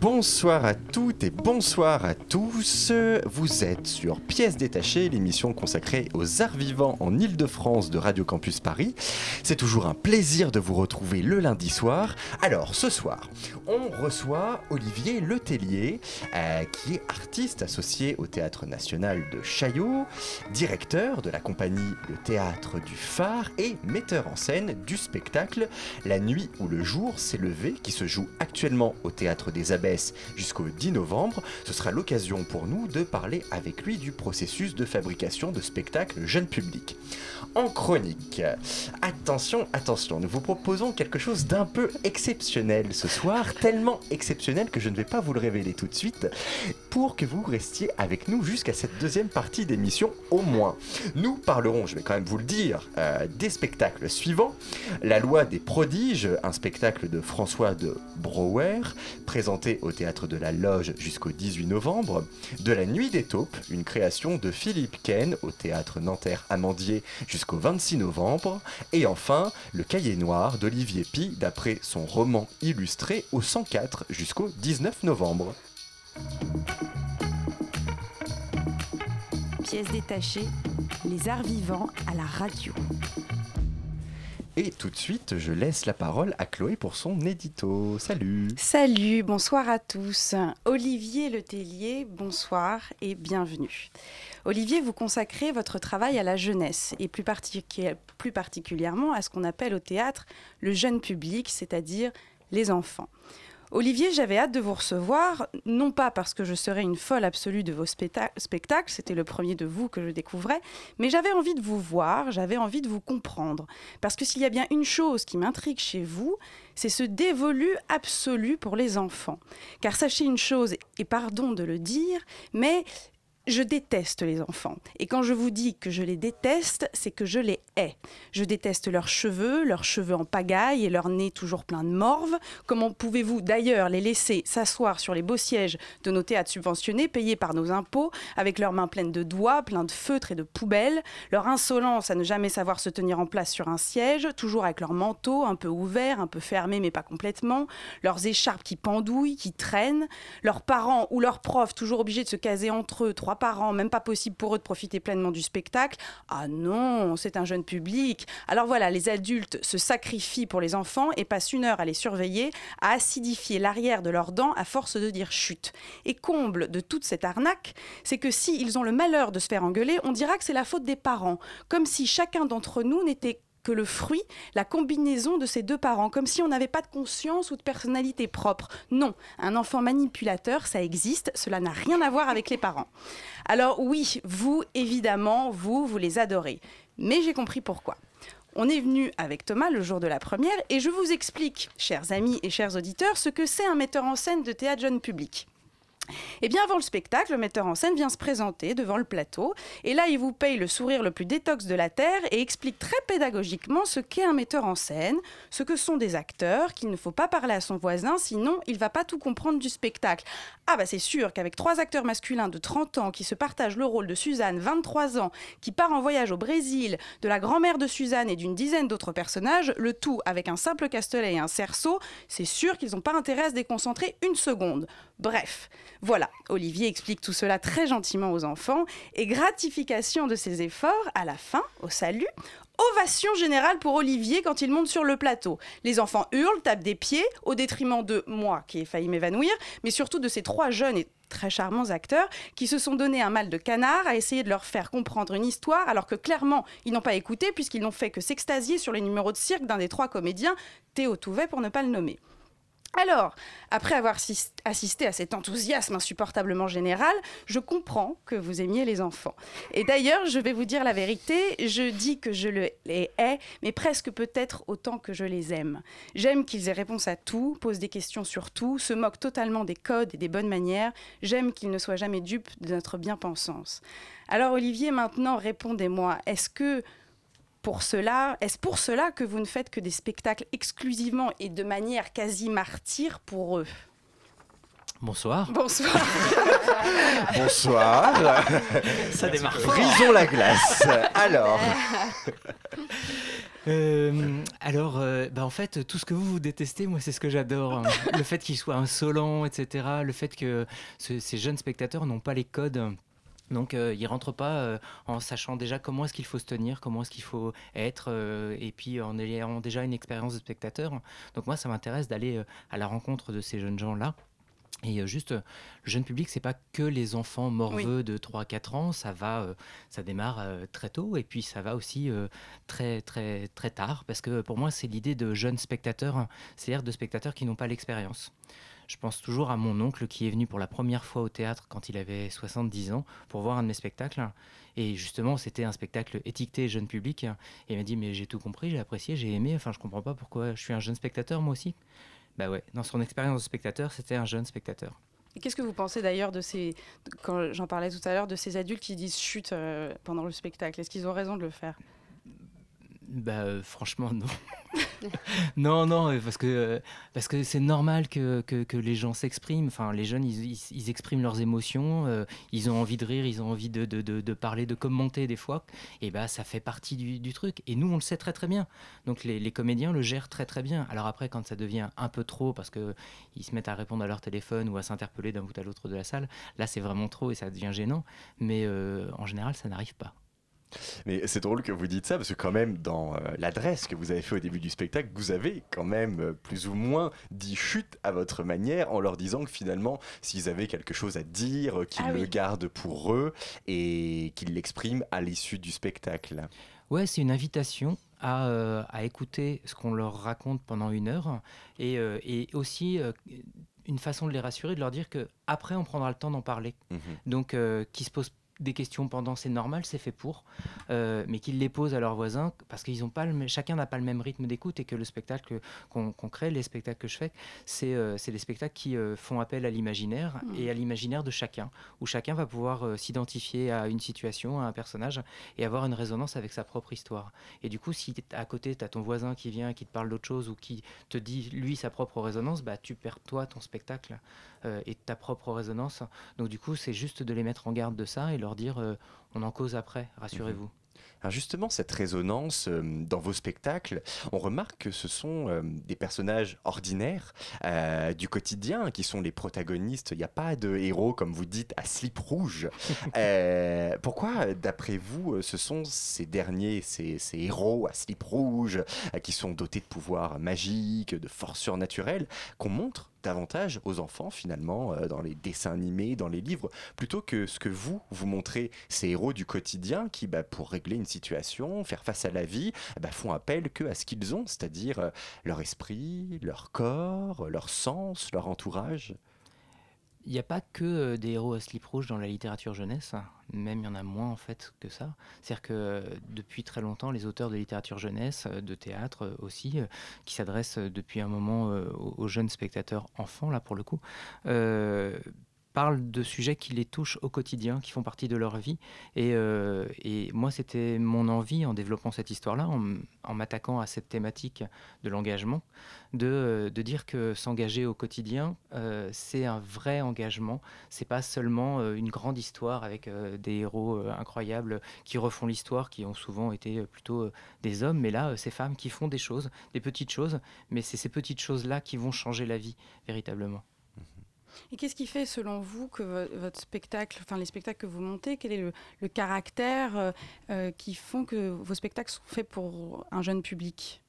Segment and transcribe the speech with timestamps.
[0.00, 2.90] Bonsoir à toutes et bonsoir à tous.
[3.26, 8.60] Vous êtes sur Pièces détachées, l'émission consacrée aux arts vivants en Ile-de-France de Radio Campus
[8.60, 8.94] Paris.
[9.42, 12.16] C'est toujours un plaisir de vous retrouver le lundi soir.
[12.40, 13.28] Alors, ce soir,
[13.66, 16.00] on reçoit Olivier Letellier,
[16.34, 20.06] euh, qui est artiste associé au Théâtre National de Chaillot,
[20.54, 25.68] directeur de la compagnie Le Théâtre du Phare et metteur en scène du spectacle
[26.06, 29.72] La nuit où le jour s'est levé, qui se joue actuellement au Théâtre des
[30.36, 31.42] Jusqu'au 10 novembre.
[31.64, 36.26] Ce sera l'occasion pour nous de parler avec lui du processus de fabrication de spectacles
[36.26, 36.96] jeune public.
[37.56, 38.42] En chronique,
[39.02, 44.78] attention, attention, nous vous proposons quelque chose d'un peu exceptionnel ce soir, tellement exceptionnel que
[44.78, 46.28] je ne vais pas vous le révéler tout de suite,
[46.90, 50.76] pour que vous restiez avec nous jusqu'à cette deuxième partie d'émission au moins.
[51.16, 54.54] Nous parlerons, je vais quand même vous le dire, euh, des spectacles suivants.
[55.02, 58.80] La loi des prodiges, un spectacle de François de Brouwer,
[59.26, 62.24] présenté au théâtre de la Loge jusqu'au 18 novembre.
[62.60, 67.39] De la Nuit des taupes, une création de Philippe Ken au théâtre Nanterre Amandier jusqu'au
[67.56, 68.60] 26 novembre.
[68.92, 75.02] Et enfin, Le Cahier Noir d'Olivier Pi, d'après son roman illustré au 104 jusqu'au 19
[75.02, 75.54] novembre.
[79.64, 80.48] Pièces détachées,
[81.04, 82.72] les arts vivants à la radio.
[84.56, 87.98] Et tout de suite, je laisse la parole à Chloé pour son édito.
[88.00, 90.34] Salut Salut, bonsoir à tous.
[90.64, 93.90] Olivier Letellier, bonsoir et bienvenue.
[94.44, 97.24] Olivier, vous consacrez votre travail à la jeunesse et plus,
[98.18, 100.26] plus particulièrement à ce qu'on appelle au théâtre
[100.60, 102.10] le jeune public, c'est-à-dire
[102.50, 103.08] les enfants.
[103.72, 107.62] Olivier, j'avais hâte de vous recevoir, non pas parce que je serais une folle absolue
[107.62, 110.60] de vos specta- spectacles, c'était le premier de vous que je découvrais,
[110.98, 113.68] mais j'avais envie de vous voir, j'avais envie de vous comprendre.
[114.00, 116.36] Parce que s'il y a bien une chose qui m'intrigue chez vous,
[116.74, 119.38] c'est ce dévolu absolu pour les enfants.
[119.80, 122.20] Car sachez une chose, et pardon de le dire,
[122.52, 122.84] mais
[123.50, 124.76] je déteste les enfants.
[124.98, 127.96] Et quand je vous dis que je les déteste, c'est que je les hais.
[128.32, 132.38] Je déteste leurs cheveux, leurs cheveux en pagaille et leur nez toujours plein de morve.
[132.66, 137.36] Comment pouvez-vous d'ailleurs les laisser s'asseoir sur les beaux sièges de nos théâtres subventionnés, payés
[137.36, 141.02] par nos impôts, avec leurs mains pleines de doigts, pleins de feutres et de poubelles,
[141.32, 144.80] leur insolence à ne jamais savoir se tenir en place sur un siège, toujours avec
[144.80, 147.66] leur manteau un peu ouvert, un peu fermé mais pas complètement,
[148.02, 150.08] leurs écharpes qui pendouillent, qui traînent,
[150.42, 153.36] leurs parents ou leurs profs toujours obligés de se caser entre eux, trois
[153.72, 155.98] même pas possible pour eux de profiter pleinement du spectacle.
[156.28, 158.26] Ah non, c'est un jeune public.
[158.48, 161.94] Alors voilà, les adultes se sacrifient pour les enfants et passent une heure à les
[161.94, 165.72] surveiller, à acidifier l'arrière de leurs dents à force de dire chut.
[166.04, 167.74] Et comble de toute cette arnaque,
[168.04, 170.52] c'est que si ils ont le malheur de se faire engueuler, on dira que c'est
[170.52, 174.22] la faute des parents, comme si chacun d'entre nous n'était que le fruit,
[174.54, 177.62] la combinaison de ces deux parents, comme si on n'avait pas de conscience ou de
[177.62, 178.68] personnalité propre.
[178.90, 182.88] Non, un enfant manipulateur, ça existe, cela n'a rien à voir avec les parents.
[183.46, 186.60] Alors oui, vous, évidemment, vous, vous les adorez.
[186.98, 187.96] Mais j'ai compris pourquoi.
[188.56, 192.10] On est venu avec Thomas le jour de la première et je vous explique, chers
[192.10, 195.46] amis et chers auditeurs, ce que c'est un metteur en scène de théâtre jeune public.
[196.42, 199.54] Et bien avant le spectacle, le metteur en scène vient se présenter devant le plateau
[199.84, 202.78] et là il vous paye le sourire le plus détox de la terre et explique
[202.78, 205.16] très pédagogiquement ce qu'est un metteur en scène,
[205.50, 208.78] ce que sont des acteurs, qu'il ne faut pas parler à son voisin sinon il
[208.78, 210.24] va pas tout comprendre du spectacle.
[210.66, 213.84] Ah bah c'est sûr qu'avec trois acteurs masculins de 30 ans qui se partagent le
[213.84, 217.86] rôle de Suzanne, 23 ans, qui part en voyage au Brésil, de la grand-mère de
[217.86, 221.98] Suzanne et d'une dizaine d'autres personnages, le tout avec un simple castelet et un cerceau,
[222.28, 224.86] c'est sûr qu'ils n'ont pas intérêt à se déconcentrer une seconde.
[225.20, 225.68] Bref,
[226.00, 231.26] voilà, Olivier explique tout cela très gentiment aux enfants et gratification de ses efforts à
[231.26, 232.26] la fin, au salut.
[232.92, 235.58] Ovation générale pour Olivier quand il monte sur le plateau.
[235.84, 239.50] Les enfants hurlent, tapent des pieds, au détriment de moi qui ai failli m'évanouir,
[239.84, 243.28] mais surtout de ces trois jeunes et très charmants acteurs qui se sont donné un
[243.28, 246.94] mal de canard à essayer de leur faire comprendre une histoire alors que clairement ils
[246.94, 249.90] n'ont pas écouté puisqu'ils n'ont fait que s'extasier sur les numéros de cirque d'un des
[249.90, 250.56] trois comédiens,
[250.94, 252.18] Théo Touvet pour ne pas le nommer.
[252.96, 253.36] Alors,
[253.70, 254.16] après avoir
[254.64, 257.14] assisté à cet enthousiasme insupportablement général,
[257.46, 259.36] je comprends que vous aimiez les enfants.
[259.72, 263.70] Et d'ailleurs, je vais vous dire la vérité, je dis que je les hais, mais
[263.70, 265.82] presque peut-être autant que je les aime.
[266.16, 269.76] J'aime qu'ils aient réponse à tout, posent des questions sur tout, se moquent totalement des
[269.76, 270.92] codes et des bonnes manières.
[271.22, 273.82] J'aime qu'ils ne soient jamais dupes de notre bien-pensance.
[274.26, 276.82] Alors Olivier, maintenant, répondez-moi, est-ce que
[277.62, 281.62] pour cela, est-ce pour cela que vous ne faites que des spectacles exclusivement et de
[281.62, 283.66] manière quasi martyre pour eux?
[285.02, 285.50] Bonsoir.
[285.52, 285.96] Bonsoir.
[287.34, 288.12] Bonsoir.
[289.12, 289.56] Ça démarre.
[289.64, 290.82] Brisons la glace.
[291.14, 291.58] Alors.
[293.68, 297.20] Euh, alors, euh, bah en fait, tout ce que vous, vous détestez, moi, c'est ce
[297.20, 297.82] que j'adore.
[298.16, 299.86] Le fait qu'il soit insolent, etc.
[300.02, 300.66] Le fait que
[300.98, 302.94] ce- ces jeunes spectateurs n'ont pas les codes.
[303.50, 306.80] Donc, euh, ils rentrent pas euh, en sachant déjà comment est-ce qu'il faut se tenir,
[306.80, 310.92] comment est-ce qu'il faut être, euh, et puis en ayant déjà une expérience de spectateur.
[311.34, 314.14] Donc, moi, ça m'intéresse d'aller euh, à la rencontre de ces jeunes gens-là.
[314.82, 315.42] Et juste, le
[315.84, 319.46] jeune public, c'est pas que les enfants morveux de 3-4 ans, ça va,
[319.90, 320.42] ça démarre
[320.72, 322.10] très tôt, et puis ça va aussi
[322.66, 326.82] très très très tard, parce que pour moi, c'est l'idée de jeunes spectateurs, hein, c'est-à-dire
[326.82, 328.32] de spectateurs qui n'ont pas l'expérience.
[328.90, 331.66] Je pense toujours à mon oncle qui est venu pour la première fois au théâtre
[331.68, 334.28] quand il avait 70 ans pour voir un de mes spectacles.
[334.76, 337.22] Et justement, c'était un spectacle étiqueté jeune public.
[337.22, 339.54] Et il m'a dit Mais j'ai tout compris, j'ai apprécié, j'ai aimé.
[339.54, 341.76] Enfin, je comprends pas pourquoi je suis un jeune spectateur moi aussi.
[342.36, 345.00] Bah ouais, dans son expérience de spectateur, c'était un jeune spectateur.
[345.40, 346.74] Qu'est-ce que vous pensez d'ailleurs de ces,
[347.22, 350.32] quand j'en parlais tout à l'heure, de ces adultes qui disent chut euh, pendant le
[350.32, 350.80] spectacle?
[350.80, 351.78] Est-ce qu'ils ont raison de le faire?
[353.10, 354.26] Bah euh, franchement non.
[355.56, 356.78] non non euh, parce que euh,
[357.12, 359.66] parce que c'est normal que, que, que les gens s'expriment.
[359.66, 362.06] Enfin les jeunes ils, ils- ils expriment leurs émotions.
[362.06, 364.74] euh, ils ont envie de rire, ils ont envie de, de, de, de parler, de
[364.76, 365.64] commenter des fois.
[366.02, 367.62] Et bah ça fait partie du, du truc.
[367.66, 368.66] Et nous on le sait très très bien.
[369.06, 370.86] Donc les, les comédiens le gèrent très très bien.
[370.90, 372.94] Alors après quand ça devient un peu trop parce que
[373.36, 375.88] ils se mettent à répondre à leur téléphone ou à s'interpeller d'un bout à l'autre
[375.88, 376.28] de la salle,
[376.58, 378.04] là c'est vraiment trop et ça devient gênant.
[378.38, 380.14] Mais en général ça n'arrive pas.
[381.06, 383.94] Mais c'est drôle que vous dites ça parce que quand même dans euh, l'adresse que
[383.94, 387.10] vous avez fait au début du spectacle, vous avez quand même euh, plus ou moins
[387.30, 391.22] dit chute à votre manière en leur disant que finalement, s'ils avaient quelque chose à
[391.22, 393.34] dire, euh, qu'ils Ah le gardent pour eux
[393.66, 396.48] et qu'ils l'expriment à l'issue du spectacle.
[396.90, 401.40] Ouais, c'est une invitation à, euh, à écouter ce qu'on leur raconte pendant une heure
[401.78, 403.00] et, et aussi
[403.86, 406.42] une façon de les rassurer, de leur dire que après on prendra le temps d'en
[406.42, 406.74] parler.
[406.90, 407.00] Mhm.
[407.26, 410.44] Donc, euh, qui se posent des questions pendant, c'est normal, c'est fait pour,
[410.90, 413.86] euh, mais qu'ils les posent à leurs voisins parce qu'ils ont pas le, chacun n'a
[413.86, 417.16] pas le même rythme d'écoute et que le spectacle qu'on crée, les spectacles que je
[417.16, 417.32] fais,
[417.64, 420.54] c'est euh, des spectacles qui euh, font appel à l'imaginaire Mhm.
[420.56, 421.70] et à l'imaginaire de chacun,
[422.00, 425.22] où chacun va pouvoir euh, s'identifier à une situation, à un personnage
[425.58, 427.32] et avoir une résonance avec sa propre histoire.
[427.62, 430.08] Et du coup, si à côté, tu as ton voisin qui vient, qui te parle
[430.08, 433.60] d'autre chose ou qui te dit, lui, sa propre résonance, bah, tu perds toi ton
[433.60, 434.18] spectacle
[434.64, 436.02] euh, et ta propre résonance.
[436.38, 438.78] Donc du coup, c'est juste de les mettre en garde de ça et leur dire,
[438.78, 438.94] euh,
[439.34, 440.70] on en cause après, rassurez-vous.
[441.22, 444.02] Alors justement, cette résonance euh, dans vos spectacles,
[444.32, 447.34] on remarque que ce sont euh, des personnages ordinaires
[447.64, 450.12] euh, du quotidien qui sont les protagonistes.
[450.12, 452.70] Il n'y a pas de héros, comme vous dites, à slip rouge.
[454.02, 458.82] Pourquoi, d'après vous, ce sont ces derniers, ces, ces héros à slip rouge,
[459.22, 462.26] qui sont dotés de pouvoirs magiques, de forces surnaturelles,
[462.58, 467.46] qu'on montre davantage aux enfants finalement dans les dessins animés, dans les livres, plutôt que
[467.46, 471.84] ce que vous, vous montrez, ces héros du quotidien qui, bah, pour régler une situation,
[471.84, 475.10] faire face à la vie, bah, font appel que ce qu'ils ont, c'est-à-dire euh,
[475.44, 479.14] leur esprit, leur corps, leur sens, leur entourage.
[480.26, 483.14] Il n'y a pas que euh, des héros à slip rouge dans la littérature jeunesse,
[483.14, 483.24] hein.
[483.52, 485.14] même il y en a moins en fait que ça.
[485.40, 489.80] C'est-à-dire que euh, depuis très longtemps, les auteurs de littérature jeunesse, de théâtre aussi,
[490.26, 491.68] qui s'adressent depuis un moment
[492.18, 494.00] aux, jeunes spectateurs enfants, là pour le coup,
[495.72, 498.78] parlent de sujets qui les touchent au quotidien, qui font partie de leur vie.
[499.16, 504.08] Et, euh, et moi, c'était mon envie en développant cette histoire-là, en, m'attaquant à cette
[504.08, 504.64] thématique
[505.04, 505.62] de l'engagement,
[506.12, 510.60] de, euh, de dire que s'engager au quotidien, euh, c'est un vrai engagement.
[510.90, 513.08] C'est pas seulement une grande histoire avec
[513.38, 517.30] des héros incroyables qui refont l'histoire, qui ont souvent été plutôt
[517.62, 520.96] des hommes, mais là, ces femmes qui font des choses, des petites choses, mais c'est
[520.96, 523.62] ces petites choses-là qui vont changer la vie véritablement.
[524.72, 528.00] Et qu'est-ce qui fait, selon vous, que vo- votre spectacle, enfin les spectacles que vous
[528.00, 530.12] montez, quel est le, le caractère euh,
[530.50, 534.02] euh, qui font que vos spectacles sont faits pour un jeune public?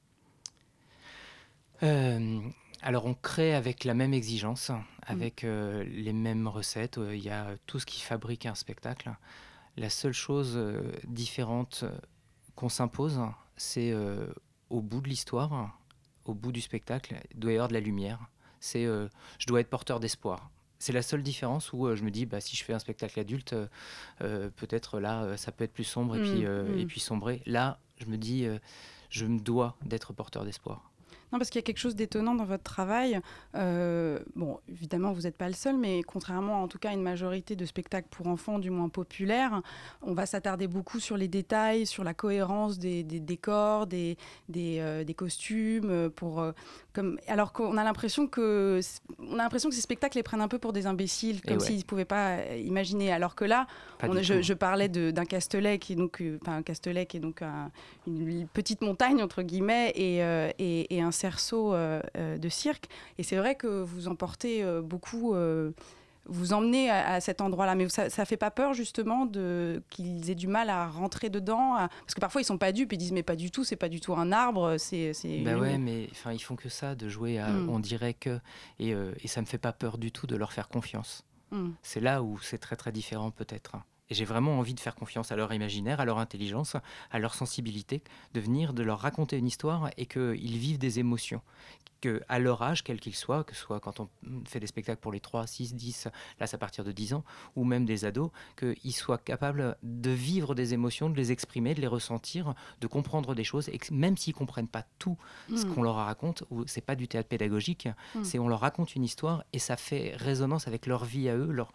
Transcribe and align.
Euh, 1.82 2.40
alors 2.80 3.06
on 3.06 3.14
crée 3.14 3.54
avec 3.54 3.84
la 3.84 3.94
même 3.94 4.14
exigence, 4.14 4.70
avec 5.06 5.44
euh, 5.44 5.84
les 5.84 6.12
mêmes 6.12 6.48
recettes. 6.48 6.98
Il 7.12 7.22
y 7.22 7.30
a 7.30 7.56
tout 7.66 7.78
ce 7.78 7.86
qui 7.86 8.00
fabrique 8.00 8.46
un 8.46 8.54
spectacle. 8.54 9.10
La 9.76 9.90
seule 9.90 10.12
chose 10.12 10.60
différente 11.04 11.84
qu'on 12.54 12.68
s'impose, 12.68 13.20
c'est 13.56 13.94
au 14.68 14.82
bout 14.82 15.00
de 15.00 15.08
l'histoire, 15.08 15.78
au 16.26 16.34
bout 16.34 16.52
du 16.52 16.60
spectacle, 16.60 17.16
il 17.32 17.40
doit 17.40 17.52
y 17.52 17.54
avoir 17.54 17.68
de 17.68 17.72
la 17.74 17.80
lumière. 17.80 18.20
C'est 18.62 18.84
je 18.84 19.46
dois 19.46 19.60
être 19.60 19.68
porteur 19.70 20.00
d'espoir. 20.00 20.50
C'est 20.78 20.92
la 20.92 21.02
seule 21.02 21.22
différence 21.22 21.72
où 21.72 21.94
je 21.94 22.02
me 22.02 22.10
dis, 22.10 22.26
bah, 22.26 22.40
si 22.40 22.56
je 22.56 22.64
fais 22.64 22.72
un 22.72 22.78
spectacle 22.78 23.20
adulte, 23.20 23.54
peut-être 24.18 24.98
là, 24.98 25.36
ça 25.36 25.52
peut 25.52 25.64
être 25.64 25.72
plus 25.72 25.84
sombre 25.84 26.16
et, 26.16 26.20
puis, 26.20 26.44
Mm, 26.44 26.78
et 26.78 26.84
mm. 26.84 26.86
puis 26.88 27.00
sombrer. 27.00 27.42
Là, 27.46 27.78
je 27.98 28.06
me 28.06 28.16
dis, 28.16 28.46
je 29.10 29.26
me 29.26 29.38
dois 29.38 29.76
d'être 29.84 30.12
porteur 30.12 30.44
d'espoir. 30.44 30.88
Non, 31.32 31.38
parce 31.38 31.48
qu'il 31.48 31.60
y 31.60 31.64
a 31.64 31.64
quelque 31.64 31.78
chose 31.78 31.96
d'étonnant 31.96 32.34
dans 32.34 32.44
votre 32.44 32.62
travail. 32.62 33.18
Euh, 33.54 34.18
bon, 34.36 34.58
évidemment, 34.68 35.12
vous 35.12 35.22
n'êtes 35.22 35.38
pas 35.38 35.48
le 35.48 35.54
seul, 35.54 35.78
mais 35.78 36.02
contrairement 36.02 36.62
en 36.62 36.68
tout 36.68 36.78
cas 36.78 36.90
à 36.90 36.92
une 36.92 37.00
majorité 37.00 37.56
de 37.56 37.64
spectacles 37.64 38.08
pour 38.10 38.26
enfants, 38.26 38.58
du 38.58 38.68
moins 38.68 38.90
populaires, 38.90 39.62
on 40.02 40.12
va 40.12 40.26
s'attarder 40.26 40.66
beaucoup 40.66 41.00
sur 41.00 41.16
les 41.16 41.28
détails, 41.28 41.86
sur 41.86 42.04
la 42.04 42.12
cohérence 42.12 42.78
des, 42.78 43.02
des 43.02 43.18
décors, 43.18 43.86
des, 43.86 44.18
des, 44.50 44.76
euh, 44.80 45.04
des 45.04 45.14
costumes. 45.14 45.88
euh, 45.88 46.10
Pour, 46.10 46.38
euh, 46.40 46.52
comme... 46.92 47.18
Alors 47.26 47.52
qu'on 47.52 47.76
a 47.76 47.84
l'impression 47.84 48.26
que, 48.26 48.80
on 49.18 49.34
a 49.34 49.42
l'impression 49.42 49.68
que 49.68 49.74
ces 49.74 49.80
spectacles 49.80 50.18
les 50.18 50.22
prennent 50.22 50.40
un 50.40 50.48
peu 50.48 50.58
pour 50.58 50.72
des 50.72 50.86
imbéciles, 50.86 51.40
comme 51.42 51.58
ouais. 51.58 51.64
s'ils 51.66 51.78
ne 51.78 51.82
pouvaient 51.82 52.04
pas 52.04 52.36
euh, 52.36 52.56
imaginer. 52.56 53.12
Alors 53.12 53.34
que 53.34 53.44
là, 53.44 53.66
on- 54.02 54.22
je, 54.22 54.52
parlais 54.52 54.88
d'un 54.88 55.24
Castelet 55.24 55.78
qui 55.78 55.94
est 55.94 55.96
donc, 55.96 56.20
euh, 56.20 56.38
enfin, 56.42 56.56
un 56.56 56.62
Castelet 56.62 57.06
qui 57.06 57.16
est 57.16 57.20
donc 57.20 57.42
un- 57.42 57.70
une 58.06 58.46
petite 58.48 58.82
montagne 58.82 59.22
entre 59.22 59.42
guillemets 59.42 59.92
et, 59.94 60.22
euh, 60.22 60.50
et- 60.58 60.94
et 60.94 61.00
un 61.02 61.12
cerceau 61.12 61.74
euh, 61.74 62.00
de 62.38 62.48
cirque. 62.48 62.86
Et 63.18 63.22
c'est 63.22 63.36
vrai 63.36 63.54
que 63.54 63.66
vous 63.82 64.08
emportez 64.08 64.62
euh, 64.62 64.80
beaucoup. 64.82 65.34
Vous 66.26 66.52
emmenez 66.52 66.88
à, 66.90 67.14
à 67.14 67.20
cet 67.20 67.40
endroit-là, 67.40 67.74
mais 67.74 67.88
ça, 67.88 68.08
ça 68.10 68.24
fait 68.24 68.36
pas 68.36 68.50
peur 68.50 68.74
justement 68.74 69.26
de 69.26 69.82
qu'ils 69.90 70.30
aient 70.30 70.34
du 70.34 70.46
mal 70.46 70.70
à 70.70 70.86
rentrer 70.88 71.30
dedans, 71.30 71.74
à- 71.74 71.88
parce 71.88 72.14
que 72.14 72.20
parfois 72.20 72.40
ils 72.40 72.44
sont 72.44 72.58
pas 72.58 72.72
dupes, 72.72 72.92
ils 72.92 72.98
disent 72.98 73.12
mais 73.12 73.22
pas 73.22 73.36
du 73.36 73.50
tout, 73.50 73.64
c'est 73.64 73.76
pas 73.76 73.88
du 73.88 74.00
tout 74.00 74.14
un 74.14 74.30
arbre, 74.32 74.76
c'est 74.78 75.12
c'est 75.14 75.40
Bah 75.40 75.56
ouais, 75.56 75.78
mais 75.78 76.08
enfin, 76.12 76.32
ils 76.32 76.38
font 76.42 76.56
que 76.56 76.68
ça, 76.68 76.94
de 76.94 77.08
jouer 77.08 77.38
à 77.38 77.48
Mm. 77.48 77.68
on 77.70 77.78
dirait 77.80 78.14
que. 78.14 78.38
Et, 78.78 78.94
euh, 78.94 79.12
et 79.22 79.28
ça 79.28 79.40
me 79.40 79.46
fait 79.46 79.58
pas 79.58 79.72
peur 79.72 79.98
du 79.98 80.12
tout 80.12 80.26
de 80.26 80.36
leur 80.36 80.52
faire 80.52 80.68
confiance. 80.68 81.24
Mm. 81.50 81.70
C'est 81.82 82.00
là 82.00 82.22
où 82.22 82.38
c'est 82.40 82.58
très 82.58 82.76
très 82.76 82.92
différent 82.92 83.30
peut-être. 83.30 83.76
Et 84.12 84.14
j'ai 84.14 84.26
vraiment 84.26 84.58
envie 84.58 84.74
de 84.74 84.80
faire 84.80 84.94
confiance 84.94 85.32
à 85.32 85.36
leur 85.36 85.54
imaginaire, 85.54 85.98
à 85.98 86.04
leur 86.04 86.18
intelligence, 86.18 86.76
à 87.10 87.18
leur 87.18 87.32
sensibilité, 87.34 88.02
de 88.34 88.40
venir, 88.40 88.74
de 88.74 88.82
leur 88.82 88.98
raconter 88.98 89.38
une 89.38 89.46
histoire 89.46 89.88
et 89.96 90.04
qu'ils 90.04 90.58
vivent 90.58 90.76
des 90.76 90.98
émotions. 90.98 91.40
Que 92.02 92.20
à 92.28 92.38
leur 92.38 92.60
âge, 92.60 92.84
quel 92.84 93.00
qu'il 93.00 93.14
soit, 93.14 93.42
que 93.44 93.54
ce 93.54 93.62
soit 93.62 93.80
quand 93.80 94.00
on 94.00 94.08
fait 94.46 94.60
des 94.60 94.66
spectacles 94.66 95.00
pour 95.00 95.12
les 95.12 95.20
3, 95.20 95.46
6, 95.46 95.74
10, 95.74 96.08
là 96.40 96.46
c'est 96.46 96.56
à 96.56 96.58
partir 96.58 96.84
de 96.84 96.92
10 96.92 97.14
ans, 97.14 97.24
ou 97.56 97.64
même 97.64 97.86
des 97.86 98.04
ados, 98.04 98.30
qu'ils 98.58 98.92
soient 98.94 99.16
capables 99.18 99.76
de 99.82 100.10
vivre 100.10 100.54
des 100.54 100.74
émotions, 100.74 101.08
de 101.08 101.16
les 101.16 101.32
exprimer, 101.32 101.74
de 101.74 101.80
les 101.80 101.86
ressentir, 101.86 102.52
de 102.82 102.86
comprendre 102.88 103.34
des 103.34 103.44
choses, 103.44 103.70
et 103.70 103.78
que 103.78 103.94
même 103.94 104.18
s'ils 104.18 104.34
comprennent 104.34 104.68
pas 104.68 104.84
tout 104.98 105.16
ce 105.56 105.64
Mm. 105.64 105.74
qu'on 105.74 105.82
leur 105.84 105.94
raconte, 105.94 106.42
ou 106.50 106.64
c'est 106.66 106.80
pas 106.84 106.96
du 106.96 107.08
théâtre 107.08 107.28
pédagogique, 107.30 107.88
Mm. 108.16 108.24
c'est 108.24 108.38
on 108.38 108.48
leur 108.48 108.60
raconte 108.60 108.94
une 108.94 109.04
histoire 109.04 109.44
et 109.54 109.58
ça 109.60 109.76
fait 109.78 110.12
résonance 110.16 110.66
avec 110.68 110.84
leur 110.86 111.04
vie 111.06 111.28
à 111.30 111.36
eux, 111.36 111.50
leur- 111.52 111.72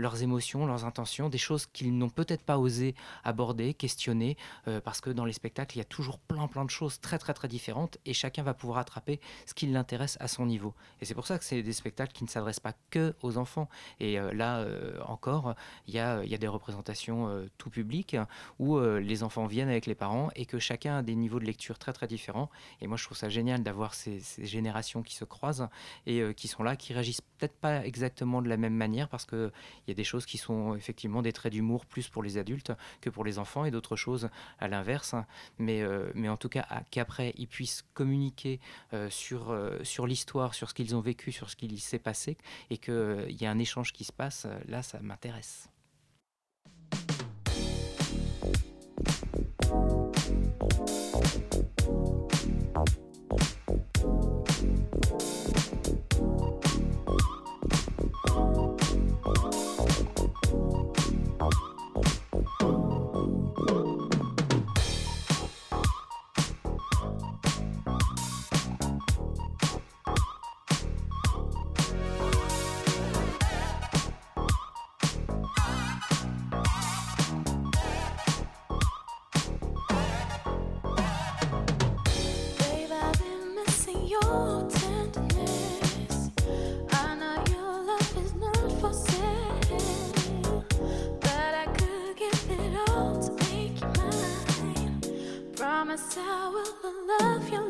leurs 0.00 0.22
émotions, 0.22 0.66
leurs 0.66 0.84
intentions, 0.84 1.28
des 1.28 1.38
choses 1.38 1.66
qu'ils 1.66 1.96
n'ont 1.96 2.08
peut-être 2.08 2.42
pas 2.42 2.58
osé 2.58 2.94
aborder, 3.22 3.74
questionner, 3.74 4.36
euh, 4.66 4.80
parce 4.80 5.00
que 5.00 5.10
dans 5.10 5.24
les 5.24 5.32
spectacles, 5.32 5.76
il 5.76 5.78
y 5.78 5.82
a 5.82 5.84
toujours 5.84 6.18
plein 6.18 6.48
plein 6.48 6.64
de 6.64 6.70
choses 6.70 7.00
très 7.00 7.18
très 7.18 7.34
très 7.34 7.48
différentes 7.48 7.98
et 8.06 8.14
chacun 8.14 8.42
va 8.42 8.54
pouvoir 8.54 8.78
attraper 8.78 9.20
ce 9.46 9.54
qui 9.54 9.66
l'intéresse 9.66 10.16
à 10.20 10.28
son 10.28 10.46
niveau. 10.46 10.74
Et 11.00 11.04
c'est 11.04 11.14
pour 11.14 11.26
ça 11.26 11.38
que 11.38 11.44
c'est 11.44 11.62
des 11.62 11.72
spectacles 11.72 12.12
qui 12.12 12.24
ne 12.24 12.28
s'adressent 12.28 12.60
pas 12.60 12.74
que 12.90 13.14
aux 13.22 13.36
enfants. 13.36 13.68
Et 14.00 14.18
euh, 14.18 14.32
là 14.32 14.58
euh, 14.58 14.98
encore, 15.06 15.54
il 15.86 15.94
y 15.94 15.98
a, 15.98 16.24
y 16.24 16.34
a 16.34 16.38
des 16.38 16.48
représentations 16.48 17.10
tout 17.58 17.70
public 17.70 18.16
où 18.58 18.78
les 18.80 19.22
enfants 19.22 19.46
viennent 19.46 19.68
avec 19.68 19.86
les 19.86 19.94
parents 19.94 20.30
et 20.34 20.46
que 20.46 20.58
chacun 20.58 20.98
a 20.98 21.02
des 21.02 21.14
niveaux 21.14 21.38
de 21.38 21.44
lecture 21.44 21.78
très 21.78 21.92
très 21.92 22.06
différents. 22.06 22.50
Et 22.80 22.86
moi, 22.86 22.96
je 22.96 23.04
trouve 23.04 23.16
ça 23.16 23.28
génial 23.28 23.62
d'avoir 23.62 23.94
ces, 23.94 24.20
ces 24.20 24.46
générations 24.46 25.02
qui 25.02 25.14
se 25.14 25.24
croisent 25.24 25.68
et 26.06 26.34
qui 26.34 26.48
sont 26.48 26.62
là, 26.62 26.76
qui 26.76 26.92
réagissent 26.92 27.20
peut-être 27.20 27.56
pas 27.56 27.84
exactement 27.84 28.42
de 28.42 28.48
la 28.48 28.56
même 28.56 28.74
manière 28.74 29.08
parce 29.08 29.26
qu'il 29.90 29.98
y 29.98 30.00
a 30.00 30.02
des 30.02 30.04
choses 30.04 30.26
qui 30.26 30.38
sont 30.38 30.76
effectivement 30.76 31.22
des 31.22 31.32
traits 31.32 31.52
d'humour 31.52 31.84
plus 31.84 32.08
pour 32.08 32.22
les 32.22 32.38
adultes 32.38 32.72
que 33.00 33.10
pour 33.10 33.24
les 33.24 33.38
enfants 33.38 33.64
et 33.64 33.70
d'autres 33.70 33.96
choses 33.96 34.28
à 34.58 34.68
l'inverse. 34.68 35.14
Mais, 35.58 35.82
euh, 35.82 36.12
mais 36.14 36.28
en 36.28 36.36
tout 36.36 36.48
cas, 36.48 36.66
qu'après, 36.90 37.34
ils 37.36 37.48
puissent 37.48 37.84
communiquer 37.94 38.60
euh, 38.92 39.10
sur, 39.10 39.50
euh, 39.50 39.82
sur 39.82 40.06
l'histoire, 40.06 40.54
sur 40.54 40.68
ce 40.70 40.74
qu'ils 40.74 40.94
ont 40.94 41.00
vécu, 41.00 41.32
sur 41.32 41.50
ce 41.50 41.56
qu'il 41.56 41.78
s'est 41.80 41.98
passé 41.98 42.36
et 42.70 42.78
qu'il 42.78 43.36
y 43.40 43.46
a 43.46 43.50
un 43.50 43.58
échange 43.58 43.92
qui 43.92 44.04
se 44.04 44.12
passe, 44.12 44.46
là, 44.68 44.82
ça 44.82 45.00
m'intéresse. 45.00 45.68
Promise 95.90 96.18
I 96.18 96.48
will 96.48 97.18
love 97.18 97.50
you 97.50 97.69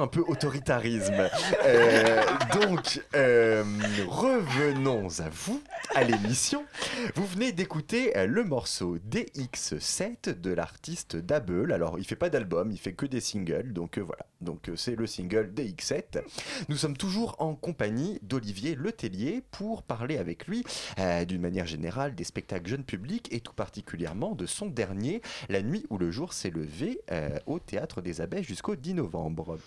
un 0.00 0.06
peu 0.06 0.22
autoritarisme. 0.26 1.28
Euh, 1.64 2.22
donc, 2.60 3.00
euh, 3.14 3.64
revenons 4.06 5.08
à 5.20 5.28
vous, 5.30 5.62
à 5.94 6.04
l'émission. 6.04 6.64
Vous 7.14 7.26
venez 7.26 7.52
d'écouter 7.52 8.16
euh, 8.16 8.26
le 8.26 8.42
morceau 8.42 8.98
DX7 8.98 10.40
de 10.40 10.50
l'artiste 10.50 11.16
Dabel. 11.16 11.72
Alors, 11.72 11.98
il 11.98 12.04
fait 12.04 12.16
pas 12.16 12.30
d'album, 12.30 12.70
il 12.72 12.78
fait 12.78 12.94
que 12.94 13.06
des 13.06 13.20
singles. 13.20 13.72
Donc 13.72 13.98
euh, 13.98 14.00
voilà, 14.00 14.26
donc 14.40 14.68
euh, 14.68 14.76
c'est 14.76 14.96
le 14.96 15.06
single 15.06 15.52
DX7. 15.54 16.22
Nous 16.68 16.76
sommes 16.76 16.96
toujours 16.96 17.36
en 17.38 17.54
compagnie 17.54 18.18
d'Olivier 18.22 18.74
Letellier 18.74 19.42
pour 19.50 19.82
parler 19.82 20.18
avec 20.18 20.46
lui 20.46 20.64
d'une 21.28 21.40
manière 21.40 21.66
générale 21.66 22.14
des 22.14 22.24
spectacles 22.24 22.68
jeunes 22.68 22.84
publics 22.84 23.28
et 23.32 23.40
tout 23.40 23.52
particulièrement 23.52 24.34
de 24.34 24.46
son 24.46 24.66
dernier, 24.66 25.22
La 25.48 25.62
nuit 25.62 25.84
où 25.90 25.98
le 25.98 26.10
jour 26.10 26.32
s'est 26.32 26.50
levé 26.50 27.00
au 27.46 27.58
Théâtre 27.58 28.00
des 28.00 28.20
Abeilles 28.20 28.44
jusqu'au 28.44 28.76
10 28.76 28.94
novembre. 28.94 29.58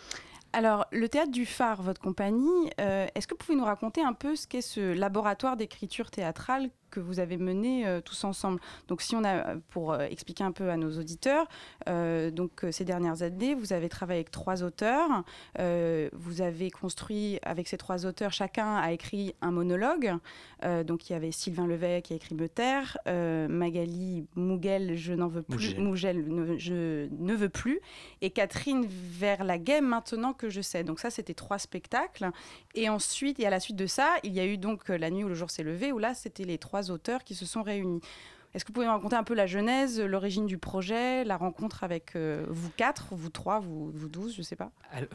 Alors, 0.54 0.88
le 0.92 1.08
théâtre 1.08 1.32
du 1.32 1.46
phare, 1.46 1.82
votre 1.84 2.02
compagnie, 2.02 2.70
est-ce 2.78 3.28
que 3.28 3.34
vous 3.34 3.38
pouvez 3.38 3.58
nous 3.58 3.66
raconter 3.66 4.02
un 4.02 4.14
peu 4.14 4.36
ce 4.36 4.48
qu'est 4.48 4.62
ce 4.62 4.94
laboratoire 4.94 5.58
d'écriture 5.58 6.12
théâtrale 6.12 6.70
que 6.90 7.00
vous 7.00 7.20
avez 7.20 7.38
mené 7.38 7.88
euh, 7.88 8.02
tous 8.02 8.24
ensemble 8.24 8.60
Donc, 8.88 9.02
si 9.02 9.16
on 9.16 9.24
a, 9.24 9.56
pour 9.70 9.94
euh, 9.94 10.00
expliquer 10.10 10.44
un 10.44 10.52
peu 10.52 10.70
à 10.70 10.78
nos 10.78 10.98
auditeurs, 11.00 11.48
euh, 11.88 12.32
donc 12.32 12.64
euh, 12.64 12.72
ces 12.72 12.86
dernières 12.86 13.22
années, 13.22 13.56
vous 13.56 13.74
avez 13.74 13.90
travaillé 13.90 14.20
avec 14.20 14.32
trois 14.32 14.64
auteurs, 14.64 15.24
euh, 15.60 16.10
vous 16.14 16.42
avez 16.42 16.72
construit 16.72 17.40
avec 17.44 17.68
ces 17.68 17.78
trois 17.78 18.06
auteurs, 18.06 18.32
chacun 18.34 18.76
a 18.78 18.92
écrit 18.92 19.36
un 19.42 19.52
monologue. 19.52 20.14
Euh, 20.64 20.84
donc, 20.84 21.10
il 21.10 21.14
y 21.14 21.16
avait 21.16 21.32
Sylvain 21.32 21.68
Levet 21.68 22.02
qui 22.02 22.14
a 22.14 22.16
écrit 22.16 22.36
Meter, 22.36 22.82
euh, 23.08 23.48
Magali 23.48 24.26
Mougel, 24.36 24.96
je 24.96 25.14
n'en 25.14 25.28
veux 25.28 25.42
plus, 25.44 25.76
Mougel. 25.78 26.28
Ne- 26.28 26.58
je 26.58 27.08
ne 27.20 27.34
veux 27.34 27.50
plus, 27.50 27.80
et 28.22 28.30
Catherine 28.30 28.86
Verlaguet, 28.88 29.82
maintenant 29.82 30.34
que 30.34 30.50
je 30.50 30.62
sais. 30.62 30.84
Donc 30.84 31.00
ça, 31.00 31.10
c'était 31.10 31.34
trois 31.34 31.60
spectacles. 31.60 32.30
Et 32.76 32.88
ensuite, 32.90 33.40
et 33.40 33.46
à 33.48 33.50
la 33.50 33.60
suite 33.60 33.76
de 33.76 33.88
ça, 33.88 34.16
il 34.24 34.34
y 34.34 34.40
a 34.40 34.46
eu 34.46 34.58
donc 34.58 34.90
euh, 34.90 34.98
La 34.98 35.10
nuit 35.10 35.24
où 35.24 35.28
le 35.28 35.34
jour 35.34 35.50
s'est 35.50 35.64
levé, 35.64 35.92
où 35.92 35.98
là, 35.98 36.14
c'était 36.14 36.44
les 36.44 36.58
trois 36.58 36.79
auteurs 36.84 37.24
qui 37.24 37.36
se 37.36 37.46
sont 37.46 37.64
réunis. 37.64 38.02
Est-ce 38.54 38.66
que 38.66 38.70
vous 38.70 38.74
pouvez 38.74 38.88
me 38.88 38.92
raconter 38.92 39.16
un 39.16 39.24
peu 39.24 39.36
la 39.36 39.46
genèse, 39.46 40.02
l'origine 40.02 40.48
du 40.48 40.58
projet, 40.58 41.24
la 41.24 41.38
rencontre 41.38 41.84
avec 41.84 42.16
euh, 42.16 42.48
vous 42.50 42.72
quatre, 42.72 43.10
vous 43.12 43.30
trois, 43.30 43.60
vous, 43.60 43.92
vous 43.92 44.10
douze, 44.10 44.36
je 44.36 44.42
sais 44.42 44.56
pas 44.56 44.72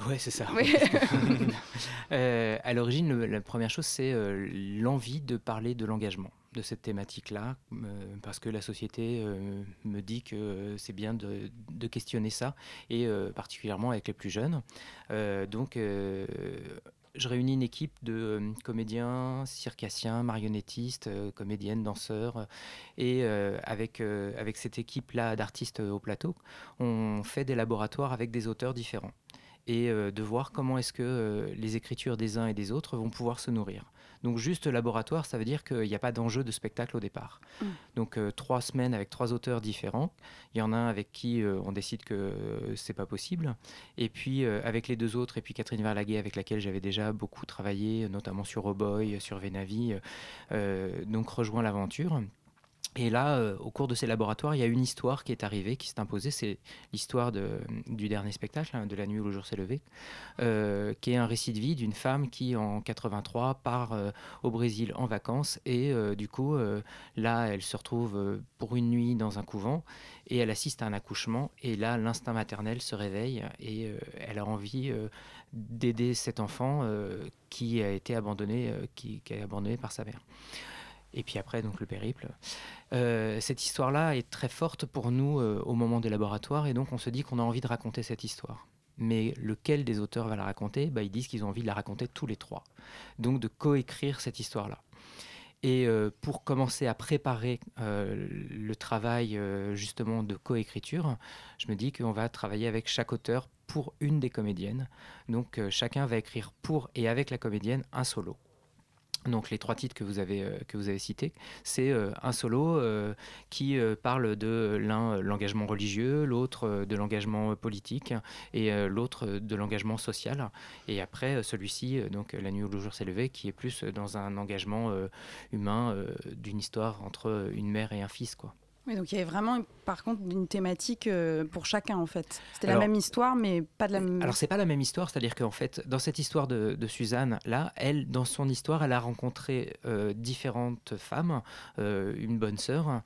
Ouais, 0.09 0.19
c'est 0.19 0.31
ça. 0.31 0.47
Oui. 0.55 0.75
Euh, 2.13 2.59
à 2.63 2.75
l'origine, 2.75 3.25
la 3.25 3.41
première 3.41 3.71
chose, 3.71 3.87
c'est 3.87 4.13
euh, 4.13 4.49
l'envie 4.79 5.21
de 5.21 5.37
parler 5.37 5.75
de 5.75 5.85
l'engagement, 5.85 6.31
de 6.53 6.63
cette 6.63 6.83
thématique-là, 6.83 7.57
parce 8.23 8.39
que 8.39 8.49
la 8.49 8.61
société 8.61 9.25
me 9.85 10.01
dit 10.01 10.23
que 10.23 10.77
c'est 10.77 10.93
bien 10.93 11.15
de, 11.15 11.51
de 11.71 11.87
questionner 11.87 12.31
ça, 12.31 12.55
et 12.91 13.09
particulièrement 13.35 13.91
avec 13.91 14.07
les 14.07 14.13
plus 14.13 14.31
jeunes. 14.31 14.63
Donc, 15.51 15.79
je 17.15 17.29
réunis 17.29 17.55
une 17.55 17.63
équipe 17.63 17.93
de 18.03 18.13
euh, 18.13 18.53
comédiens, 18.65 19.45
circassiens, 19.47 20.23
marionnettistes, 20.23 21.07
euh, 21.07 21.31
comédiennes, 21.31 21.83
danseurs, 21.83 22.37
euh, 22.37 22.45
et 22.99 23.25
avec, 23.65 24.01
avec 24.01 24.57
cette 24.57 24.79
équipe-là 24.79 25.37
d'artistes 25.37 25.81
au 25.81 25.99
plateau, 25.99 26.35
on 26.79 27.23
fait 27.25 27.45
des 27.45 27.55
laboratoires 27.55 28.13
avec 28.13 28.31
des 28.31 28.47
auteurs 28.47 28.75
différents 28.75 29.13
et 29.67 29.89
de 29.89 30.23
voir 30.23 30.53
comment 30.53 30.79
est-ce 30.79 30.93
que 30.93 31.51
les 31.57 31.77
écritures 31.77 32.17
des 32.17 32.39
uns 32.39 32.47
et 32.47 32.55
des 32.55 32.71
autres 32.71 32.97
vont 32.97 33.11
pouvoir 33.11 33.41
se 33.41 33.51
nourrir. 33.51 33.91
Donc 34.25 34.39
juste 34.39 34.67
laboratoire, 34.67 35.27
ça 35.27 35.37
veut 35.37 35.45
dire 35.45 35.65
qu'il 35.65 35.83
n'y 35.83 35.95
a 35.95 35.99
pas 35.99 36.11
d'enjeu 36.11 36.43
de 36.43 36.51
spectacle 36.51 36.97
au 36.97 37.01
départ. 37.01 37.43
Mm. 37.61 37.67
Donc 37.97 38.17
euh, 38.17 38.31
trois 38.31 38.63
semaines 38.63 38.95
avec 38.95 39.11
trois 39.11 39.35
auteurs 39.35 39.61
différents. 39.61 40.15
Il 40.55 40.59
y 40.59 40.63
en 40.63 40.73
a 40.73 40.77
un 40.77 40.89
avec 40.89 41.13
qui 41.13 41.43
euh, 41.43 41.61
on 41.67 41.73
décide 41.73 42.03
que 42.05 42.15
euh, 42.15 42.75
c'est 42.75 42.95
pas 42.95 43.05
possible. 43.05 43.55
Et 43.99 44.09
puis 44.09 44.47
avec 44.47 44.89
les 44.89 44.97
deux 44.97 45.15
autres, 45.15 45.37
et 45.37 45.43
puis 45.43 45.53
Catherine 45.53 45.83
Verlaguet 45.83 46.17
avec 46.17 46.37
laquelle 46.37 46.59
j'avais 46.59 46.81
déjà 46.81 47.13
beaucoup 47.13 47.45
travaillé, 47.45 48.09
notamment 48.09 48.45
sur 48.45 48.65
Oh 48.65 48.73
Boy, 48.73 49.21
sur 49.21 49.39
Venavi, 49.39 49.95
donc 51.07 51.29
rejoint 51.29 51.63
l'aventure. 51.63 52.23
Et 52.97 53.11
là, 53.11 53.39
euh, 53.39 53.57
au 53.59 53.71
cours 53.71 53.89
de 53.89 53.95
ces 53.95 54.07
laboratoires, 54.07 54.55
il 54.55 54.59
y 54.59 54.63
a 54.63 54.67
une 54.67 54.81
histoire 54.81 55.25
qui 55.25 55.33
est 55.33 55.43
arrivée, 55.43 55.77
qui 55.77 55.89
s'est 55.89 55.99
imposée. 55.99 56.31
C'est 56.31 56.59
l'histoire 56.93 57.33
du 57.33 58.09
dernier 58.09 58.31
spectacle, 58.31 58.77
hein, 58.77 58.87
de 58.87 58.95
la 58.95 59.07
nuit 59.07 59.19
où 59.19 59.25
le 59.25 59.33
jour 59.33 59.47
s'est 59.47 59.57
levé, 59.57 59.81
euh, 60.41 60.95
qui 61.01 61.13
est 61.13 61.17
un 61.17 61.27
récit 61.27 61.53
de 61.53 61.59
vie 61.59 61.75
d'une 61.75 61.93
femme 61.93 62.31
qui, 62.31 62.55
en 62.55 62.81
83, 62.81 63.55
part 63.55 63.93
euh, 63.93 64.11
au 64.45 64.51
Brésil 64.51 64.93
en 64.95 65.07
vacances. 65.07 65.59
Et 65.67 65.93
du 66.17 66.29
coup, 66.29 66.57
là, 67.17 67.47
elle 67.47 67.63
se 67.63 67.77
retrouve 67.77 68.41
pour 68.59 68.77
une 68.77 68.91
nuit 68.91 69.15
dans 69.15 69.39
un 69.39 69.43
couvent 69.43 69.85
et 70.27 70.39
elle 70.39 70.51
assiste 70.51 70.83
à 70.83 70.87
un 70.87 70.93
accouchement. 70.93 71.51
Et 71.63 71.77
là, 71.77 71.99
l'instinct 71.99 72.33
maternel 72.33 72.81
se 72.81 72.95
réveille 72.95 73.45
et 73.61 73.93
elle 74.19 74.39
a 74.39 74.45
envie 74.45 74.93
d'aider 75.53 76.15
cet 76.15 76.41
enfant 76.41 76.89
qui 77.51 77.83
a 77.83 77.91
été 77.91 78.15
abandonné, 78.15 78.73
qui, 78.95 79.21
abandonné 79.43 79.77
par 79.77 79.93
sa 79.93 80.05
mère. 80.05 80.21
Et 81.15 81.23
puis 81.23 81.39
après, 81.39 81.63
donc 81.63 81.81
le 81.81 81.87
périple. 81.87 82.29
Euh, 82.93 83.41
cette 83.41 83.65
histoire-là 83.65 84.17
est 84.17 84.29
très 84.29 84.49
forte 84.49 84.85
pour 84.85 85.11
nous 85.11 85.41
euh, 85.41 85.63
au 85.65 85.75
moment 85.75 86.01
des 86.01 86.11
laboratoires, 86.11 86.67
et 86.67 86.75
donc 86.75 86.93
on 86.93 86.99
se 86.99 87.09
dit 87.09 87.23
qu'on 87.23 87.39
a 87.39 87.43
envie 87.43 87.61
de 87.61 87.69
raconter 87.69 88.03
cette 88.03 88.25
histoire. 88.25 88.67
Mais 88.99 89.33
lequel 89.37 89.85
des 89.85 90.01
auteurs 90.01 90.29
va 90.29 90.37
la 90.37 90.45
raconter? 90.45 90.87
Bah, 90.87 91.03
Ils 91.03 91.11
disent 91.11 91.29
qu'ils 91.29 91.45
ont 91.45 91.49
envie 91.49 91.63
de 91.63 91.67
la 91.67 91.75
raconter 91.75 92.07
tous 92.09 92.27
les 92.27 92.37
trois. 92.37 92.65
Donc 93.19 93.41
de 93.41 93.49
coécrire 93.49 94.21
cette 94.21 94.39
histoire-là. 94.39 94.83
Et 95.63 95.87
euh, 95.87 96.11
pour 96.21 96.45
commencer 96.45 96.87
à 96.87 96.95
préparer 96.95 97.59
le 97.79 98.75
travail 98.75 99.41
justement 99.73 100.23
de 100.23 100.37
coécriture, 100.37 101.17
je 101.59 101.69
me 101.69 101.75
dis 101.75 101.91
qu'on 101.91 102.13
va 102.13 102.29
travailler 102.29 102.67
avec 102.67 102.87
chaque 102.87 103.13
auteur 103.13 103.49
pour 103.67 103.95
une 104.01 104.21
des 104.21 104.31
comédiennes. 104.31 104.89
Donc 105.29 105.61
chacun 105.71 106.07
va 106.07 106.19
écrire 106.19 106.53
pour 106.63 106.91
et 106.95 107.09
avec 107.09 107.31
la 107.31 107.39
comédienne 107.39 107.83
un 107.93 108.05
solo. 108.05 108.37
Donc 109.27 109.51
les 109.51 109.59
trois 109.59 109.75
titres 109.75 109.95
que 109.95 110.05
vous 110.05 110.19
avez, 110.19 110.43
euh, 110.43 110.99
cités, 110.99 111.33
c'est 111.63 111.91
euh, 111.91 112.11
un 112.23 112.33
solo 112.33 112.77
euh, 112.77 113.15
qui 113.51 113.79
parle 114.03 114.37
de 114.37 114.79
l'un 114.81 115.21
l'engagement 115.21 115.67
religieux, 115.67 116.25
l'autre 116.25 116.85
de 116.85 116.97
l'engagement 116.97 117.57
politique 117.57 118.15
et 118.53 118.71
l'autre 118.87 119.27
de 119.27 119.57
l'engagement 119.57 119.97
social. 119.97 120.51
Et 120.89 121.01
après 121.01 121.43
celui-ci, 121.43 122.01
donc 122.11 122.33
La 122.33 122.51
nuit 122.51 122.63
où 122.63 122.69
le 122.69 122.79
jour 122.79 122.93
s'est 122.95 123.05
levé, 123.05 123.29
qui 123.29 123.49
est 123.49 123.53
plus 123.53 123.85
dans 123.85 124.17
un 124.17 124.37
engagement 124.37 124.93
humain 125.53 125.97
d'une 126.37 126.59
histoire 126.59 127.03
entre 127.03 127.51
une 127.55 127.71
mère 127.71 127.93
et 127.93 128.03
un 128.03 128.09
fils. 128.09 128.35
Quoi. 128.35 128.55
Oui, 128.87 128.97
donc 128.97 129.11
il 129.13 129.15
y 129.17 129.21
avait 129.21 129.31
vraiment, 129.31 129.61
par 129.87 130.05
contre, 130.05 130.21
une 130.31 130.47
thématique 130.47 131.07
euh, 131.07 131.45
pour 131.45 131.65
chacun, 131.65 131.97
en 131.97 132.05
fait. 132.05 132.43
C'était 132.53 132.67
la 132.67 132.79
même 132.79 132.95
histoire, 132.95 133.35
mais 133.35 133.63
pas 133.63 133.89
de 133.89 133.95
la 133.95 134.01
même... 134.01 134.21
Alors 134.21 134.37
c'est 134.37 134.47
pas 134.47 134.59
la 134.59 134.67
même 134.67 134.81
histoire, 134.81 135.09
c'est-à-dire 135.09 135.35
qu'en 135.35 135.51
fait, 135.51 135.83
dans 135.87 135.99
cette 135.99 136.19
histoire 136.19 136.47
de, 136.47 136.77
de 136.79 136.87
Suzanne, 136.87 137.39
là, 137.47 137.73
elle, 137.77 138.11
dans 138.11 138.27
son 138.27 138.47
histoire, 138.47 138.85
elle 138.85 138.93
a 138.93 139.01
rencontré 139.01 139.75
euh, 139.87 140.13
différentes 140.13 140.95
femmes, 140.99 141.41
euh, 141.79 142.15
une 142.19 142.39
bonne 142.39 142.59
sœur, 142.59 143.01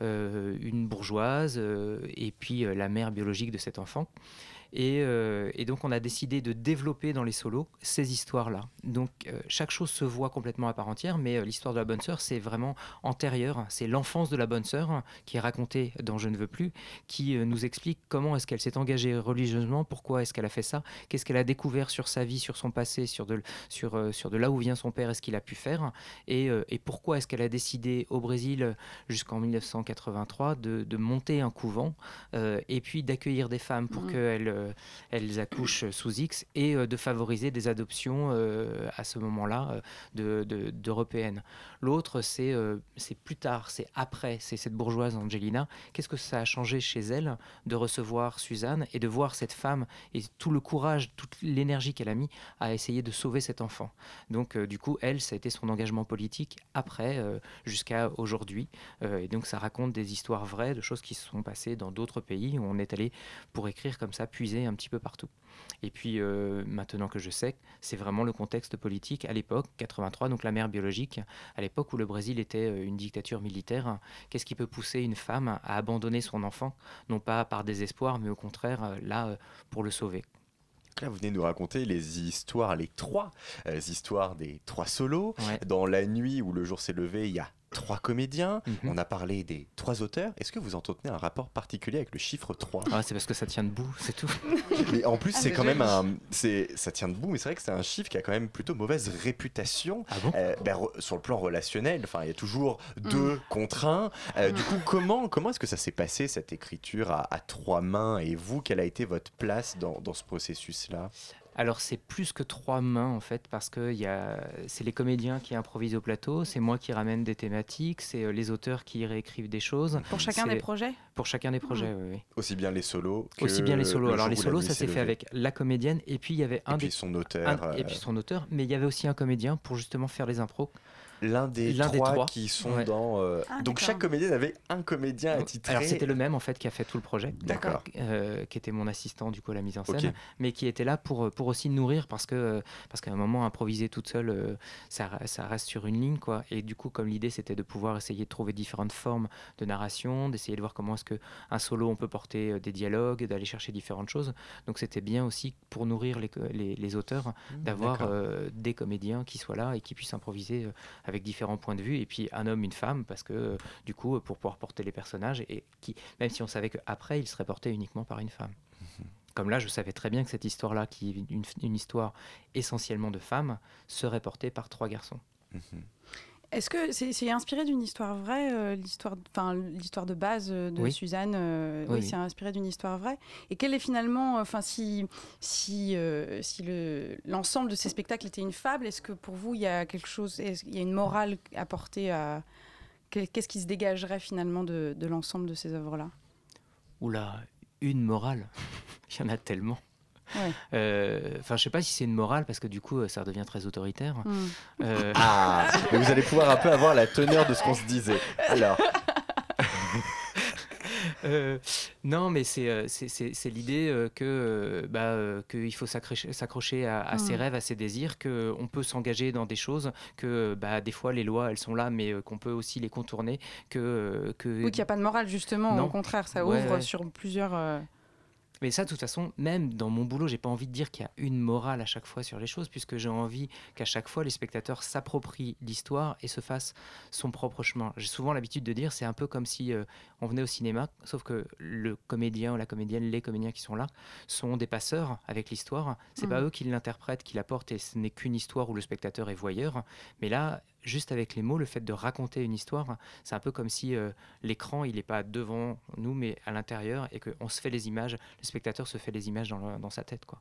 euh, 0.00 0.56
une 0.62 0.88
bourgeoise, 0.88 1.58
et 1.58 2.32
puis 2.38 2.60
la 2.60 2.88
mère 2.88 3.10
biologique 3.10 3.50
de 3.50 3.58
cet 3.58 3.78
enfant. 3.78 4.06
Et, 4.72 5.00
euh, 5.02 5.50
et 5.54 5.64
donc 5.64 5.84
on 5.84 5.92
a 5.92 6.00
décidé 6.00 6.40
de 6.40 6.52
développer 6.52 7.12
dans 7.12 7.24
les 7.24 7.32
solos 7.32 7.68
ces 7.82 8.12
histoires-là. 8.12 8.62
Donc 8.84 9.10
euh, 9.26 9.40
chaque 9.48 9.70
chose 9.70 9.90
se 9.90 10.04
voit 10.04 10.30
complètement 10.30 10.68
à 10.68 10.74
part 10.74 10.88
entière, 10.88 11.18
mais 11.18 11.36
euh, 11.36 11.44
l'histoire 11.44 11.74
de 11.74 11.78
la 11.78 11.84
bonne 11.84 12.00
sœur, 12.00 12.20
c'est 12.20 12.38
vraiment 12.38 12.74
antérieur. 13.02 13.64
C'est 13.68 13.86
l'enfance 13.86 14.30
de 14.30 14.36
la 14.36 14.46
bonne 14.46 14.64
sœur 14.64 15.02
qui 15.24 15.36
est 15.36 15.40
racontée 15.40 15.92
dans 16.02 16.18
Je 16.18 16.28
ne 16.28 16.36
veux 16.36 16.46
plus, 16.46 16.72
qui 17.06 17.36
nous 17.36 17.64
explique 17.64 17.98
comment 18.08 18.34
est-ce 18.34 18.46
qu'elle 18.46 18.60
s'est 18.60 18.76
engagée 18.76 19.16
religieusement, 19.16 19.84
pourquoi 19.84 20.22
est-ce 20.22 20.34
qu'elle 20.34 20.44
a 20.44 20.50
fait 20.50 20.62
ça, 20.62 20.82
qu'est-ce 21.08 21.24
qu'elle 21.24 21.36
a 21.36 21.44
découvert 21.44 21.90
sur 21.90 22.08
sa 22.08 22.24
vie, 22.24 22.38
sur 22.38 22.56
son 22.56 22.70
passé, 22.70 23.06
sur 23.06 23.26
de, 23.26 23.42
sur, 23.68 24.12
sur 24.12 24.30
de 24.30 24.36
là 24.36 24.50
où 24.50 24.58
vient 24.58 24.74
son 24.74 24.90
père 24.90 25.10
et 25.10 25.14
ce 25.14 25.22
qu'il 25.22 25.36
a 25.36 25.40
pu 25.40 25.54
faire, 25.54 25.92
et, 26.26 26.48
et 26.68 26.78
pourquoi 26.78 27.18
est-ce 27.18 27.26
qu'elle 27.26 27.42
a 27.42 27.48
décidé 27.48 28.06
au 28.10 28.20
Brésil 28.20 28.76
jusqu'en 29.08 29.38
1983 29.40 30.56
de, 30.56 30.82
de 30.84 30.96
monter 30.96 31.40
un 31.40 31.50
couvent 31.50 31.94
et 32.34 32.80
puis 32.80 33.02
d'accueillir 33.02 33.48
des 33.48 33.58
femmes 33.58 33.88
pour 33.88 34.02
Mhm. 34.02 34.12
qu'elles 34.12 34.48
elles 35.10 35.40
accouchent 35.40 35.90
sous 35.90 36.20
X 36.20 36.46
et 36.54 36.74
euh, 36.74 36.86
de 36.86 36.96
favoriser 36.96 37.50
des 37.50 37.68
adoptions 37.68 38.30
euh, 38.32 38.88
à 38.96 39.04
ce 39.04 39.18
moment-là 39.18 39.82
euh, 40.16 40.44
de- 40.44 40.70
d'européennes. 40.70 41.42
L'autre, 41.80 42.22
c'est 42.22 42.52
euh, 42.52 42.78
plus 43.24 43.36
tard, 43.36 43.70
c'est 43.70 43.86
après, 43.94 44.38
c'est 44.40 44.56
cette 44.56 44.74
bourgeoise 44.74 45.16
Angelina. 45.16 45.68
Qu'est-ce 45.92 46.08
que 46.08 46.16
ça 46.16 46.40
a 46.40 46.44
changé 46.44 46.80
chez 46.80 47.00
elle 47.00 47.36
de 47.66 47.76
recevoir 47.76 48.38
Suzanne 48.38 48.86
et 48.92 48.98
de 48.98 49.08
voir 49.08 49.34
cette 49.34 49.52
femme 49.52 49.86
et 50.14 50.22
tout 50.38 50.50
le 50.50 50.60
courage, 50.60 51.12
toute 51.16 51.36
l'énergie 51.42 51.94
qu'elle 51.94 52.08
a 52.08 52.14
mis 52.14 52.28
à 52.60 52.74
essayer 52.74 53.02
de 53.02 53.10
sauver 53.10 53.40
cet 53.40 53.60
enfant? 53.60 53.92
Donc, 54.30 54.56
euh, 54.56 54.66
du 54.66 54.78
coup, 54.78 54.98
elle, 55.02 55.20
ça 55.20 55.34
a 55.34 55.36
été 55.36 55.50
son 55.50 55.68
engagement 55.68 56.04
politique 56.04 56.56
après, 56.74 57.18
euh, 57.18 57.38
jusqu'à 57.64 58.10
aujourd'hui. 58.16 58.68
Euh, 59.02 59.18
et 59.18 59.28
donc, 59.28 59.46
ça 59.46 59.58
raconte 59.58 59.92
des 59.92 60.12
histoires 60.12 60.44
vraies 60.44 60.74
de 60.74 60.80
choses 60.80 61.00
qui 61.00 61.14
se 61.14 61.26
sont 61.28 61.42
passées 61.42 61.76
dans 61.76 61.92
d'autres 61.92 62.20
pays 62.20 62.58
où 62.58 62.64
on 62.64 62.78
est 62.78 62.92
allé 62.92 63.12
pour 63.52 63.68
écrire 63.68 63.98
comme 63.98 64.12
ça, 64.12 64.26
puiser 64.26 64.47
un 64.56 64.74
petit 64.74 64.88
peu 64.88 64.98
partout. 64.98 65.28
Et 65.82 65.90
puis, 65.90 66.20
euh, 66.20 66.64
maintenant 66.66 67.08
que 67.08 67.18
je 67.18 67.30
sais, 67.30 67.56
c'est 67.80 67.96
vraiment 67.96 68.24
le 68.24 68.32
contexte 68.32 68.76
politique 68.76 69.24
à 69.24 69.32
l'époque, 69.32 69.66
83, 69.76 70.28
donc 70.28 70.42
la 70.42 70.52
mère 70.52 70.68
biologique, 70.68 71.20
à 71.56 71.60
l'époque 71.60 71.92
où 71.92 71.96
le 71.96 72.06
Brésil 72.06 72.40
était 72.40 72.68
euh, 72.68 72.84
une 72.84 72.96
dictature 72.96 73.40
militaire. 73.40 73.98
Qu'est-ce 74.30 74.44
qui 74.44 74.54
peut 74.54 74.66
pousser 74.66 75.00
une 75.00 75.14
femme 75.14 75.48
à 75.62 75.76
abandonner 75.76 76.20
son 76.20 76.42
enfant, 76.42 76.74
non 77.08 77.20
pas 77.20 77.44
par 77.44 77.64
désespoir, 77.64 78.18
mais 78.18 78.28
au 78.28 78.36
contraire, 78.36 78.82
euh, 78.82 78.96
là, 79.02 79.38
pour 79.70 79.82
le 79.82 79.90
sauver 79.90 80.22
Là, 81.02 81.08
vous 81.08 81.16
venez 81.16 81.30
nous 81.30 81.42
raconter 81.42 81.84
les 81.84 82.20
histoires, 82.20 82.74
les 82.74 82.88
trois 82.88 83.30
euh, 83.66 83.76
histoires 83.76 84.34
des 84.34 84.60
trois 84.66 84.86
solos. 84.86 85.34
Ouais. 85.46 85.60
Dans 85.66 85.86
la 85.86 86.06
nuit 86.06 86.42
où 86.42 86.52
le 86.52 86.64
jour 86.64 86.80
s'est 86.80 86.92
levé, 86.92 87.28
il 87.28 87.34
y 87.34 87.38
a 87.38 87.48
trois 87.70 87.98
comédiens. 87.98 88.62
Mhm. 88.66 88.90
On 88.90 88.98
a 88.98 89.04
parlé 89.04 89.44
des 89.44 89.66
trois 89.76 90.02
auteurs. 90.02 90.32
Est-ce 90.38 90.52
que 90.52 90.58
vous 90.58 90.74
entretenez 90.74 91.12
un 91.12 91.16
rapport 91.16 91.48
particulier 91.50 91.98
avec 91.98 92.12
le 92.12 92.18
chiffre 92.18 92.54
3 92.54 92.84
Ah, 92.92 93.02
c'est 93.02 93.14
parce 93.14 93.26
que 93.26 93.34
ça 93.34 93.46
tient 93.46 93.64
debout, 93.64 93.94
c'est 93.98 94.14
tout. 94.16 94.30
Mais 94.92 95.04
en 95.04 95.16
plus, 95.16 95.34
Ah, 95.36 95.40
c'est 95.40 95.52
quand 95.52 95.64
même 95.64 95.82
un. 95.82 96.06
c'est- 96.30 96.76
Ça 96.76 96.92
tient 96.92 97.08
debout, 97.08 97.28
mais 97.28 97.38
c'est 97.38 97.48
vrai 97.48 97.54
que 97.54 97.62
c'est 97.62 97.70
un 97.72 97.82
chiffre 97.82 98.08
qui 98.08 98.16
a 98.18 98.22
quand 98.22 98.32
même 98.32 98.48
plutôt 98.48 98.74
mauvaise 98.74 99.08
réputation. 99.22 100.04
Ah 100.08 100.14
bon? 100.22 100.32
Euh, 100.34 100.54
ben, 100.64 100.74
re- 100.76 101.00
sur 101.00 101.16
le 101.16 101.22
plan 101.22 101.36
relationnel, 101.38 102.00
enfin, 102.04 102.22
il 102.22 102.28
y 102.28 102.30
a 102.30 102.34
toujours 102.34 102.78
Mm. 103.02 103.08
deux 103.10 103.40
contre 103.50 103.84
un. 103.86 104.10
Euh, 104.36 104.50
Du 104.50 104.62
coup, 104.62 104.76
comment, 104.84 105.28
comment 105.28 105.50
est-ce 105.50 105.58
que 105.60 105.66
ça 105.66 105.76
s'est 105.76 105.90
passé 105.92 106.26
cette 106.28 106.52
écriture 106.52 107.10
à, 107.10 107.32
à 107.34 107.38
trois 107.40 107.80
mains? 107.80 108.18
Et 108.18 108.34
vous, 108.34 108.60
quelle 108.60 108.80
a 108.80 108.84
été 108.84 109.04
votre 109.04 109.30
place 109.32 109.76
dans, 109.78 110.00
dans 110.00 110.14
ce 110.14 110.24
processus-là? 110.24 111.10
Alors 111.60 111.80
c'est 111.80 111.96
plus 111.96 112.32
que 112.32 112.44
trois 112.44 112.80
mains 112.80 113.08
en 113.08 113.18
fait 113.18 113.48
parce 113.50 113.68
que 113.68 113.92
y 113.92 114.06
a- 114.06 114.38
c'est 114.68 114.84
les 114.84 114.92
comédiens 114.92 115.40
qui 115.40 115.56
improvisent 115.56 115.96
au 115.96 116.00
plateau, 116.00 116.44
c'est 116.44 116.60
moi 116.60 116.78
qui 116.78 116.92
ramène 116.92 117.24
des 117.24 117.34
thématiques, 117.34 118.00
c'est 118.00 118.22
euh, 118.22 118.30
les 118.30 118.52
auteurs 118.52 118.84
qui 118.84 119.04
réécrivent 119.04 119.48
des 119.48 119.58
choses 119.58 120.00
Pour 120.08 120.20
chacun 120.20 120.44
C'est- 120.44 120.50
des 120.50 120.56
projets 120.60 120.92
pour 121.16 121.26
chacun 121.26 121.50
des 121.50 121.58
projets. 121.58 121.92
oui, 121.98 122.10
oui. 122.12 122.22
Aussi 122.36 122.54
bien 122.54 122.70
les 122.70 122.80
solos 122.82 123.28
que 123.36 123.44
Aussi 123.44 123.62
bien 123.62 123.74
les 123.74 123.82
solos. 123.82 124.06
le 124.06 124.12
Alors 124.12 124.28
les 124.28 124.36
solos 124.36 124.60
ça 124.60 124.72
s'est 124.72 124.86
fait 124.86 125.00
avec 125.00 125.26
la 125.32 125.50
comédienne 125.50 126.00
et 126.06 126.18
puis 126.18 126.34
il 126.34 126.36
y 126.36 126.44
avait 126.44 126.58
Et 126.58 126.62
un 126.66 126.78
puis 126.78 126.86
des 126.86 126.92
son 126.92 127.08
un- 127.12 127.14
auteur. 127.16 127.74
et 127.76 127.80
euh, 127.80 127.84
puis 127.84 127.96
son 127.96 128.16
auteur, 128.16 128.46
mais 128.52 128.62
il 128.62 128.70
y 128.70 128.74
avait 128.76 128.86
aussi 128.86 129.08
un 129.08 129.14
comédien 129.14 129.56
pour 129.56 129.74
justement 129.74 130.06
faire 130.06 130.26
les 130.26 130.38
impros. 130.38 130.70
L'un 131.22 131.48
des, 131.48 131.72
l'un 131.72 131.88
des 131.88 131.98
trois 131.98 132.26
qui 132.26 132.48
sont 132.48 132.72
Ouais. 132.72 132.84
dans. 132.84 133.20
euh, 133.20 133.42
Ah, 133.48 133.62
donc 133.62 133.76
d'accord. 133.76 133.86
chaque 133.86 133.98
comédien 133.98 134.30
avait 134.32 134.54
un 134.68 134.82
comédien 134.82 135.32
attitré. 135.38 135.72
Alors 135.74 135.82
c'était 135.88 136.06
le 136.06 136.14
même 136.14 136.34
en 136.34 136.38
fait 136.40 136.58
qui 136.58 136.68
a 136.68 136.70
fait 136.70 136.84
tout 136.84 136.96
le 136.96 137.02
projet. 137.02 137.34
D'accord. 137.42 137.82
euh, 137.96 138.44
qui 138.46 138.58
était 138.58 138.70
mon 138.72 138.86
assistant 138.86 139.30
du 139.30 139.42
coup 139.42 139.50
à 139.50 139.54
la 139.54 139.62
mise 139.62 139.78
en 139.78 139.84
scène, 139.84 140.12
mais 140.38 140.52
qui 140.52 140.66
était 140.66 140.84
là 140.84 140.96
pour, 140.96 141.30
pour 141.30 141.46
aussi 141.48 141.68
nourrir 141.68 142.06
parce 142.06 142.26
que 142.26 142.62
parce 142.88 143.00
qu'à 143.00 143.12
un 143.12 143.16
moment 143.16 143.44
improviser 143.46 143.88
toute 143.88 144.08
seule, 144.08 144.30
euh, 144.30 144.54
ça, 144.88 145.10
ça 145.24 145.46
reste 145.46 145.66
sur 145.66 145.86
une 145.86 146.00
ligne 146.00 146.18
quoi. 146.18 146.44
Et 146.50 146.62
du 146.62 146.74
coup 146.74 146.90
comme 146.90 147.08
l'idée 147.08 147.30
c'était 147.30 147.54
de 147.56 147.62
pouvoir 147.62 147.96
essayer 147.96 148.24
de 148.24 148.28
trouver 148.28 148.52
différentes 148.52 148.92
formes 148.92 149.28
de 149.58 149.64
narration, 149.64 150.28
d'essayer 150.28 150.56
de 150.56 150.60
voir 150.62 150.74
comment 150.74 150.94
est-ce 150.94 151.04
que 151.04 151.18
un 151.50 151.58
solo 151.58 151.88
on 151.88 151.96
peut 151.96 152.08
porter 152.08 152.52
euh, 152.52 152.60
des 152.60 152.72
dialogues, 152.72 153.24
d'aller 153.26 153.44
chercher 153.44 153.72
différentes 153.72 154.08
choses. 154.08 154.34
Donc 154.66 154.78
c'était 154.78 155.00
bien 155.00 155.24
aussi 155.24 155.54
pour 155.70 155.86
nourrir 155.86 156.18
les, 156.20 156.30
les, 156.52 156.74
les 156.76 156.96
auteurs 156.96 157.32
d'avoir 157.56 157.98
d'accord. 157.98 158.08
euh, 158.12 158.50
des 158.52 158.74
comédiens 158.74 159.24
qui 159.24 159.38
soient 159.38 159.56
là 159.56 159.74
et 159.74 159.80
qui 159.80 159.94
puissent 159.94 160.14
improviser 160.14 160.64
euh, 160.64 160.72
avec 161.08 161.22
différents 161.22 161.56
points 161.56 161.74
de 161.74 161.82
vue 161.82 161.98
et 161.98 162.06
puis 162.06 162.28
un 162.32 162.46
homme 162.46 162.64
une 162.64 162.72
femme 162.72 163.04
parce 163.04 163.22
que 163.22 163.32
euh, 163.32 163.56
du 163.86 163.94
coup 163.94 164.20
pour 164.20 164.36
pouvoir 164.36 164.56
porter 164.56 164.82
les 164.82 164.92
personnages 164.92 165.40
et 165.48 165.64
qui 165.80 165.94
même 166.20 166.30
si 166.30 166.42
on 166.42 166.46
savait 166.46 166.70
qu'après 166.70 167.18
il 167.20 167.26
serait 167.26 167.44
porté 167.44 167.70
uniquement 167.70 168.04
par 168.04 168.18
une 168.18 168.30
femme. 168.30 168.52
Comme 169.34 169.50
là 169.50 169.58
je 169.58 169.68
savais 169.68 169.92
très 169.92 170.10
bien 170.10 170.24
que 170.24 170.30
cette 170.30 170.44
histoire 170.44 170.74
là 170.74 170.86
qui 170.86 171.10
est 171.10 171.32
une, 171.32 171.44
une 171.62 171.74
histoire 171.74 172.12
essentiellement 172.54 173.10
de 173.10 173.18
femmes 173.18 173.58
serait 173.86 174.20
portée 174.20 174.50
par 174.50 174.68
trois 174.68 174.88
garçons. 174.88 175.20
Mhm. 175.52 175.82
Est-ce 176.50 176.70
que 176.70 176.92
c'est 176.92 177.30
inspiré 177.30 177.66
d'une 177.66 177.82
histoire 177.82 178.16
vraie, 178.16 178.50
euh, 178.52 178.74
l'histoire, 178.74 179.16
enfin 179.30 179.54
l'histoire 179.54 180.06
de 180.06 180.14
base 180.14 180.48
euh, 180.50 180.70
de 180.70 180.80
Oui. 180.80 180.90
Suzanne 180.90 181.34
euh, 181.34 181.84
Oui, 181.90 182.02
c'est 182.02 182.16
inspiré 182.16 182.52
d'une 182.52 182.64
histoire 182.64 182.96
vraie. 182.98 183.18
Et 183.50 183.56
quel 183.56 183.74
est 183.74 183.78
finalement, 183.78 184.38
enfin 184.38 184.62
si 184.62 185.06
si 185.40 185.94
euh, 185.94 186.40
si 186.40 186.62
le 186.62 187.18
l'ensemble 187.26 187.70
de 187.70 187.74
ces 187.74 187.90
spectacles 187.90 188.26
était 188.26 188.40
une 188.40 188.52
fable, 188.52 188.86
est-ce 188.86 189.02
que 189.02 189.12
pour 189.12 189.34
vous 189.34 189.54
il 189.54 189.60
y 189.60 189.66
a 189.66 189.84
quelque 189.84 190.08
chose, 190.08 190.36
qu'il 190.36 190.74
y 190.74 190.78
a 190.78 190.82
une 190.82 190.92
morale 190.92 191.36
à 191.54 191.66
porter 191.66 192.10
à 192.10 192.42
Qu'est-ce 193.10 193.48
qui 193.48 193.60
se 193.60 193.66
dégagerait 193.66 194.20
finalement 194.20 194.64
de, 194.64 194.94
de 194.96 195.06
l'ensemble 195.06 195.48
de 195.48 195.54
ces 195.54 195.72
œuvres-là? 195.72 196.10
Oula, 197.00 197.40
une 197.80 198.02
morale? 198.02 198.48
Il 199.10 199.20
y 199.20 199.22
en 199.22 199.30
a 199.30 199.38
tellement 199.38 199.78
Ouais. 200.36 200.52
Euh, 200.74 201.20
Enfin, 201.40 201.56
je 201.56 201.62
sais 201.64 201.70
pas 201.70 201.82
si 201.82 201.92
c'est 201.92 202.04
une 202.04 202.14
morale 202.14 202.44
parce 202.44 202.60
que 202.60 202.66
du 202.66 202.80
coup, 202.80 203.06
ça 203.08 203.24
devient 203.24 203.44
très 203.46 203.66
autoritaire. 203.66 204.16
Hmm. 204.24 204.46
Euh, 204.82 205.12
Ah, 205.16 205.68
mais 205.92 205.98
vous 205.98 206.10
allez 206.10 206.22
pouvoir 206.22 206.50
un 206.50 206.56
peu 206.56 206.70
avoir 206.70 206.94
la 206.94 207.06
teneur 207.06 207.46
de 207.46 207.54
ce 207.54 207.62
qu'on 207.62 207.74
se 207.74 207.84
disait. 207.84 208.20
Alors, 208.48 208.78
Euh, 211.24 211.58
non, 212.04 212.30
mais 212.30 212.44
c'est 212.44 212.86
c'est- 212.88 213.08
c'est- 213.08 213.34
c'est 213.34 213.50
l'idée 213.50 214.08
que 214.14 214.86
bah, 214.88 215.16
qu'il 215.48 215.74
faut 215.74 215.86
s'accrocher 215.86 216.32
s'accrocher 216.32 216.86
à, 216.86 217.00
à 217.02 217.18
ses 217.18 217.32
Mm. 217.32 217.36
rêves, 217.40 217.54
à 217.54 217.60
ses 217.60 217.74
désirs, 217.74 218.18
que 218.18 218.54
on 218.58 218.66
peut 218.68 218.82
s'engager 218.84 219.32
dans 219.32 219.44
des 219.46 219.56
choses, 219.56 219.90
que 220.16 220.54
bah, 220.54 220.80
des 220.80 220.92
fois 220.92 221.12
les 221.12 221.24
lois 221.24 221.50
elles 221.50 221.58
sont 221.58 221.74
là, 221.74 221.90
mais 221.90 222.14
qu'on 222.24 222.38
peut 222.38 222.52
aussi 222.52 222.78
les 222.78 222.88
contourner, 222.88 223.40
que 223.68 224.32
que 224.38 224.48
Oui, 224.48 224.70
qu'il 224.70 224.78
n'y 224.78 224.82
a 224.82 224.86
pas 224.86 224.96
de 224.96 225.02
morale 225.02 225.26
justement. 225.28 225.74
Non. 225.74 225.84
Au 225.84 225.88
contraire, 225.88 226.28
ça 226.28 226.44
Ouais, 226.46 226.58
ouvre 226.62 226.74
ouais. 226.76 226.80
sur 226.80 227.08
plusieurs. 227.10 227.52
Mais 228.60 228.70
ça, 228.70 228.84
de 228.84 228.88
toute 228.88 229.00
façon, 229.00 229.32
même 229.38 229.72
dans 229.74 229.90
mon 229.90 230.04
boulot, 230.04 230.26
j'ai 230.28 230.38
pas 230.38 230.48
envie 230.48 230.66
de 230.66 230.72
dire 230.72 230.90
qu'il 230.90 231.04
y 231.04 231.06
a 231.06 231.10
une 231.16 231.38
morale 231.38 231.80
à 231.80 231.86
chaque 231.86 232.06
fois 232.06 232.22
sur 232.22 232.38
les 232.40 232.46
choses, 232.46 232.68
puisque 232.68 232.96
j'ai 232.96 233.08
envie 233.08 233.48
qu'à 233.74 233.84
chaque 233.84 234.08
fois, 234.08 234.24
les 234.24 234.30
spectateurs 234.30 234.82
s'approprient 234.82 235.56
l'histoire 235.62 236.16
et 236.22 236.28
se 236.28 236.40
fassent 236.40 236.74
son 237.10 237.30
propre 237.30 237.62
chemin. 237.62 237.92
J'ai 237.96 238.08
souvent 238.08 238.32
l'habitude 238.32 238.64
de 238.64 238.72
dire, 238.72 238.92
c'est 238.92 239.04
un 239.04 239.12
peu 239.12 239.26
comme 239.26 239.46
si 239.46 239.72
euh, 239.72 239.84
on 240.20 240.26
venait 240.26 240.42
au 240.42 240.46
cinéma, 240.46 240.88
sauf 241.04 241.22
que 241.22 241.46
le 241.58 241.96
comédien 242.08 242.54
ou 242.54 242.56
la 242.56 242.66
comédienne, 242.66 243.04
les 243.10 243.20
comédiens 243.20 243.52
qui 243.52 243.60
sont 243.62 243.74
là, 243.76 243.86
sont 244.26 244.56
des 244.56 244.66
passeurs 244.66 245.18
avec 245.26 245.50
l'histoire. 245.50 245.96
C'est 246.14 246.26
pas 246.26 246.40
Mhm. 246.40 246.46
eux 246.46 246.50
qui 246.50 246.64
l'interprètent, 246.64 247.22
qui 247.22 247.36
l'apportent, 247.36 247.72
et 247.72 247.78
ce 247.78 247.96
n'est 247.98 248.10
qu'une 248.10 248.34
histoire 248.34 248.68
où 248.70 248.74
le 248.74 248.80
spectateur 248.80 249.30
est 249.30 249.34
voyeur. 249.34 249.84
Mais 250.20 250.28
là, 250.28 250.62
juste 250.82 251.12
avec 251.12 251.34
les 251.34 251.42
mots, 251.42 251.58
le 251.58 251.64
fait 251.64 251.84
de 251.84 251.92
raconter 251.92 252.42
une 252.42 252.54
histoire, 252.54 252.96
c'est 253.24 253.34
un 253.34 253.40
peu 253.40 253.52
comme 253.52 253.68
si 253.68 253.94
euh, 253.94 254.10
l'écran, 254.42 254.84
il 254.84 254.96
n'est 254.96 255.02
pas 255.02 255.22
devant 255.22 255.78
nous, 255.96 256.14
mais 256.14 256.36
à 256.46 256.52
l'intérieur, 256.52 257.08
et 257.12 257.20
qu'on 257.20 257.48
se 257.48 257.60
fait 257.60 257.70
les 257.70 257.88
images, 257.88 258.12
le 258.12 258.44
spectateur 258.44 258.86
se 258.86 258.98
fait 258.98 259.10
les 259.10 259.28
images 259.28 259.50
dans, 259.50 259.78
dans 259.78 259.90
sa 259.90 260.04
tête. 260.04 260.24
quoi. 260.24 260.40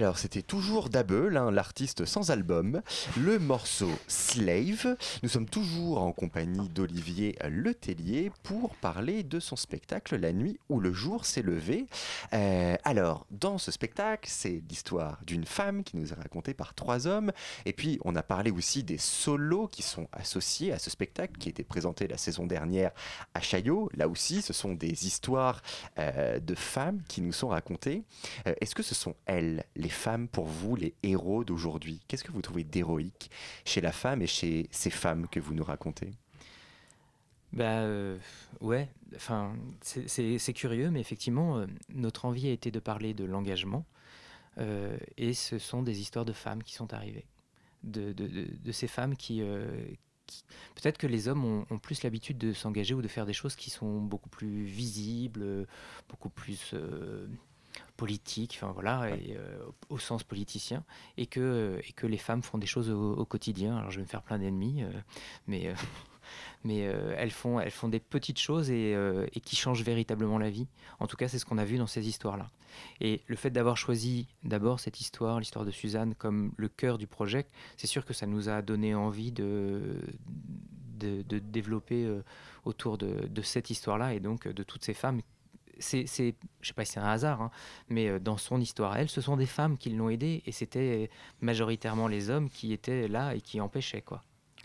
Alors, 0.00 0.16
c'était 0.16 0.40
toujours 0.40 0.88
Dabeul, 0.88 1.36
hein, 1.36 1.50
l'artiste 1.50 2.06
sans 2.06 2.30
album, 2.30 2.80
le 3.18 3.38
morceau 3.38 3.90
Slave. 4.08 4.96
Nous 5.22 5.28
sommes 5.28 5.44
toujours 5.44 6.00
en 6.00 6.12
compagnie 6.12 6.70
d'Olivier 6.70 7.36
Letellier 7.46 8.32
pour 8.42 8.74
parler 8.76 9.22
de 9.24 9.38
son 9.40 9.56
spectacle 9.56 10.16
La 10.16 10.32
nuit 10.32 10.58
où 10.70 10.80
le 10.80 10.94
jour 10.94 11.26
s'est 11.26 11.42
levé. 11.42 11.84
Euh, 12.32 12.76
alors, 12.84 13.26
dans 13.30 13.58
ce 13.58 13.70
spectacle, 13.70 14.26
c'est 14.32 14.62
l'histoire 14.70 15.20
d'une 15.26 15.44
femme 15.44 15.84
qui 15.84 15.98
nous 15.98 16.10
est 16.10 16.16
racontée 16.16 16.54
par 16.54 16.72
trois 16.72 17.06
hommes. 17.06 17.30
Et 17.66 17.74
puis, 17.74 17.98
on 18.02 18.16
a 18.16 18.22
parlé 18.22 18.50
aussi 18.50 18.82
des 18.82 18.96
solos 18.96 19.68
qui 19.68 19.82
sont 19.82 20.08
associés 20.14 20.72
à 20.72 20.78
ce 20.78 20.88
spectacle 20.88 21.34
qui 21.38 21.50
était 21.50 21.62
présenté 21.62 22.08
la 22.08 22.16
saison 22.16 22.46
dernière 22.46 22.92
à 23.34 23.42
Chaillot. 23.42 23.90
Là 23.92 24.08
aussi, 24.08 24.40
ce 24.40 24.54
sont 24.54 24.72
des 24.72 25.06
histoires 25.06 25.60
euh, 25.98 26.40
de 26.40 26.54
femmes 26.54 27.02
qui 27.06 27.20
nous 27.20 27.34
sont 27.34 27.48
racontées. 27.48 28.02
Euh, 28.46 28.54
Est-ce 28.62 28.74
que 28.74 28.82
ce 28.82 28.94
sont 28.94 29.14
elles, 29.26 29.62
les 29.76 29.89
femmes, 29.90 30.28
pour 30.28 30.46
vous, 30.46 30.76
les 30.76 30.94
héros 31.02 31.44
d'aujourd'hui? 31.44 32.00
Qu'est-ce 32.08 32.24
que 32.24 32.32
vous 32.32 32.42
trouvez 32.42 32.64
d'héroïque 32.64 33.30
chez 33.64 33.80
la 33.80 33.92
femme 33.92 34.22
et 34.22 34.26
chez 34.26 34.68
ces 34.70 34.90
femmes 34.90 35.28
que 35.28 35.40
vous 35.40 35.54
nous 35.54 35.64
racontez? 35.64 36.12
Bah 37.52 37.80
euh, 37.80 38.16
ouais, 38.60 38.88
enfin 39.16 39.56
c'est- 39.80 40.52
curieux, 40.52 40.90
mais 40.90 41.00
effectivement, 41.00 41.58
euh, 41.58 41.66
notre 41.88 42.24
envie 42.24 42.48
a 42.48 42.52
été 42.52 42.70
de 42.70 42.78
parler 42.78 43.12
de 43.12 43.24
l'engagement, 43.24 43.84
euh, 44.58 44.96
et 45.18 45.34
ce 45.34 45.58
sont 45.58 45.82
des 45.82 46.00
histoires 46.00 46.24
de 46.26 46.32
femmes 46.34 46.62
qui 46.62 46.74
sont 46.74 46.94
arrivées, 46.94 47.26
de, 47.84 48.14
ces 48.72 48.88
femmes 48.88 49.16
qui, 49.16 49.42
euh, 49.42 49.66
qui- 50.26 50.44
peut-être 50.76 50.98
que 50.98 51.06
les 51.08 51.28
hommes 51.28 51.44
ont, 51.70 51.78
plus 51.78 52.02
l'habitude 52.04 52.38
de 52.38 52.52
s'engager 52.52 52.94
ou 52.94 53.02
de 53.02 53.08
faire 53.08 53.26
des 53.26 53.32
choses 53.34 53.56
qui 53.56 53.70
sont 53.70 54.00
beaucoup 54.02 54.30
plus 54.30 54.64
visibles, 54.64 55.66
beaucoup 56.08 56.30
plus 56.30 56.74
euh, 58.00 58.06
politiques, 58.06 58.58
enfin 58.60 58.72
voilà, 58.72 59.10
et, 59.10 59.36
euh, 59.36 59.58
au 59.88 59.98
sens 59.98 60.24
politicien, 60.24 60.84
et 61.16 61.26
que, 61.26 61.80
et 61.86 61.92
que 61.92 62.06
les 62.06 62.18
femmes 62.18 62.42
font 62.42 62.58
des 62.58 62.66
choses 62.66 62.90
au, 62.90 63.14
au 63.14 63.24
quotidien. 63.24 63.76
Alors 63.76 63.90
je 63.90 63.96
vais 63.96 64.02
me 64.02 64.08
faire 64.08 64.22
plein 64.22 64.38
d'ennemis, 64.38 64.82
euh, 64.82 64.90
mais 65.46 65.68
euh, 65.68 65.74
mais 66.64 66.86
euh, 66.86 67.14
elles, 67.16 67.30
font, 67.30 67.60
elles 67.60 67.70
font 67.70 67.88
des 67.88 68.00
petites 68.00 68.38
choses 68.38 68.70
et, 68.70 68.94
euh, 68.94 69.26
et 69.32 69.40
qui 69.40 69.56
changent 69.56 69.82
véritablement 69.82 70.38
la 70.38 70.50
vie. 70.50 70.68
En 70.98 71.06
tout 71.06 71.16
cas, 71.16 71.28
c'est 71.28 71.38
ce 71.38 71.44
qu'on 71.44 71.58
a 71.58 71.64
vu 71.64 71.78
dans 71.78 71.86
ces 71.86 72.06
histoires-là. 72.08 72.50
Et 73.00 73.22
le 73.26 73.36
fait 73.36 73.50
d'avoir 73.50 73.76
choisi 73.76 74.28
d'abord 74.44 74.80
cette 74.80 75.00
histoire, 75.00 75.40
l'histoire 75.40 75.64
de 75.64 75.70
Suzanne, 75.70 76.14
comme 76.14 76.52
le 76.56 76.68
cœur 76.68 76.98
du 76.98 77.06
projet, 77.06 77.46
c'est 77.76 77.86
sûr 77.86 78.04
que 78.04 78.14
ça 78.14 78.26
nous 78.26 78.48
a 78.48 78.62
donné 78.62 78.94
envie 78.94 79.32
de, 79.32 80.00
de, 81.00 81.22
de 81.22 81.38
développer 81.38 82.04
euh, 82.04 82.22
autour 82.64 82.98
de, 82.98 83.26
de 83.26 83.42
cette 83.42 83.70
histoire-là 83.70 84.14
et 84.14 84.20
donc 84.20 84.46
euh, 84.46 84.52
de 84.52 84.62
toutes 84.62 84.84
ces 84.84 84.94
femmes. 84.94 85.20
C'est, 85.80 86.06
c'est, 86.06 86.34
je 86.60 86.68
sais 86.68 86.74
pas 86.74 86.84
si 86.84 86.92
c'est 86.92 87.00
un 87.00 87.08
hasard, 87.08 87.42
hein, 87.42 87.50
mais 87.88 88.08
euh, 88.08 88.18
dans 88.20 88.36
son 88.36 88.60
histoire 88.60 88.96
elle, 88.96 89.08
ce 89.08 89.20
sont 89.20 89.36
des 89.36 89.46
femmes 89.46 89.76
qui 89.76 89.90
l'ont 89.90 90.08
aidée 90.10 90.42
et 90.46 90.52
c'était 90.52 91.10
majoritairement 91.40 92.06
les 92.06 92.30
hommes 92.30 92.48
qui 92.48 92.72
étaient 92.72 93.08
là 93.08 93.34
et 93.34 93.40
qui 93.40 93.60
empêchaient 93.60 94.02
quoi. 94.02 94.22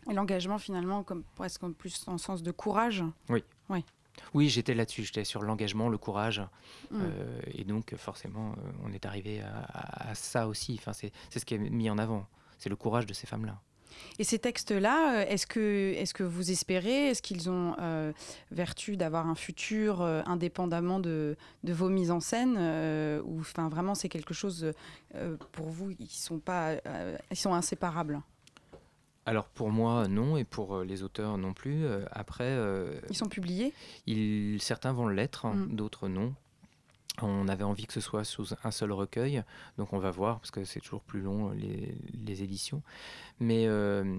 Et 0.10 0.14
l'engagement, 0.14 0.60
finalement, 0.60 1.04
comme 1.04 1.24
presque 1.36 1.64
en 1.64 1.72
plus 1.72 2.08
en 2.08 2.18
sens 2.18 2.44
de 2.44 2.52
courage? 2.52 3.04
Oui, 4.34 4.50
j'étais 4.50 4.74
là-dessus, 4.76 5.04
j'étais 5.04 5.24
sur 5.26 5.42
l'engagement, 5.42 5.90
le 5.90 5.98
courage. 5.98 6.42
Mm. 6.92 7.02
Euh, 7.02 7.40
et 7.54 7.64
donc, 7.64 7.96
forcément, 7.98 8.52
euh, 8.52 8.72
on 8.86 8.94
est 8.94 9.06
arrivé 9.06 9.42
à, 9.42 9.58
à- 9.74 10.10
à 10.12 10.16
ça 10.16 10.48
aussi. 10.48 10.76
Enfin, 10.80 10.94
c'est 10.94 11.12
c'est 11.30 11.40
ce 11.40 11.46
qui 11.46 11.56
est 11.56 11.58
mis 11.58 11.90
en 11.90 11.98
avant. 11.98 12.28
C'est 12.58 12.70
le 12.70 12.76
courage 12.76 13.06
de 13.06 13.14
ces 13.14 13.28
femmes-là. 13.28 13.60
Et 14.20 14.24
ces 14.24 14.40
textes-là, 14.40 15.22
euh, 15.22 15.26
est-ce 15.28 15.46
que, 15.48 15.94
est 15.96 16.12
que 16.14 16.24
vous 16.24 16.52
espérez, 16.52 17.08
est-ce 17.10 17.22
qu'ils 17.22 17.50
ont 17.50 17.76
euh, 17.80 18.12
vertu 18.52 18.98
d'avoir 18.98 19.28
un 19.28 19.36
futur 19.36 20.02
euh, 20.02 20.22
indépendamment 20.26 21.00
de, 21.00 21.36
de 21.64 21.74
vos 21.74 21.90
mises 21.90 22.12
en 22.12 22.20
scène 22.20 22.56
euh, 22.58 23.22
Ou 23.26 23.40
enfin, 23.42 23.68
vraiment, 23.70 23.96
c'est 23.96 24.10
quelque 24.10 24.34
chose, 24.34 24.72
pour 25.52 25.68
vous, 25.70 25.92
ils 26.00 26.08
sont, 26.10 26.40
pas, 26.40 26.74
ils 27.32 27.38
sont 27.38 27.54
inséparables? 27.54 28.22
Alors, 29.28 29.46
pour 29.48 29.72
moi, 29.72 30.08
non, 30.08 30.38
et 30.38 30.44
pour 30.44 30.82
les 30.84 31.02
auteurs 31.02 31.38
non 31.40 31.54
plus. 31.54 31.86
Après, 32.12 32.56
Ils 33.10 33.16
sont 33.16 33.28
publiés? 33.28 33.74
ils- 34.06 34.62
certains 34.62 34.94
vont 34.94 35.08
l'être, 35.08 35.48
Mm. 35.48 35.76
d'autres 35.76 36.08
non. 36.08 36.34
On 37.22 37.48
avait 37.48 37.64
envie 37.64 37.86
que 37.86 37.94
ce 37.94 38.02
soit 38.02 38.24
sous 38.24 38.54
un 38.64 38.72
seul 38.72 38.92
recueil, 38.92 39.44
donc 39.78 39.94
on 39.94 40.00
va 40.00 40.12
voir, 40.12 40.40
parce 40.40 40.52
que 40.52 40.64
c'est 40.64 40.80
toujours 40.80 41.04
plus 41.04 41.22
long, 41.22 41.52
les, 41.52 41.98
les 42.14 42.44
éditions. 42.44 42.82
Mais 43.40 43.68
euh, 43.68 44.18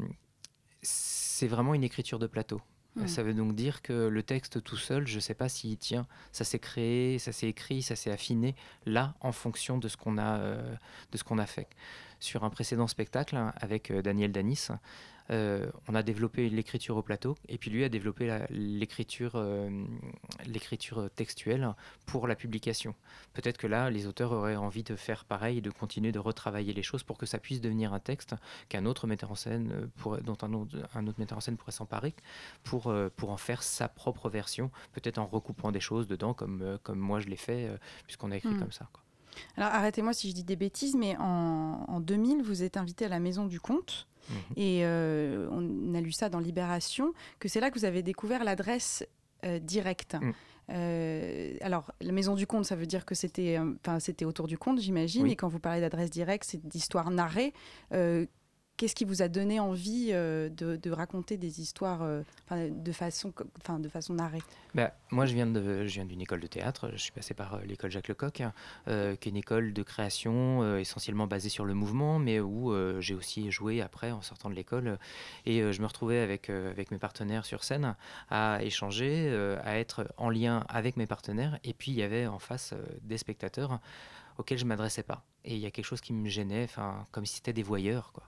c'est 0.83 1.49
vraiment 1.49 1.75
une 1.75 1.85
écriture 1.85 2.19
de 2.19 2.27
plateau. 2.27 2.61
Ça 3.05 3.23
veut 3.23 3.35
donc 3.35 3.55
dire 3.55 3.83
que 3.83 4.09
le 4.09 4.23
texte 4.23 4.63
tout 4.63 4.79
seul, 4.79 5.07
je 5.07 5.17
ne 5.17 5.21
sais 5.21 5.35
pas 5.35 5.51
s'il 5.51 5.77
tient. 5.77 6.07
Ça 6.33 6.45
s'est 6.45 6.59
créé, 6.59 7.19
ça 7.19 7.31
s'est 7.31 7.49
écrit, 7.49 7.83
ça 7.83 7.95
s'est 7.95 8.11
affiné 8.11 8.55
là 8.87 9.15
en 9.21 9.33
fonction 9.33 9.77
de 9.77 9.87
ce 9.87 9.99
qu'on 9.99 10.17
a, 10.17 10.39
euh, 10.39 10.75
de 11.13 11.19
ce 11.19 11.23
qu'on 11.23 11.37
a 11.37 11.45
fait. 11.45 11.69
Sur 12.21 12.43
un 12.45 12.49
précédent 12.49 12.87
spectacle 12.87 13.37
hein, 13.37 13.53
avec 13.57 13.91
euh, 13.91 14.01
Daniel 14.01 14.33
Danis, 14.33 14.69
euh, 15.31 15.71
on 15.89 15.95
a 15.95 16.03
développé 16.03 16.49
l'écriture 16.49 16.97
au 16.97 17.03
plateau 17.03 17.35
et 17.49 17.59
puis 17.59 17.71
lui 17.71 17.83
a 17.85 17.89
développé 17.89 18.45
l'écriture, 18.51 19.33
euh, 19.37 19.85
l'écriture 20.47 21.09
textuelle 21.15 21.75
pour 22.07 22.27
la 22.29 22.35
publication. 22.37 22.95
Peut-être 23.35 23.59
que 23.59 23.67
là, 23.67 23.91
les 23.91 24.07
auteurs 24.07 24.33
auraient 24.33 24.57
envie 24.57 24.83
de 24.83 24.97
faire 24.97 25.25
pareil 25.25 25.59
et 25.59 25.61
de 25.61 25.71
continuer 25.71 26.13
de 26.13 26.19
retravailler 26.19 26.73
les 26.73 26.83
choses 26.83 27.03
pour 27.03 27.19
que 27.19 27.27
ça 27.27 27.39
puisse 27.39 27.61
devenir 27.61 27.93
un 27.93 28.01
texte 28.01 28.35
qu'un 28.69 28.87
autre 28.87 29.07
metteur 29.07 29.31
en 29.31 29.35
scène, 29.35 29.91
pourrait- 29.97 30.23
dont 30.23 30.39
un 30.43 30.53
autre, 30.53 30.77
un 30.95 31.07
autre 31.07 31.19
metteur 31.19 31.39
en 31.39 31.41
scène 31.41 31.57
pourrait 31.57 31.73
s'emparer 31.73 32.15
pour, 32.65 32.89
euh, 32.89 33.09
pour 33.17 33.31
en 33.31 33.37
faire 33.37 33.63
sa 33.63 33.89
propre 33.89 34.29
version, 34.31 34.71
peut-être 34.93 35.19
en 35.19 35.27
recoupant 35.27 35.73
des 35.73 35.81
choses 35.81 36.07
dedans, 36.07 36.35
comme, 36.35 36.79
comme 36.83 36.99
moi 36.99 37.21
je 37.21 37.27
l'ai 37.29 37.37
fait, 37.37 37.71
puisqu'on 38.07 38.31
a 38.31 38.37
écrit 38.37 38.51
Mm. 38.55 38.59
comme 38.61 38.73
ça. 38.73 38.89
quoi. 38.93 39.03
Alors 39.57 39.71
arrêtez-moi 39.71 40.13
si 40.13 40.31
je 40.31 40.35
dis 40.35 40.45
des 40.45 40.57
bêtises, 40.57 40.97
mais 40.97 41.17
en, 41.19 41.85
en 41.89 42.01
2000, 42.01 42.43
vous 42.43 42.63
êtes 42.63 42.77
invité 42.77 43.05
à 43.05 43.09
la 43.09 43.21
Maison 43.21 43.47
du 43.47 43.61
Comte. 43.61 44.07
Mhm. 44.29 44.37
Et 44.57 44.81
euh, 44.83 45.49
on 45.51 45.95
a 45.95 46.01
lu 46.01 46.13
ça 46.13 46.29
dans 46.29 46.41
Libération, 46.41 47.13
que 47.39 47.49
c'est 47.49 47.61
là 47.61 47.71
que 47.71 47.79
vous 47.79 47.85
avez 47.85 48.03
découvert 48.03 48.45
l'adresse 48.45 49.07
euh, 49.45 49.59
directe. 49.59 50.17
Mm. 50.21 50.33
Euh, 50.71 51.55
alors, 51.61 51.93
la 52.01 52.13
Maison 52.13 52.35
du 52.35 52.47
Comte, 52.47 52.65
ça 52.65 52.75
veut 52.75 52.87
dire 52.87 53.05
que 53.05 53.15
c'était 53.15 53.59
c'était 54.01 54.25
autour 54.25 54.47
du 54.47 54.59
conte, 54.59 54.81
j'imagine. 54.81 55.25
Oui. 55.25 55.33
Et 55.33 55.37
quand 55.37 55.49
vous 55.49 55.61
parlez 55.61 55.81
d'adresse 55.81 56.11
directe, 56.11 56.45
c'est 56.49 56.67
d'histoire 56.67 57.11
narrée. 57.11 57.53
Euh, 57.93 58.27
Qu'est-ce 58.77 58.95
qui 58.95 59.07
vous 59.07 59.23
a 59.23 59.29
donné 59.29 59.59
envie 59.59 60.11
euh, 60.11 60.51
de, 60.51 60.91
raconter 60.91 61.39
des 61.39 61.63
histoires 61.63 62.03
euh, 62.03 62.23
de, 62.51 62.93
façon, 62.93 63.33
enfin, 63.63 63.79
de 63.79 63.89
façon 63.89 64.13
narrée? 64.13 64.43
Bah, 64.75 64.93
moi, 65.11 65.25
je 65.25 65.35
viens 65.35 65.47
de, 65.47 65.87
je 65.87 65.95
viens 65.95 66.05
d'une 66.05 66.21
école 66.21 66.41
de 66.41 66.47
théâtre. 66.47 66.91
Je 66.93 66.99
suis 66.99 67.13
passé 67.13 67.33
par 67.33 67.55
euh, 67.55 67.61
l'école 67.65 67.91
Jacques 67.91 68.09
Lecoq, 68.09 68.35
qui 68.35 68.43
est 68.43 69.27
une 69.27 69.37
école 69.37 69.73
de 69.73 69.83
création 69.83 70.77
essentiellement 70.77 71.27
basée 71.27 71.49
sur 71.49 71.65
le 71.65 71.73
mouvement, 71.73 72.19
mais 72.19 72.39
où 72.41 72.75
j'ai 73.01 73.15
aussi 73.15 73.51
joué 73.51 73.81
après 73.81 74.11
en 74.11 74.21
sortant 74.21 74.51
de 74.51 74.55
l'école. 74.55 74.99
Et 75.47 75.73
je 75.73 75.81
me 75.81 75.87
retrouvais 75.87 76.21
avec, 76.21 76.51
avec 76.51 76.91
mes 76.91 76.99
partenaires 76.99 77.45
sur 77.45 77.65
scène 77.65 77.97
à 78.31 78.59
échanger, 78.63 79.35
à 79.65 79.79
être 79.79 80.07
en 80.17 80.29
lien 80.29 80.65
avec 80.69 80.97
mes 80.97 81.07
partenaires. 81.07 81.59
Et 81.65 81.73
puis, 81.73 81.93
il 81.93 81.97
y 81.97 82.03
avait 82.03 82.27
en 82.27 82.39
face 82.39 82.75
des 83.03 83.19
spectateurs 83.19 83.81
auxquels 84.39 84.59
je 84.59 84.65
m'adressais 84.65 85.03
pas. 85.03 85.25
Et 85.47 85.55
il 85.55 85.61
y 85.61 85.67
a 85.67 85.71
quelque 85.71 85.85
chose 85.85 86.01
qui 86.01 86.13
me 86.13 86.29
gênait, 86.29 86.67
comme 87.13 87.25
si 87.25 87.37
c'était 87.37 87.53
des 87.53 87.63
voyeurs, 87.63 88.11
quoi. 88.13 88.25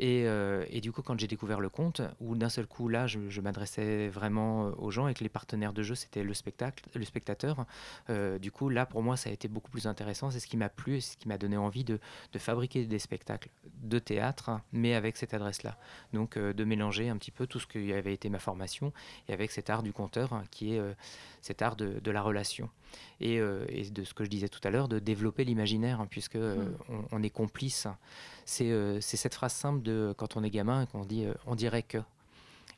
Et, 0.00 0.22
euh, 0.24 0.64
et 0.70 0.80
du 0.80 0.92
coup, 0.92 1.02
quand 1.02 1.20
j'ai 1.20 1.26
découvert 1.26 1.60
le 1.60 1.68
conte, 1.68 2.00
où 2.20 2.34
d'un 2.34 2.48
seul 2.48 2.66
coup, 2.66 2.88
là, 2.88 3.06
je, 3.06 3.40
m'adressais 3.40 4.08
vraiment 4.08 4.66
euh, 4.66 4.70
aux 4.78 4.90
gens 4.90 5.08
et 5.08 5.14
que 5.14 5.22
les 5.22 5.28
partenaires 5.28 5.74
de 5.74 5.82
jeu, 5.82 5.94
c'était 5.94 6.22
le 6.22 6.32
spectacle, 6.32 6.84
le 6.94 7.04
spectateur. 7.04 7.66
euh, 8.08 8.38
du 8.38 8.50
coup, 8.50 8.70
là, 8.70 8.86
pour 8.86 9.02
moi, 9.02 9.18
ça 9.18 9.28
a 9.28 9.32
été 9.32 9.46
beaucoup 9.46 9.70
plus 9.70 9.86
intéressant. 9.86 10.30
C'est 10.30 10.40
ce 10.40 10.46
qui 10.46 10.56
m'a 10.56 10.70
plu 10.70 10.96
et 10.96 11.00
ce 11.02 11.18
qui 11.18 11.28
m'a 11.28 11.36
donné 11.36 11.58
envie 11.58 11.84
de, 11.84 12.00
de 12.32 12.38
fabriquer 12.38 12.86
des 12.86 12.98
spectacles 12.98 13.50
de 13.82 13.98
théâtre, 13.98 14.60
mais 14.72 14.94
avec 14.94 15.18
cette 15.18 15.34
adresse-là. 15.34 15.76
Donc, 16.14 16.38
de 16.38 16.64
mélanger 16.64 17.10
un 17.10 17.18
petit 17.18 17.30
peu 17.30 17.46
tout 17.46 17.60
ce 17.60 17.66
qui 17.66 17.92
avait 17.92 18.14
été 18.14 18.30
ma 18.30 18.38
formation 18.38 18.94
et 19.28 19.34
avec 19.34 19.50
cet 19.50 19.68
art 19.68 19.82
du 19.82 19.92
conteur, 19.92 20.32
hein, 20.32 20.44
qui 20.50 20.74
est 20.74 20.80
cet 21.42 21.60
art 21.60 21.76
de, 21.76 22.10
la 22.10 22.22
relation. 22.22 22.70
Et, 23.20 23.36
et 23.36 23.90
de 23.90 24.04
ce 24.04 24.14
que 24.14 24.24
je 24.24 24.30
disais 24.30 24.48
tout 24.48 24.60
à 24.64 24.70
l'heure, 24.70 24.88
de 24.88 24.98
développer 24.98 25.44
l'imaginaire, 25.44 26.00
hein, 26.00 26.06
puisque 26.08 26.36
euh, 26.50 26.70
on, 26.88 27.04
on 27.12 27.22
est 27.22 27.30
complice. 27.30 27.86
C'est 28.44 28.70
euh, 28.70 29.00
c'est 29.00 29.16
cette 29.16 29.34
phrase 29.34 29.52
simple 29.52 29.82
de 29.82 30.14
quand 30.16 30.36
on 30.36 30.42
est 30.44 30.50
gamin 30.50 30.86
qu'on 30.86 31.04
dit 31.04 31.24
euh, 31.24 31.34
on 31.46 31.54
dirait 31.54 31.82
que. 31.82 31.98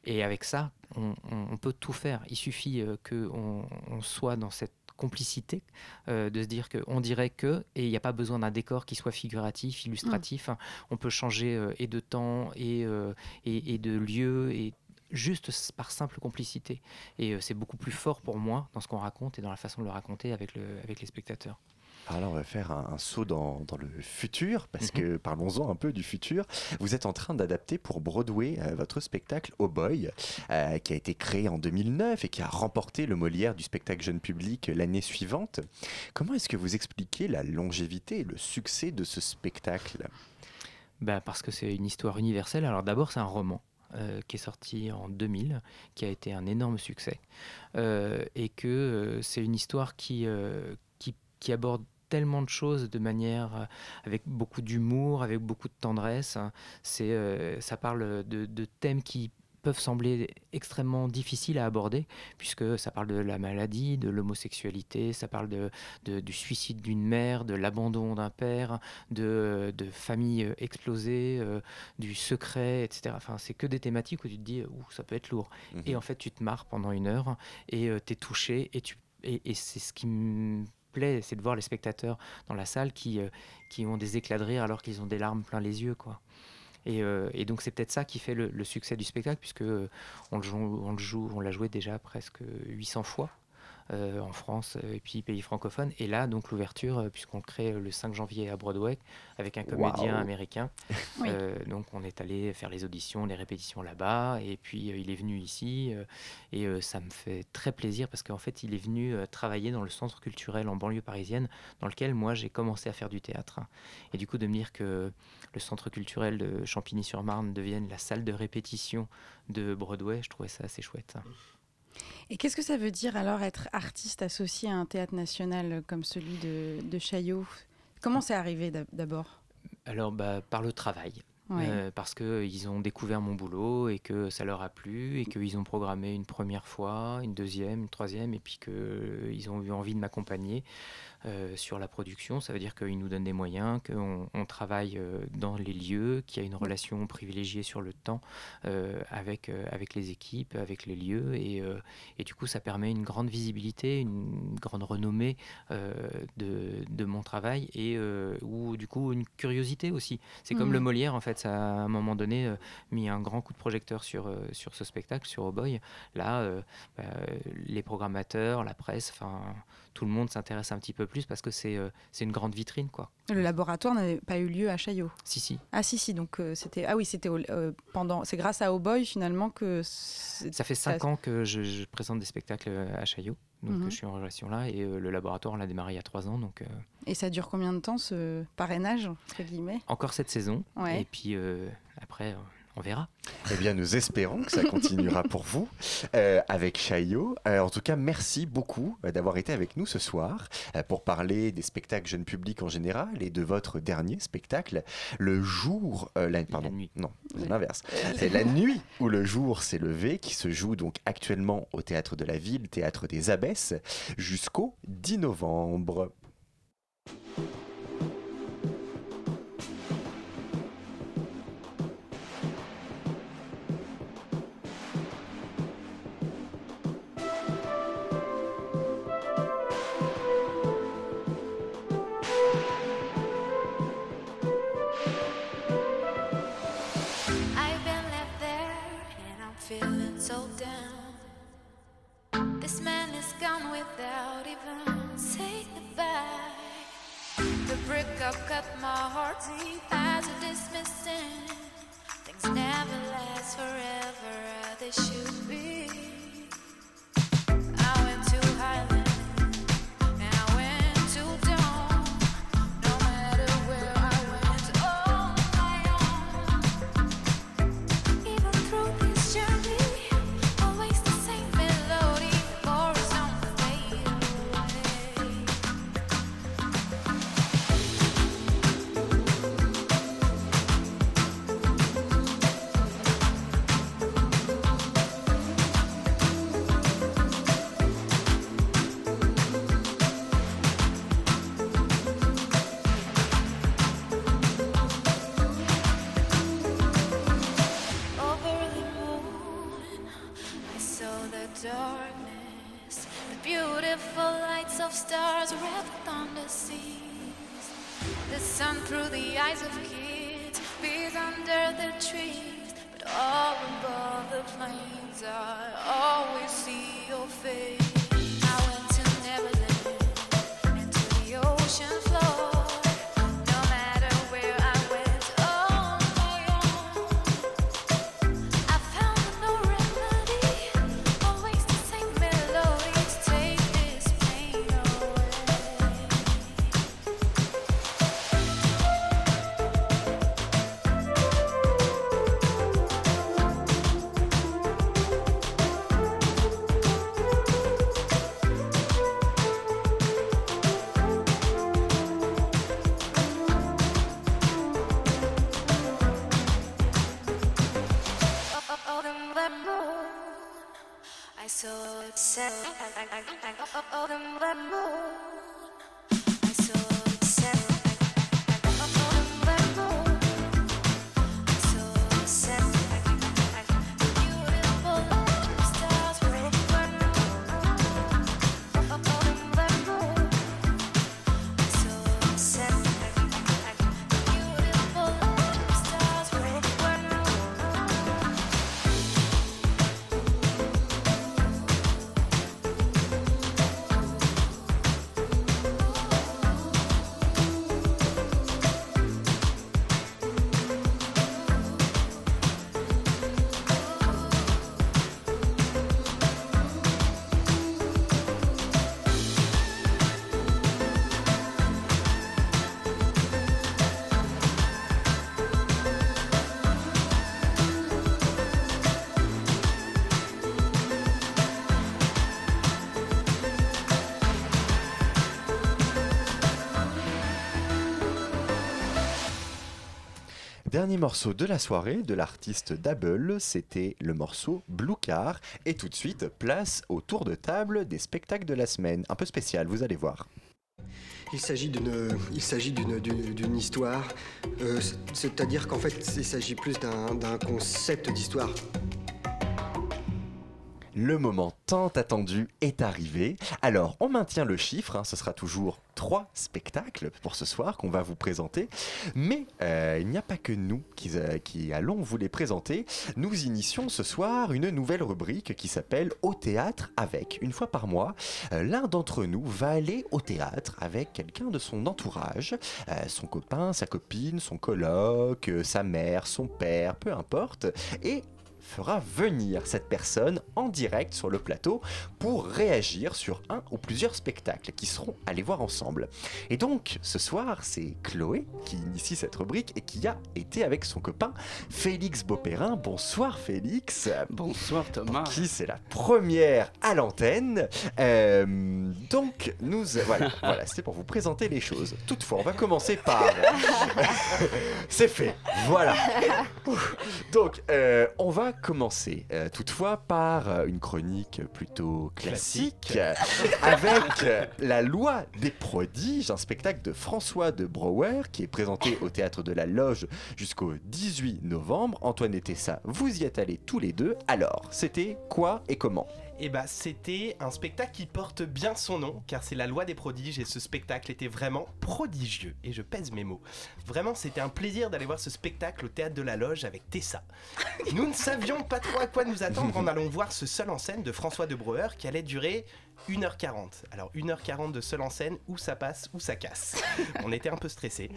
Et 0.05 0.25
avec 0.25 0.43
ça, 0.43 0.73
on, 0.97 1.57
peut 1.59 1.73
tout 1.73 1.93
faire. 1.93 2.25
Il 2.29 2.35
suffit 2.35 2.85
qu'on 3.09 3.65
on 3.89 4.03
soit 4.03 4.35
dans 4.35 4.51
cette 4.51 4.83
complicité 5.03 5.63
euh, 6.09 6.31
de 6.31 6.43
se 6.43 6.47
dire 6.47 6.69
qu'on 6.69 7.01
dirait 7.01 7.31
que, 7.31 7.65
et 7.75 7.85
il 7.85 7.91
n'y 7.91 7.97
a 7.97 8.01
pas 8.01 8.13
besoin 8.13 8.39
d'un 8.39 8.51
décor 8.51 8.87
qui 8.87 8.95
soit 8.95 9.13
figuratif, 9.13 9.85
illustratif. 9.85 10.49
On 10.91 10.97
peut 10.97 11.11
changer 11.11 11.57
euh, 11.57 11.75
et 11.79 11.89
de 11.89 12.01
temps 12.01 12.51
et, 12.55 12.85
euh, 12.85 13.13
et, 13.45 13.75
et 13.75 13.79
de 13.79 13.99
lieu 13.99 14.53
et 14.53 14.75
juste 15.11 15.73
par 15.77 15.91
simple 15.91 16.21
complicité. 16.21 16.81
Et 17.19 17.39
c'est 17.41 17.55
beaucoup 17.55 17.77
plus 17.77 17.93
fort 17.93 18.21
pour 18.21 18.39
moi 18.39 18.69
dans 18.73 18.81
ce 18.81 18.89
qu'on 18.89 18.99
raconte 18.99 19.39
et 19.39 19.43
dans 19.43 19.51
la 19.51 19.57
façon 19.57 19.83
de 19.83 19.87
le 19.87 19.93
raconter 19.93 20.33
avec, 20.33 20.55
le, 20.55 20.63
avec 20.85 21.01
les 21.01 21.07
spectateurs. 21.07 21.59
Alors 22.09 22.21
là, 22.21 22.29
on 22.29 22.33
va 22.33 22.43
faire 22.45 22.73
un, 22.73 22.91
un 22.95 22.99
saut 22.99 23.25
dans, 23.25 23.61
dans 23.61 23.77
le 23.77 23.89
futur, 24.01 24.67
parce 24.69 24.93
Mhm. 24.93 25.01
que 25.01 25.17
parlons-en 25.17 25.71
un 25.71 25.77
peu 25.77 25.93
du 25.93 26.03
futur. 26.03 26.45
Vous 26.81 26.95
êtes 26.95 27.07
en 27.07 27.13
train 27.13 27.33
d'adapter 27.35 27.79
pour 27.79 28.01
Broadway 28.01 28.59
euh, 28.61 28.75
votre 28.75 29.01
spectacle 29.01 29.53
Oh 29.59 29.69
Boy, 29.69 30.11
euh, 30.51 30.79
qui 30.79 30.93
a 30.93 30.97
été 30.97 31.15
créé 31.15 31.49
en 31.49 31.59
2009 31.59 32.25
et 32.25 32.29
qui 32.29 32.43
a 32.43 32.49
remporté 32.49 33.07
le 33.07 33.15
Molière 33.17 33.55
du 33.55 33.63
spectacle 33.63 34.03
jeune 34.03 34.21
public 34.21 34.71
l'année 34.75 35.01
suivante. 35.01 35.61
Comment 36.13 36.35
est-ce 36.35 36.49
que 36.49 36.57
vous 36.57 36.75
expliquez 36.75 37.29
la 37.29 37.45
longévité 37.45 38.21
et 38.21 38.25
le 38.25 38.37
succès 38.37 38.91
de 38.91 39.05
ce 39.05 39.21
spectacle? 39.21 40.09
Bah, 41.01 41.21
parce 41.21 41.43
que 41.43 41.51
c'est 41.51 41.75
une 41.75 41.85
histoire 41.87 42.19
universelle. 42.19 42.65
Alors 42.65 42.83
d'abord, 42.83 43.13
c'est 43.13 43.21
un 43.21 43.25
roman. 43.25 43.63
euh, 43.95 44.23
qui 44.27 44.37
est 44.37 44.39
sorti 44.39 44.91
en 44.91 45.09
2000, 45.11 45.61
qui 45.95 46.07
a 46.07 46.09
été 46.09 46.33
un 46.33 46.47
énorme 46.47 46.79
succès, 46.79 47.21
et 47.77 48.49
que 48.57 49.21
c'est 49.23 49.45
une 49.45 49.55
histoire 49.55 49.97
qui, 49.97 50.27
qui, 50.99 51.15
qui 51.41 51.53
aborde 51.53 51.85
tellement 52.13 52.43
de 52.43 52.51
choses 52.51 52.91
de 52.91 52.99
manière 52.99 53.51
euh, 53.57 53.65
avec 54.05 54.21
beaucoup 54.27 54.61
d'humour, 54.61 55.23
avec 55.23 55.39
beaucoup 55.39 55.69
de 55.69 55.79
tendresse. 55.81 56.37
C'est, 56.83 57.11
euh, 57.13 57.59
ça 57.63 57.79
parle 57.79 58.23
de, 58.29 58.45
de 58.45 58.65
thèmes 58.81 59.03
qui 59.03 59.31
peuvent 59.63 59.79
sembler 59.79 60.29
extrêmement 60.53 61.09
difficiles 61.09 61.57
à 61.59 61.65
aborder, 61.65 62.07
puisque 62.37 62.79
ça 62.79 62.91
parle 62.91 63.07
de 63.07 63.15
la 63.15 63.39
maladie, 63.39 63.97
de 63.97 64.11
l'homosexualité, 64.11 65.13
ça 65.15 65.27
parle 65.29 65.49
de, 65.49 65.71
de- 66.05 66.21
du 66.21 66.33
suicide 66.33 66.83
d'une 66.83 67.01
mère, 67.03 67.45
de 67.47 67.55
l'abandon 67.55 68.15
d'un 68.17 68.29
père, 68.29 68.79
de, 69.11 69.73
de 69.75 69.85
familles 69.87 70.45
euh, 70.45 70.55
explosées, 70.59 71.39
euh, 71.41 71.61
du 71.99 72.15
secret, 72.15 72.85
etc. 72.85 73.15
Enfin, 73.17 73.39
c'est 73.39 73.55
que 73.55 73.67
des 73.69 73.81
thématiques 73.81 74.23
où 74.25 74.29
tu 74.29 74.37
te 74.37 74.43
dis, 74.43 74.63
ouh, 74.65 74.85
ça 74.91 75.03
peut 75.05 75.15
être 75.15 75.31
lourd. 75.31 75.49
Mhm. 75.75 75.83
Et 75.87 75.97
en 75.97 76.01
fait, 76.03 76.17
tu 76.17 76.31
te 76.31 76.43
marres 76.43 76.67
pendant 76.67 76.91
une 76.93 77.07
heure 77.07 77.37
et 77.71 77.89
tu 78.05 78.13
es 78.13 78.17
touché. 78.17 78.69
Et, 78.75 78.81
tu, 78.83 78.97
et, 79.23 79.41
et 79.49 79.55
c'est 79.55 79.79
ce 79.81 79.93
qui 79.93 80.07
me 80.09 80.65
c'est 81.23 81.37
de 81.37 81.43
voir 81.43 81.55
les 81.55 81.63
spectateurs 81.63 82.19
dans 82.49 82.55
la 82.55 82.65
salle 82.65 82.93
qui, 82.93 83.21
euh, 83.21 83.29
qui 83.69 83.87
ont 83.87 83.97
des 83.97 84.17
éclats 84.17 84.39
de 84.39 84.45
rire 84.45 84.63
alors 84.63 84.83
qu'ils 84.83 85.01
ont 85.01 85.07
des 85.07 85.19
larmes 85.19 85.43
plein 85.43 85.61
les 85.61 85.83
yeux. 85.83 85.95
quoi. 85.95 86.21
Et, 86.87 87.03
euh, 87.03 87.31
donc 87.45 87.63
c'est 87.63 87.71
peut-être 87.71 87.93
ça 87.93 88.05
qui 88.05 88.19
fait 88.19 88.35
le, 88.35 88.49
le 88.49 88.65
succès 88.65 88.97
du 88.97 89.05
spectacle, 89.05 89.39
puisque 89.41 89.63
euh, 89.63 89.89
on 90.31 90.39
le 90.39 90.43
joue, 90.99 91.31
on 91.35 91.41
l'a 91.41 91.51
joué 91.51 91.69
déjà 91.69 91.99
presque 91.99 92.39
800 92.67 93.03
fois 93.03 93.31
en 93.91 94.33
France 94.33 94.77
euh, 94.83 94.95
et 94.95 95.01
puis 95.01 95.23
pays 95.23 95.43
francophones. 95.43 95.93
Et 95.99 96.07
là, 96.07 96.27
donc 96.27 96.51
l'ouverture, 96.51 96.99
euh, 96.99 97.09
puisqu'on 97.09 97.39
le 97.39 97.43
crée 97.43 97.73
euh, 97.73 97.81
le 97.81 97.91
5 97.91 98.15
janvier 98.15 98.49
à 98.49 98.57
Broadway 98.57 98.99
avec 99.39 99.59
un 99.59 99.65
comédien 99.65 100.17
américain. 100.17 100.71
Oui. 101.21 101.29
Euh, 101.31 101.57
donc 101.67 101.87
on 101.93 102.05
est 102.05 102.21
allé 102.21 102.53
faire 102.55 102.71
les 102.71 102.85
auditions, 102.85 103.27
les 103.27 103.35
répétitions 103.35 103.83
là-bas, 103.83 104.41
et 104.41 104.57
puis 104.57 104.91
euh, 104.91 104.97
il 104.97 105.11
est 105.11 105.15
venu 105.15 105.39
ici, 105.39 105.93
euh, 105.93 106.05
et 106.53 106.67
euh, 106.67 106.81
ça 106.81 107.01
me 107.01 107.11
fait 107.11 107.45
très 107.53 107.71
plaisir 107.71 108.09
parce 108.09 108.23
qu'en 108.23 108.39
fait 108.39 108.63
il 108.63 108.75
est 108.75 108.83
venu 108.83 109.15
euh, 109.15 109.27
travailler 109.27 109.71
dans 109.71 109.83
le 109.83 109.91
centre 109.91 110.21
culturel 110.21 110.69
en 110.69 110.77
banlieue 110.77 111.03
parisienne, 111.03 111.49
dans 111.81 111.87
lequel 111.87 112.15
moi 112.15 112.35
j'ai 112.35 112.49
commencé 112.49 112.89
à 112.89 112.93
faire 112.93 113.09
du 113.09 113.21
théâtre. 113.21 113.61
Et 114.15 114.19
du 114.19 114.27
coup 114.27 114.39
de 114.39 114.47
me 114.47 114.55
dire 114.55 114.73
que 114.73 115.13
le 115.55 115.61
centre 115.61 115.91
culturel 115.91 116.39
de 116.39 116.65
Champigny-sur-Marne 116.65 117.53
devienne 117.53 117.89
la 117.89 117.99
salle 117.99 118.25
de 118.25 118.33
répétition 118.33 119.07
de 119.49 119.75
Broadway, 119.75 120.23
je 120.23 120.31
trouvais 120.31 120.49
ça 120.49 120.65
assez 120.65 120.83
chouette. 120.83 121.17
Et 122.31 122.37
qu'est-ce 122.37 122.57
que 122.57 122.63
ça 122.63 122.77
veut 122.77 122.91
dire 122.91 123.17
alors 123.17 123.43
être 123.43 123.69
artiste 123.73 124.23
associé 124.23 124.71
à 124.71 124.75
un 124.75 124.87
théâtre 124.87 125.15
national 125.15 125.83
comme 125.87 126.05
celui 126.05 126.37
de, 126.39 126.81
de 126.83 126.99
Chaillot? 126.99 127.47
Comment 128.01 128.21
c'est 128.21 128.35
arrivé 128.35 128.71
d'ab- 128.71 128.87
d'abord? 128.93 129.41
Alors 129.85 130.13
bah, 130.13 130.41
par 130.41 130.63
le 130.63 130.73
travail. 130.73 131.13
Ouais. 131.51 131.67
Euh, 131.69 131.91
parce 131.95 132.15
qu'ils 132.15 132.69
ont 132.69 132.81
découvert 132.81 133.21
mon 133.21 133.35
boulot 133.35 133.91
et 133.91 133.99
que 133.99 134.31
ça 134.31 134.45
leur 134.45 134.63
a 134.63 134.71
plu 134.71 135.21
et 135.21 135.27
qu'ils 135.27 135.59
ont 135.59 135.65
programmé 135.65 136.15
une 136.15 136.25
première 136.25 136.67
fois, 136.67 137.21
une 137.23 137.35
deuxième, 137.35 137.83
une 137.83 137.89
troisième 137.89 138.33
et 138.33 138.39
puis 138.39 138.59
qu'ils 138.59 139.51
ont 139.51 139.61
eu 139.61 139.71
envie 139.71 139.95
de 139.95 139.99
m'accompagner 139.99 140.65
euh, 141.25 141.55
sur 141.57 141.79
la 141.79 141.87
production. 141.87 142.41
Ça 142.41 142.53
veut 142.53 142.59
dire 142.59 142.75
qu'ils 142.75 142.99
nous 142.99 143.09
donnent 143.09 143.23
des 143.23 143.33
moyens, 143.33 143.81
qu'on 143.87 144.29
on 144.35 144.45
travaille 144.45 144.99
euh, 144.99 145.25
dans 145.37 145.57
les 145.57 145.73
lieux, 145.73 146.25
qu'il 146.27 146.43
y 146.43 146.45
a 146.45 146.47
une 146.47 146.57
relation 146.57 147.07
privilégiée 147.07 147.63
sur 147.63 147.81
le 147.81 147.93
temps 147.93 148.21
euh, 148.65 149.01
avec, 149.09 149.51
avec 149.71 149.95
les 149.95 150.11
équipes, 150.11 150.57
avec 150.57 150.87
les 150.87 150.97
lieux 150.97 151.35
et, 151.35 151.63
et 152.19 152.25
du 152.25 152.35
coup 152.35 152.47
ça 152.47 152.61
permet 152.61 152.91
une 152.91 153.03
grande 153.03 153.29
visibilité, 153.29 154.01
une 154.01 154.57
grande 154.61 154.83
renommée 154.83 155.37
de, 155.71 156.85
de 156.89 157.05
mon 157.05 157.23
travail 157.23 157.69
et 157.75 157.99
ou 158.43 158.77
du 158.77 158.89
coup 158.89 159.13
une 159.13 159.25
curiosité 159.37 159.91
aussi. 159.91 160.21
C'est 160.43 160.55
comme 160.55 160.73
le 160.73 160.81
Molière 160.81 161.15
en 161.15 161.21
fait, 161.21 161.39
ça 161.39 161.55
a 161.55 161.83
à 161.83 161.85
un 161.85 161.89
moment 161.89 162.17
donné 162.17 162.53
mis 162.91 163.09
un 163.09 163.21
grand 163.21 163.41
coup 163.41 163.53
de 163.53 163.59
projecteur 163.59 164.05
sur, 164.05 164.33
sur 164.53 164.75
ce 164.75 164.85
spectacle, 164.85 165.29
sur 165.29 165.45
Oh 165.45 165.53
Boy. 165.53 165.81
Là, 166.15 166.51
bah, 166.97 167.05
les 167.67 167.83
programmateurs, 167.83 168.65
la 168.65 168.75
presse, 168.75 169.13
enfin 169.15 169.41
tout 169.95 170.05
le 170.05 170.11
monde 170.11 170.31
s'intéresse 170.31 170.73
un 170.73 170.79
petit 170.79 170.93
peu 170.93 171.07
plus 171.07 171.27
parce 171.27 171.43
que 171.43 171.51
c'est 171.51 171.77
euh, 171.77 171.91
c'est 172.13 172.25
une 172.25 172.33
grande 172.33 172.55
vitrine 172.55 172.89
quoi. 172.89 173.11
Le 173.31 173.41
laboratoire 173.43 173.95
n'avait 173.95 174.21
pas 174.21 174.39
eu 174.39 174.47
lieu 174.49 174.71
à 174.71 174.77
Chaillot. 174.77 175.11
Si 175.25 175.39
si. 175.41 175.59
Ah 175.73 175.83
si 175.83 175.99
si 175.99 176.15
donc 176.15 176.41
euh, 176.41 176.55
c'était 176.55 176.85
ah 176.85 176.97
oui 176.97 177.05
c'était 177.05 177.29
euh, 177.31 177.73
pendant 177.93 178.25
c'est 178.25 178.37
grâce 178.37 178.63
à 178.63 178.73
Oh 178.73 178.79
Boy 178.79 179.05
finalement 179.05 179.51
que 179.51 179.83
Ça 179.83 180.65
fait 180.65 180.75
cinq 180.75 181.05
ans 181.05 181.17
que 181.17 181.45
je, 181.45 181.63
je 181.63 181.85
présente 181.87 182.19
des 182.19 182.27
spectacles 182.27 182.71
à 182.97 183.05
Chaillot, 183.05 183.37
donc 183.63 183.73
Mhm. 183.77 183.91
je 183.91 183.97
suis 183.97 184.07
en 184.07 184.13
relation 184.13 184.49
là 184.49 184.69
et 184.69 184.85
le 184.85 185.11
laboratoire 185.11 185.55
on 185.55 185.57
l'a 185.57 185.67
démarré 185.67 185.93
il 185.93 185.97
y 185.97 185.99
a 185.99 186.03
trois 186.03 186.29
ans 186.29 186.39
donc 186.39 186.63
et 187.07 187.15
ça 187.15 187.31
dure 187.31 187.49
combien 187.49 187.73
de 187.73 187.79
temps 187.79 187.99
ce 187.99 188.45
parrainage 188.57 189.07
entre 189.07 189.43
guillemets? 189.43 189.81
Encore 189.89 190.13
cette 190.15 190.31
saison 190.31 190.65
Ouais. 190.77 191.03
et 191.03 191.05
puis 191.05 191.37
après 192.01 192.35
on 192.77 192.81
verra. 192.81 193.09
Eh 193.51 193.57
bien, 193.57 193.75
nous 193.75 193.97
espérons 193.97 194.43
que 194.43 194.51
ça 194.51 194.63
continuera 194.65 195.23
pour 195.23 195.43
vous 195.43 195.69
euh, 196.15 196.41
avec 196.49 196.79
Chaillot. 196.79 197.35
Euh, 197.47 197.61
en 197.61 197.71
tout 197.71 197.81
cas, 197.81 197.97
merci 197.97 198.47
beaucoup 198.47 198.99
euh, 199.05 199.13
d'avoir 199.13 199.37
été 199.37 199.53
avec 199.53 199.77
nous 199.77 199.87
ce 199.87 199.99
soir 199.99 200.49
euh, 200.77 200.83
pour 200.83 201.05
parler 201.05 201.53
des 201.53 201.63
spectacles 201.63 202.09
jeunes 202.09 202.25
publics 202.25 202.63
en 202.63 202.69
général 202.69 203.23
et 203.23 203.31
de 203.31 203.43
votre 203.43 203.79
dernier 203.79 204.19
spectacle, 204.21 204.83
le 205.19 205.43
jour, 205.43 206.11
la, 206.17 206.45
pardon, 206.45 206.71
nuit. 206.71 206.91
non, 206.97 207.11
c'est 207.37 207.49
l'inverse. 207.49 207.83
C'est 208.17 208.29
la 208.29 208.45
nuit 208.45 208.81
où 209.01 209.09
le 209.09 209.25
jour 209.25 209.63
s'est 209.63 209.79
levé, 209.79 210.19
qui 210.19 210.35
se 210.35 210.51
joue 210.51 210.77
donc 210.77 210.97
actuellement 211.07 211.69
au 211.73 211.83
théâtre 211.83 212.17
de 212.17 212.25
la 212.25 212.39
ville, 212.39 212.69
théâtre 212.69 213.07
des 213.07 213.31
Abbesses, 213.31 213.75
jusqu'au 214.17 214.75
10 214.89 215.19
novembre. 215.19 216.13
Gone 243.43 243.73
without 243.73 244.47
even 244.47 245.19
saying 245.19 245.67
goodbye. 245.75 246.55
The 247.67 247.77
breakup 247.89 248.37
cut 248.47 248.65
my 248.81 248.87
heart 248.87 249.39
deep 249.59 249.83
as 249.91 250.25
a 250.29 250.47
dismissing. 250.47 251.49
Things 252.25 252.45
never 252.45 253.01
last 253.11 253.59
forever, 253.59 254.37
they 254.79 254.93
should 254.93 255.49
be. 255.49 255.82
Dernier 430.83 430.99
morceau 430.99 431.33
de 431.33 431.47
la 431.47 431.61
soirée 431.61 432.03
de 432.03 432.13
l'artiste 432.13 432.73
Double, 432.73 433.41
c'était 433.41 433.95
le 434.01 434.15
morceau 434.15 434.65
Blue 434.67 434.97
Car. 435.01 435.41
Et 435.65 435.75
tout 435.75 435.89
de 435.89 435.95
suite, 435.95 436.27
place 436.41 436.83
au 436.89 437.01
tour 437.01 437.25
de 437.25 437.37
table 437.37 437.87
des 437.87 437.99
spectacles 437.99 438.47
de 438.47 438.55
la 438.55 438.67
semaine. 438.67 439.05
Un 439.09 439.15
peu 439.15 439.25
spécial, 439.25 439.69
vous 439.69 439.85
allez 439.85 439.95
voir. 439.95 440.27
Il 441.33 441.39
s'agit 441.39 441.69
d'une, 441.69 443.57
histoire. 443.57 444.09
Euh, 444.61 444.81
c'est- 444.81 444.97
c'est-à-dire 445.13 445.69
qu'en 445.69 445.79
fait, 445.79 445.95
il 446.17 446.25
s'agit 446.25 446.57
plus 446.57 446.75
d'un 446.81 447.39
concept 447.39 448.11
d'histoire. 448.11 448.53
Le 450.95 451.19
moment 451.19 451.53
tant 451.67 451.89
attendu 451.89 452.49
est 452.61 452.83
arrivé. 452.83 453.37
Alors, 453.63 453.97
on 454.01 454.09
maintient 454.09 454.45
le 454.45 454.57
chiffre, 454.57 454.97
hein, 454.97 455.05
ce 455.05 455.17
sera 455.17 455.33
toujours 455.33 455.81
trois 455.95 456.31
spectacles 456.35 457.11
pour 457.23 457.35
ce 457.35 457.45
soir 457.45 457.77
qu'on 457.77 457.91
va 457.91 458.03
vous 458.03 458.15
présenter. 458.15 458.69
Mais 459.15 459.47
euh, 459.63 459.99
il 460.01 460.09
n'y 460.09 460.19
a 460.19 460.23
pas 460.23 460.37
que 460.37 460.53
nous 460.53 460.83
qui, 460.97 461.11
euh, 461.15 461.39
qui 461.39 461.73
allons 461.73 462.03
vous 462.03 462.17
les 462.17 462.29
présenter. 462.29 462.87
Nous 463.17 463.45
initions 463.45 463.89
ce 463.89 464.03
soir 464.03 464.53
une 464.53 464.71
nouvelle 464.71 465.03
rubrique 465.03 465.55
qui 465.55 465.69
s'appelle 465.69 466.13
Au 466.23 466.35
théâtre 466.35 466.91
avec. 466.97 467.39
Une 467.41 467.53
fois 467.53 467.71
par 467.71 467.87
mois, 467.87 468.15
euh, 468.53 468.63
l'un 468.63 468.87
d'entre 468.87 469.25
nous 469.25 469.45
va 469.45 469.71
aller 469.71 470.05
au 470.11 470.21
théâtre 470.21 470.77
avec 470.81 471.13
quelqu'un 471.13 471.47
de 471.47 471.59
son 471.59 471.87
entourage, 471.87 472.57
son 473.09 473.27
copain, 473.27 473.73
sa 473.73 473.87
copine, 473.87 474.41
son 474.41 474.59
coloc, 474.59 475.49
euh, 475.49 475.63
sa 475.63 475.83
mère, 475.83 476.27
son 476.27 476.47
père, 476.47 476.97
peu 476.97 477.13
importe. 477.13 477.67
Et 478.03 478.23
fera 478.73 479.03
venir 479.17 479.67
cette 479.67 479.87
personne 479.87 480.41
en 480.57 480.69
direct 480.69 481.13
sur 481.13 481.29
le 481.29 481.39
plateau 481.39 481.83
pour 482.19 482.47
réagir 482.47 483.15
sur 483.15 483.43
un 483.51 483.63
ou 483.71 483.77
plusieurs 483.77 484.15
spectacles 484.15 484.73
qui 484.73 484.87
seront 484.87 485.15
allés 485.27 485.43
voir 485.43 485.61
ensemble. 485.61 486.09
Et 486.49 486.57
donc, 486.57 486.99
ce 487.03 487.19
soir, 487.19 487.59
c'est 487.63 487.95
Chloé 488.03 488.47
qui 488.65 488.77
initie 488.77 489.15
cette 489.15 489.37
rubrique 489.37 489.73
et 489.77 489.83
qui 489.83 490.07
a 490.07 490.17
été 490.35 490.65
avec 490.65 490.87
son 490.87 491.01
copain 491.01 491.35
Félix 491.69 492.25
Beaupérin. 492.25 492.77
Bonsoir 492.77 493.39
Félix. 493.39 494.09
Bonsoir 494.31 494.85
Thomas. 494.91 495.25
Qui 495.25 495.49
c'est 495.49 495.67
la 495.67 495.79
première 495.91 496.73
à 496.81 496.95
l'antenne. 496.95 497.69
Euh, 498.01 498.91
donc, 499.11 499.55
nous. 499.61 499.85
Voilà, 500.07 500.31
voilà 500.43 500.65
c'était 500.65 500.83
pour 500.83 500.95
vous 500.95 501.05
présenter 501.05 501.51
les 501.51 501.61
choses. 501.61 501.95
Toutefois, 502.07 502.39
on 502.39 502.43
va 502.43 502.53
commencer 502.53 502.97
par. 502.97 503.23
c'est 504.89 505.09
fait. 505.09 505.35
Voilà. 505.67 505.95
Donc, 507.33 507.63
euh, 507.71 508.07
on 508.19 508.31
va 508.31 508.53
commencer 508.63 509.27
euh, 509.33 509.49
toutefois 509.51 509.99
par 509.99 510.49
euh, 510.49 510.67
une 510.67 510.79
chronique 510.79 511.43
plutôt 511.53 512.13
classique, 512.15 512.97
avec 513.63 514.23
euh, 514.23 514.47
La 514.61 514.81
loi 514.81 515.25
des 515.41 515.51
prodiges, 515.51 516.31
un 516.31 516.37
spectacle 516.37 516.81
de 516.81 516.93
François 516.93 517.51
de 517.51 517.67
Brouwer 517.67 518.23
qui 518.31 518.45
est 518.45 518.47
présenté 518.47 518.97
au 519.03 519.11
théâtre 519.11 519.43
de 519.43 519.53
la 519.53 519.67
Loge 519.67 520.07
jusqu'au 520.37 520.75
18 520.85 521.43
novembre. 521.43 521.99
Antoine 522.01 522.35
et 522.35 522.41
Tessa, 522.41 522.81
vous 522.85 523.21
y 523.21 523.25
êtes 523.25 523.39
allés 523.39 523.59
tous 523.67 523.81
les 523.81 523.93
deux. 523.93 524.17
Alors, 524.29 524.63
c'était 524.71 525.19
quoi 525.29 525.63
et 525.69 525.77
comment? 525.77 526.07
Et 526.45 526.49
bah 526.49 526.65
c'était 526.67 527.37
un 527.39 527.53
spectacle 527.53 527.93
qui 527.93 528.05
porte 528.05 528.43
bien 528.43 528.75
son 528.75 528.99
nom, 528.99 529.23
car 529.29 529.45
c'est 529.45 529.55
la 529.55 529.69
loi 529.69 529.85
des 529.85 529.95
prodiges 529.95 530.41
et 530.41 530.45
ce 530.45 530.59
spectacle 530.59 531.13
était 531.13 531.29
vraiment 531.29 531.69
prodigieux. 531.79 532.57
Et 532.65 532.73
je 532.73 532.83
pèse 532.83 533.13
mes 533.13 533.23
mots. 533.23 533.41
Vraiment 533.87 534.17
c'était 534.17 534.41
un 534.41 534.49
plaisir 534.49 534.91
d'aller 534.91 535.07
voir 535.07 535.21
ce 535.21 535.31
spectacle 535.31 535.85
au 535.87 535.89
théâtre 535.89 536.17
de 536.17 536.23
la 536.23 536.37
loge 536.37 536.65
avec 536.65 536.91
Tessa. 536.91 537.23
Nous 537.93 538.09
ne 538.09 538.13
savions 538.13 538.61
pas 538.65 538.81
trop 538.81 538.99
à 538.99 539.07
quoi 539.07 539.25
nous 539.25 539.45
attendre 539.45 539.77
en 539.77 539.87
allant 539.87 540.09
voir 540.09 540.33
ce 540.33 540.45
seul 540.45 540.69
en 540.71 540.79
scène 540.79 541.05
de 541.05 541.13
François 541.13 541.47
de 541.47 541.55
Breuer 541.55 541.97
qui 541.97 542.09
allait 542.09 542.25
durer 542.25 542.67
1h40. 543.09 543.85
Alors 543.91 544.11
1h40 544.15 544.73
de 544.73 544.81
seul 544.81 545.01
en 545.01 545.11
scène, 545.11 545.39
où 545.49 545.59
ça 545.59 545.77
passe, 545.77 546.09
où 546.13 546.21
ça 546.21 546.37
casse. 546.37 546.83
On 547.25 547.33
était 547.33 547.49
un 547.49 547.57
peu 547.57 547.69
stressés. 547.69 548.11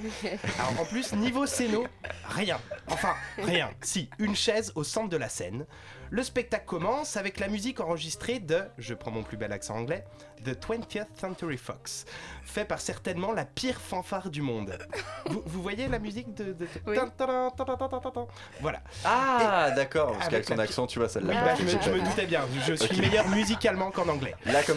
Alors 0.60 0.82
en 0.82 0.86
plus, 0.86 1.14
niveau 1.14 1.46
scéno, 1.46 1.86
rien. 2.30 2.60
Enfin, 2.88 3.16
rien. 3.38 3.72
Si, 3.82 4.10
une 4.20 4.36
chaise 4.36 4.72
au 4.76 4.84
centre 4.84 5.10
de 5.10 5.18
la 5.18 5.30
scène. 5.30 5.66
Le 6.12 6.22
spectacle 6.24 6.66
commence 6.66 7.18
avec 7.18 7.40
la 7.40 7.48
musique 7.48 7.80
enregistrée 7.80 8.40
de, 8.40 8.64
je 8.78 8.94
prends 8.94 9.12
mon 9.12 9.24
plus 9.24 9.38
bel 9.38 9.52
accent 9.52 9.76
anglais, 9.76 10.06
The 10.44 10.50
20th 10.50 11.08
Century 11.20 11.58
Fox, 11.58 12.06
fait 12.44 12.66
par 12.66 12.80
certainement 12.80 13.32
la 13.32 13.46
pire 13.46 13.82
fanfare 13.82 14.30
du 14.30 14.42
monde. 14.42 14.78
Vous, 15.26 15.42
vous 15.46 15.62
voyez 15.64 15.88
la 15.88 15.98
musique 15.98 16.34
de... 16.36 16.56
Voilà. 18.62 18.82
Ah, 19.04 19.72
d'accord, 19.76 20.12
parce 20.12 20.28
avec 20.28 20.46
qu'avec 20.46 20.46
son 20.46 20.60
accent, 20.60 20.88
tu 20.88 21.00
vois, 21.00 21.08
l'a 21.20 21.44
bah, 21.44 21.56
je, 21.56 21.64
me, 21.64 21.70
je 21.70 22.06
doutais 22.06 22.28
bien, 22.28 22.42
je 22.68 22.74
suis 22.74 23.02
meilleur 23.02 23.28
musicalement 23.30 23.90
qu'en 23.90 24.08
anglais. 24.08 24.36
Là, 24.46 24.62
comme 24.64 24.74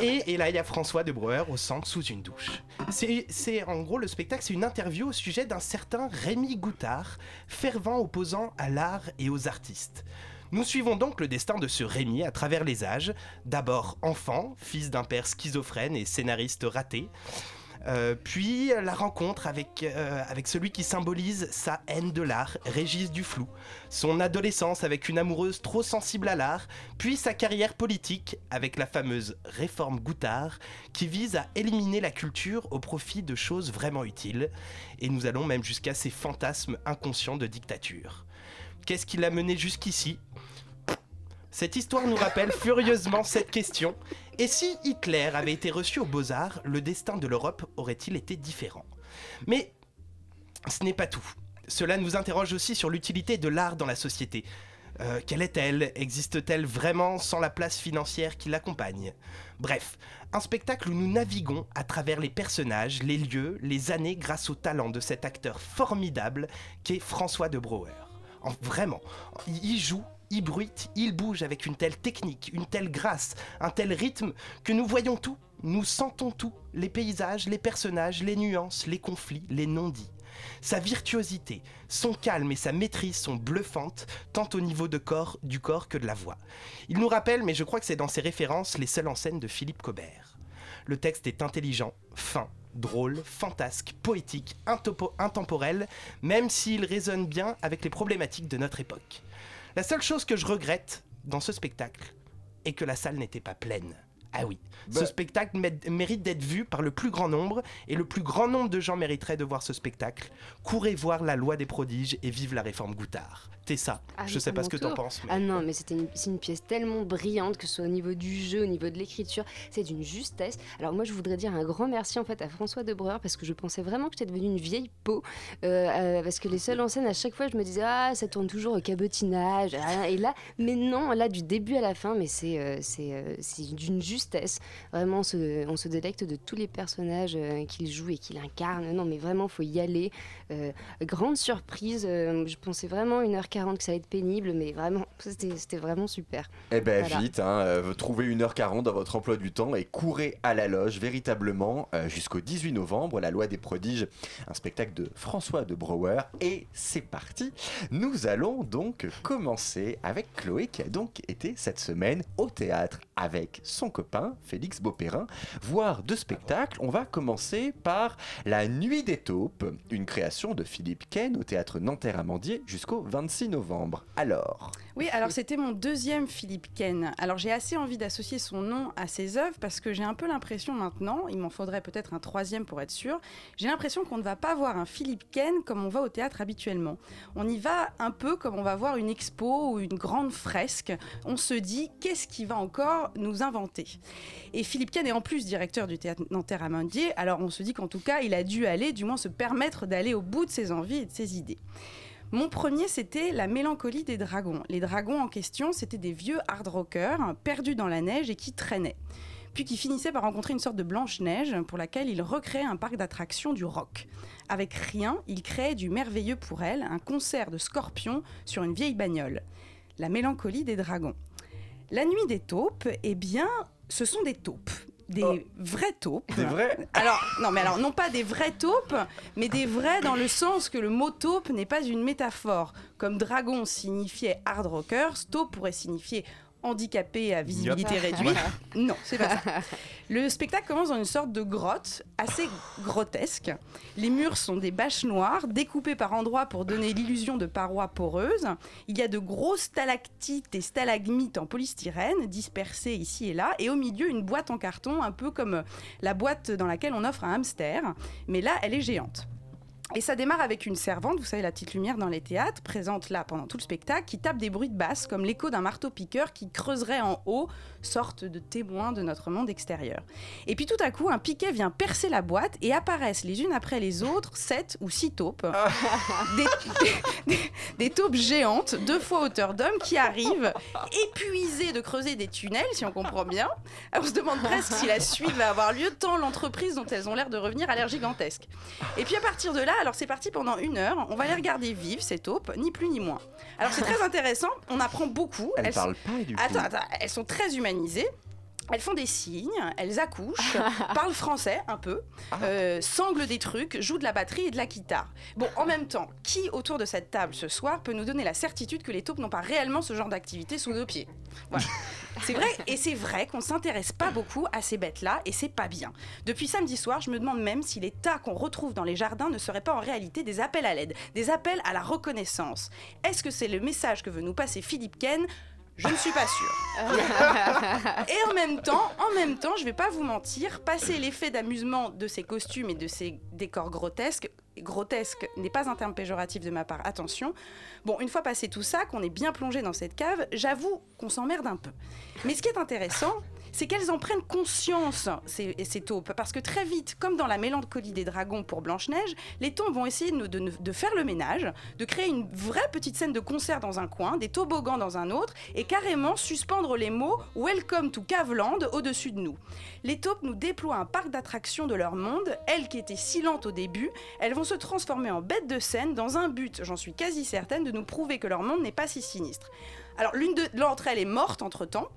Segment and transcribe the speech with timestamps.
[0.00, 2.62] Et, là, il y a François de Breuer au centre sous une douche.
[2.90, 7.98] C'est en gros le spectacle, c'est une interview au sujet d'un certain Rémi Goutard, fervent
[7.98, 10.04] opposant à l'art et aux artistes.
[10.52, 13.14] Nous suivons donc le destin de ce Rémi à travers les âges.
[13.44, 17.08] D'abord enfant, fils d'un père schizophrène et scénariste raté.
[17.86, 23.10] Euh, puis la rencontre avec, euh, avec celui qui symbolise sa haine de l'art, Régis
[23.10, 23.48] Duflou,
[23.88, 26.68] son adolescence avec une amoureuse trop sensible à l'art,
[26.98, 30.58] puis sa carrière politique avec la fameuse réforme Goutard
[30.92, 34.50] qui vise à éliminer la culture au profit de choses vraiment utiles,
[34.98, 38.26] et nous allons même jusqu'à ces fantasmes inconscients de dictature.
[38.84, 40.18] Qu'est-ce qui l'a mené jusqu'ici?
[41.50, 43.94] Cette histoire nous rappelle furieusement cette question.
[44.38, 48.84] Et si Hitler avait été reçu aux Beaux-Arts, le destin de l'Europe aurait-il été différent?
[49.46, 49.72] Mais
[50.68, 51.24] ce n'est pas tout.
[51.68, 54.44] Cela nous interroge aussi sur l'utilité de l'art dans la société.
[55.00, 55.92] Euh, quelle est-elle?
[55.94, 59.14] Existe-t-elle vraiment sans la place financière qui l'accompagne?
[59.58, 59.98] Bref,
[60.32, 64.54] un spectacle où nous naviguons à travers les personnages, les lieux, les années grâce au
[64.54, 66.48] talent de cet acteur formidable
[66.84, 67.92] qu'est François de Brouwer.
[68.42, 69.00] En- vraiment,
[69.46, 73.92] il joue, il bruite, il bouge avec une telle technique, une telle grâce, un tel
[73.92, 78.98] rythme que nous voyons tout, nous sentons tout, les paysages, les personnages, les nuances, les
[78.98, 80.10] conflits, les non-dits.
[80.60, 85.58] Sa virtuosité, son calme et sa maîtrise sont bluffantes, tant au niveau de corps, du
[85.58, 86.38] corps que de la voix.
[86.88, 89.40] Il nous rappelle, mais je crois que c'est dans ses références, les seules en scène
[89.40, 90.38] de Philippe Cobert.
[90.86, 94.56] Le texte est intelligent, fin, drôle, fantasque, poétique,
[95.18, 95.88] intemporel,
[96.22, 99.22] même s'il résonne bien avec les problématiques de notre époque.
[99.76, 102.14] La seule chose que je regrette dans ce spectacle
[102.64, 103.94] est que la salle n'était pas pleine.
[104.32, 104.58] Ah oui,
[104.90, 108.22] ce Bah- spectacle mé- mérite d'être vu par le plus grand nombre, et le plus
[108.22, 110.30] grand nombre de gens mériterait de voir ce spectacle.
[110.62, 113.50] Courez voir La Loi des prodiges et vive la réforme Goutard.
[113.70, 115.20] Tessa, Ah, je sais pas ce que t'en penses.
[115.24, 117.88] mais- Ah non, mais c'était une, c'est une pièce tellement brillante, que ce soit au
[117.88, 120.58] niveau du jeu, au niveau de l'écriture, c'est d'une justesse.
[120.80, 123.46] Alors moi, je voudrais dire un grand merci en fait à François Debreur parce que
[123.46, 125.22] je pensais vraiment que j'étais devenue une vieille peau.
[125.62, 128.10] euh, euh, parce que les seuls en scène, à chaque fois, je me disais ah
[128.16, 129.76] ça tourne toujours au cabotinage.
[129.80, 133.12] ah, et là, mais non, là du début à la fin, mais c'est euh, c'est
[133.12, 134.58] euh, c'est d'une justesse.
[134.92, 138.90] Vraiment, on se, on se délecte de tous les personnages qu'il joue et qu'il incarne.
[138.92, 140.10] Non, mais vraiment, faut y aller.
[140.50, 140.72] Euh,
[141.02, 142.04] grande surprise.
[142.06, 146.50] euh, je pensais vraiment 1h40 que ça allait être pénible, mais vraiment, c'était vraiment super.
[146.72, 147.20] Eh ben Voilà.
[147.20, 150.98] vite, hein, euh, trouvez 1h40 dans votre emploi du temps et courez à la loge
[150.98, 154.06] véritablement jusqu'au 18 novembre, la loi des prodiges,
[154.48, 156.20] un spectacle de François de Brouwer.
[156.40, 157.52] Et c'est parti,
[157.90, 163.60] nous allons donc commencer avec Chloé qui a donc été cette semaine au théâtre avec
[163.62, 165.26] son copain Félix Beaupérin,
[165.62, 166.78] voir deux spectacles.
[166.80, 171.80] On va commencer par La Nuit des taupes, une création de Philippe Ken au théâtre
[171.80, 174.06] Nanterre-Amandier jusqu'au 26 novembre.
[174.16, 177.12] Alors Oui, alors c'était mon deuxième Philippe Ken.
[177.18, 180.26] Alors j'ai assez envie d'associer son nom à ses œuvres parce que j'ai un peu
[180.26, 183.20] l'impression maintenant, il m'en faudrait peut-être un troisième pour être sûr,
[183.58, 186.40] j'ai l'impression qu'on ne va pas voir un Philippe Ken comme on va au théâtre
[186.40, 186.96] habituellement.
[187.36, 190.94] On y va un peu comme on va voir une expo ou une grande fresque.
[191.26, 194.00] On se dit qu'est-ce qu'il va encore nous inventer?
[194.54, 197.74] Et Philippe Ken est en plus directeur du théâtre Nanterre Amandier, alors on se dit
[197.74, 200.50] qu'en tout cas il a dû aller, du moins se permettre d'aller au bout de
[200.50, 201.58] ses envies et de ses idées.
[202.32, 204.62] Mon premier, c'était La mélancolie des dragons.
[204.68, 208.52] Les dragons en question, c'était des vieux hard rockers perdus dans la neige et qui
[208.52, 208.96] traînaient.
[209.52, 212.96] Puis qui finissaient par rencontrer une sorte de Blanche-Neige pour laquelle ils recréaient un parc
[212.96, 214.06] d'attractions du rock.
[214.48, 218.94] Avec rien, ils créaient du merveilleux pour elle, un concert de scorpions sur une vieille
[218.94, 219.42] bagnole.
[219.98, 221.16] La mélancolie des dragons.
[221.90, 223.48] La nuit des taupes, eh bien,
[223.88, 224.70] ce sont des taupes.
[225.10, 226.30] Des vraies taupes.
[226.36, 226.44] Des
[226.94, 228.94] Alors, non, mais alors, non pas des vraies taupes,
[229.36, 232.72] mais des vrais dans le sens que le mot taupe n'est pas une métaphore.
[232.96, 236.24] Comme dragon signifiait hard rockers, taupe pourrait signifier
[236.62, 238.02] handicapé à visibilité Yep.
[238.02, 238.36] réduite.
[238.74, 239.40] Non, c'est pas ça.
[240.08, 242.48] Le spectacle commence dans une sorte de grotte assez
[242.84, 243.50] grotesque.
[243.96, 248.46] Les murs sont des bâches noires découpées par endroits pour donner l'illusion de parois poreuses.
[248.88, 253.70] Il y a de grosses stalactites et stalagmites en polystyrène dispersées ici et là, et
[253.70, 255.62] au milieu une boîte en carton, un peu comme
[256.02, 257.82] la boîte dans laquelle on offre un hamster,
[258.28, 259.26] mais là elle est géante.
[259.94, 263.10] Et ça démarre avec une servante, vous savez, la petite lumière dans les théâtres, présente
[263.10, 266.32] là pendant tout le spectacle, qui tape des bruits de basse comme l'écho d'un marteau-piqueur
[266.32, 267.48] qui creuserait en haut,
[267.82, 270.00] sorte de témoin de notre monde extérieur.
[270.46, 273.52] Et puis tout à coup, un piquet vient percer la boîte et apparaissent les unes
[273.52, 275.46] après les autres sept ou six taupes.
[276.36, 276.44] des,
[277.26, 277.40] des-
[277.78, 280.52] des taupes géantes, deux fois hauteur d'homme, qui arrivent
[281.08, 283.48] épuisées de creuser des tunnels, si on comprend bien.
[283.98, 287.14] On se demande presque si la suite va avoir lieu, tant l'entreprise dont elles ont
[287.14, 288.46] l'air de revenir a l'air gigantesque.
[288.96, 291.34] Et puis à partir de là, alors c'est parti pendant une heure, on va les
[291.34, 293.20] regarder vivre, ces taupes, ni plus ni moins.
[293.58, 295.52] Alors c'est très intéressant, on apprend beaucoup.
[295.56, 296.42] Elles parlent pas, du coup.
[296.42, 298.08] Attends, attends, elles sont très humanisées.
[298.72, 300.56] Elles font des signes, elles accouchent,
[300.94, 302.02] parlent français un peu,
[302.42, 305.10] euh, sanglent des trucs, jouent de la batterie et de la guitare.
[305.36, 308.34] Bon, en même temps, qui autour de cette table ce soir peut nous donner la
[308.34, 311.08] certitude que les taupes n'ont pas réellement ce genre d'activité sous nos pieds?
[311.50, 311.66] Voilà.
[312.22, 315.68] C'est vrai, et c'est vrai qu'on s'intéresse pas beaucoup à ces bêtes-là, et c'est pas
[315.68, 315.92] bien.
[316.26, 319.30] Depuis samedi soir, je me demande même si les tas qu'on retrouve dans les jardins
[319.30, 322.70] ne seraient pas en réalité des appels à l'aide, des appels à la reconnaissance.
[323.04, 325.24] Est-ce que c'est le message que veut nous passer Philippe Ken?
[325.80, 326.54] Je ne suis pas sûre.
[328.08, 331.90] Et en même temps, en même temps, je vais pas vous mentir, passer l'effet d'amusement
[331.90, 336.50] de ces costumes et de ces décors grotesques, grotesque n'est pas un terme péjoratif de
[336.50, 337.34] ma part, attention.
[337.84, 341.08] Bon, une fois passé tout ça, qu'on est bien plongé dans cette cave, j'avoue qu'on
[341.08, 341.70] s'emmerde un peu.
[342.24, 343.14] Mais ce qui est intéressant,
[343.52, 347.92] c'est qu'elles en prennent conscience, ces, taupes, parce que très vite, comme dans la mélancolie
[347.92, 352.28] des dragons pour Blanche-Neige, les taupes vont essayer de, faire le ménage, de créer une
[352.32, 356.16] vraie petite scène de concert dans un coin, des toboggans dans un autre, et carrément
[356.16, 359.36] suspendre les mots Welcome to Caveland au-dessus de nous.
[359.84, 363.46] Les taupes nous déploient un parc d'attractions de leur monde, elles qui étaient si lentes
[363.46, 363.90] au début,
[364.20, 367.64] elles vont se transformer en bêtes de scène dans un but, j'en suis quasi certaine,
[367.64, 369.50] de nous prouver que leur monde n'est pas si sinistre.
[369.98, 371.88] Alors l'une de- l'entre elles est morte entre-temps,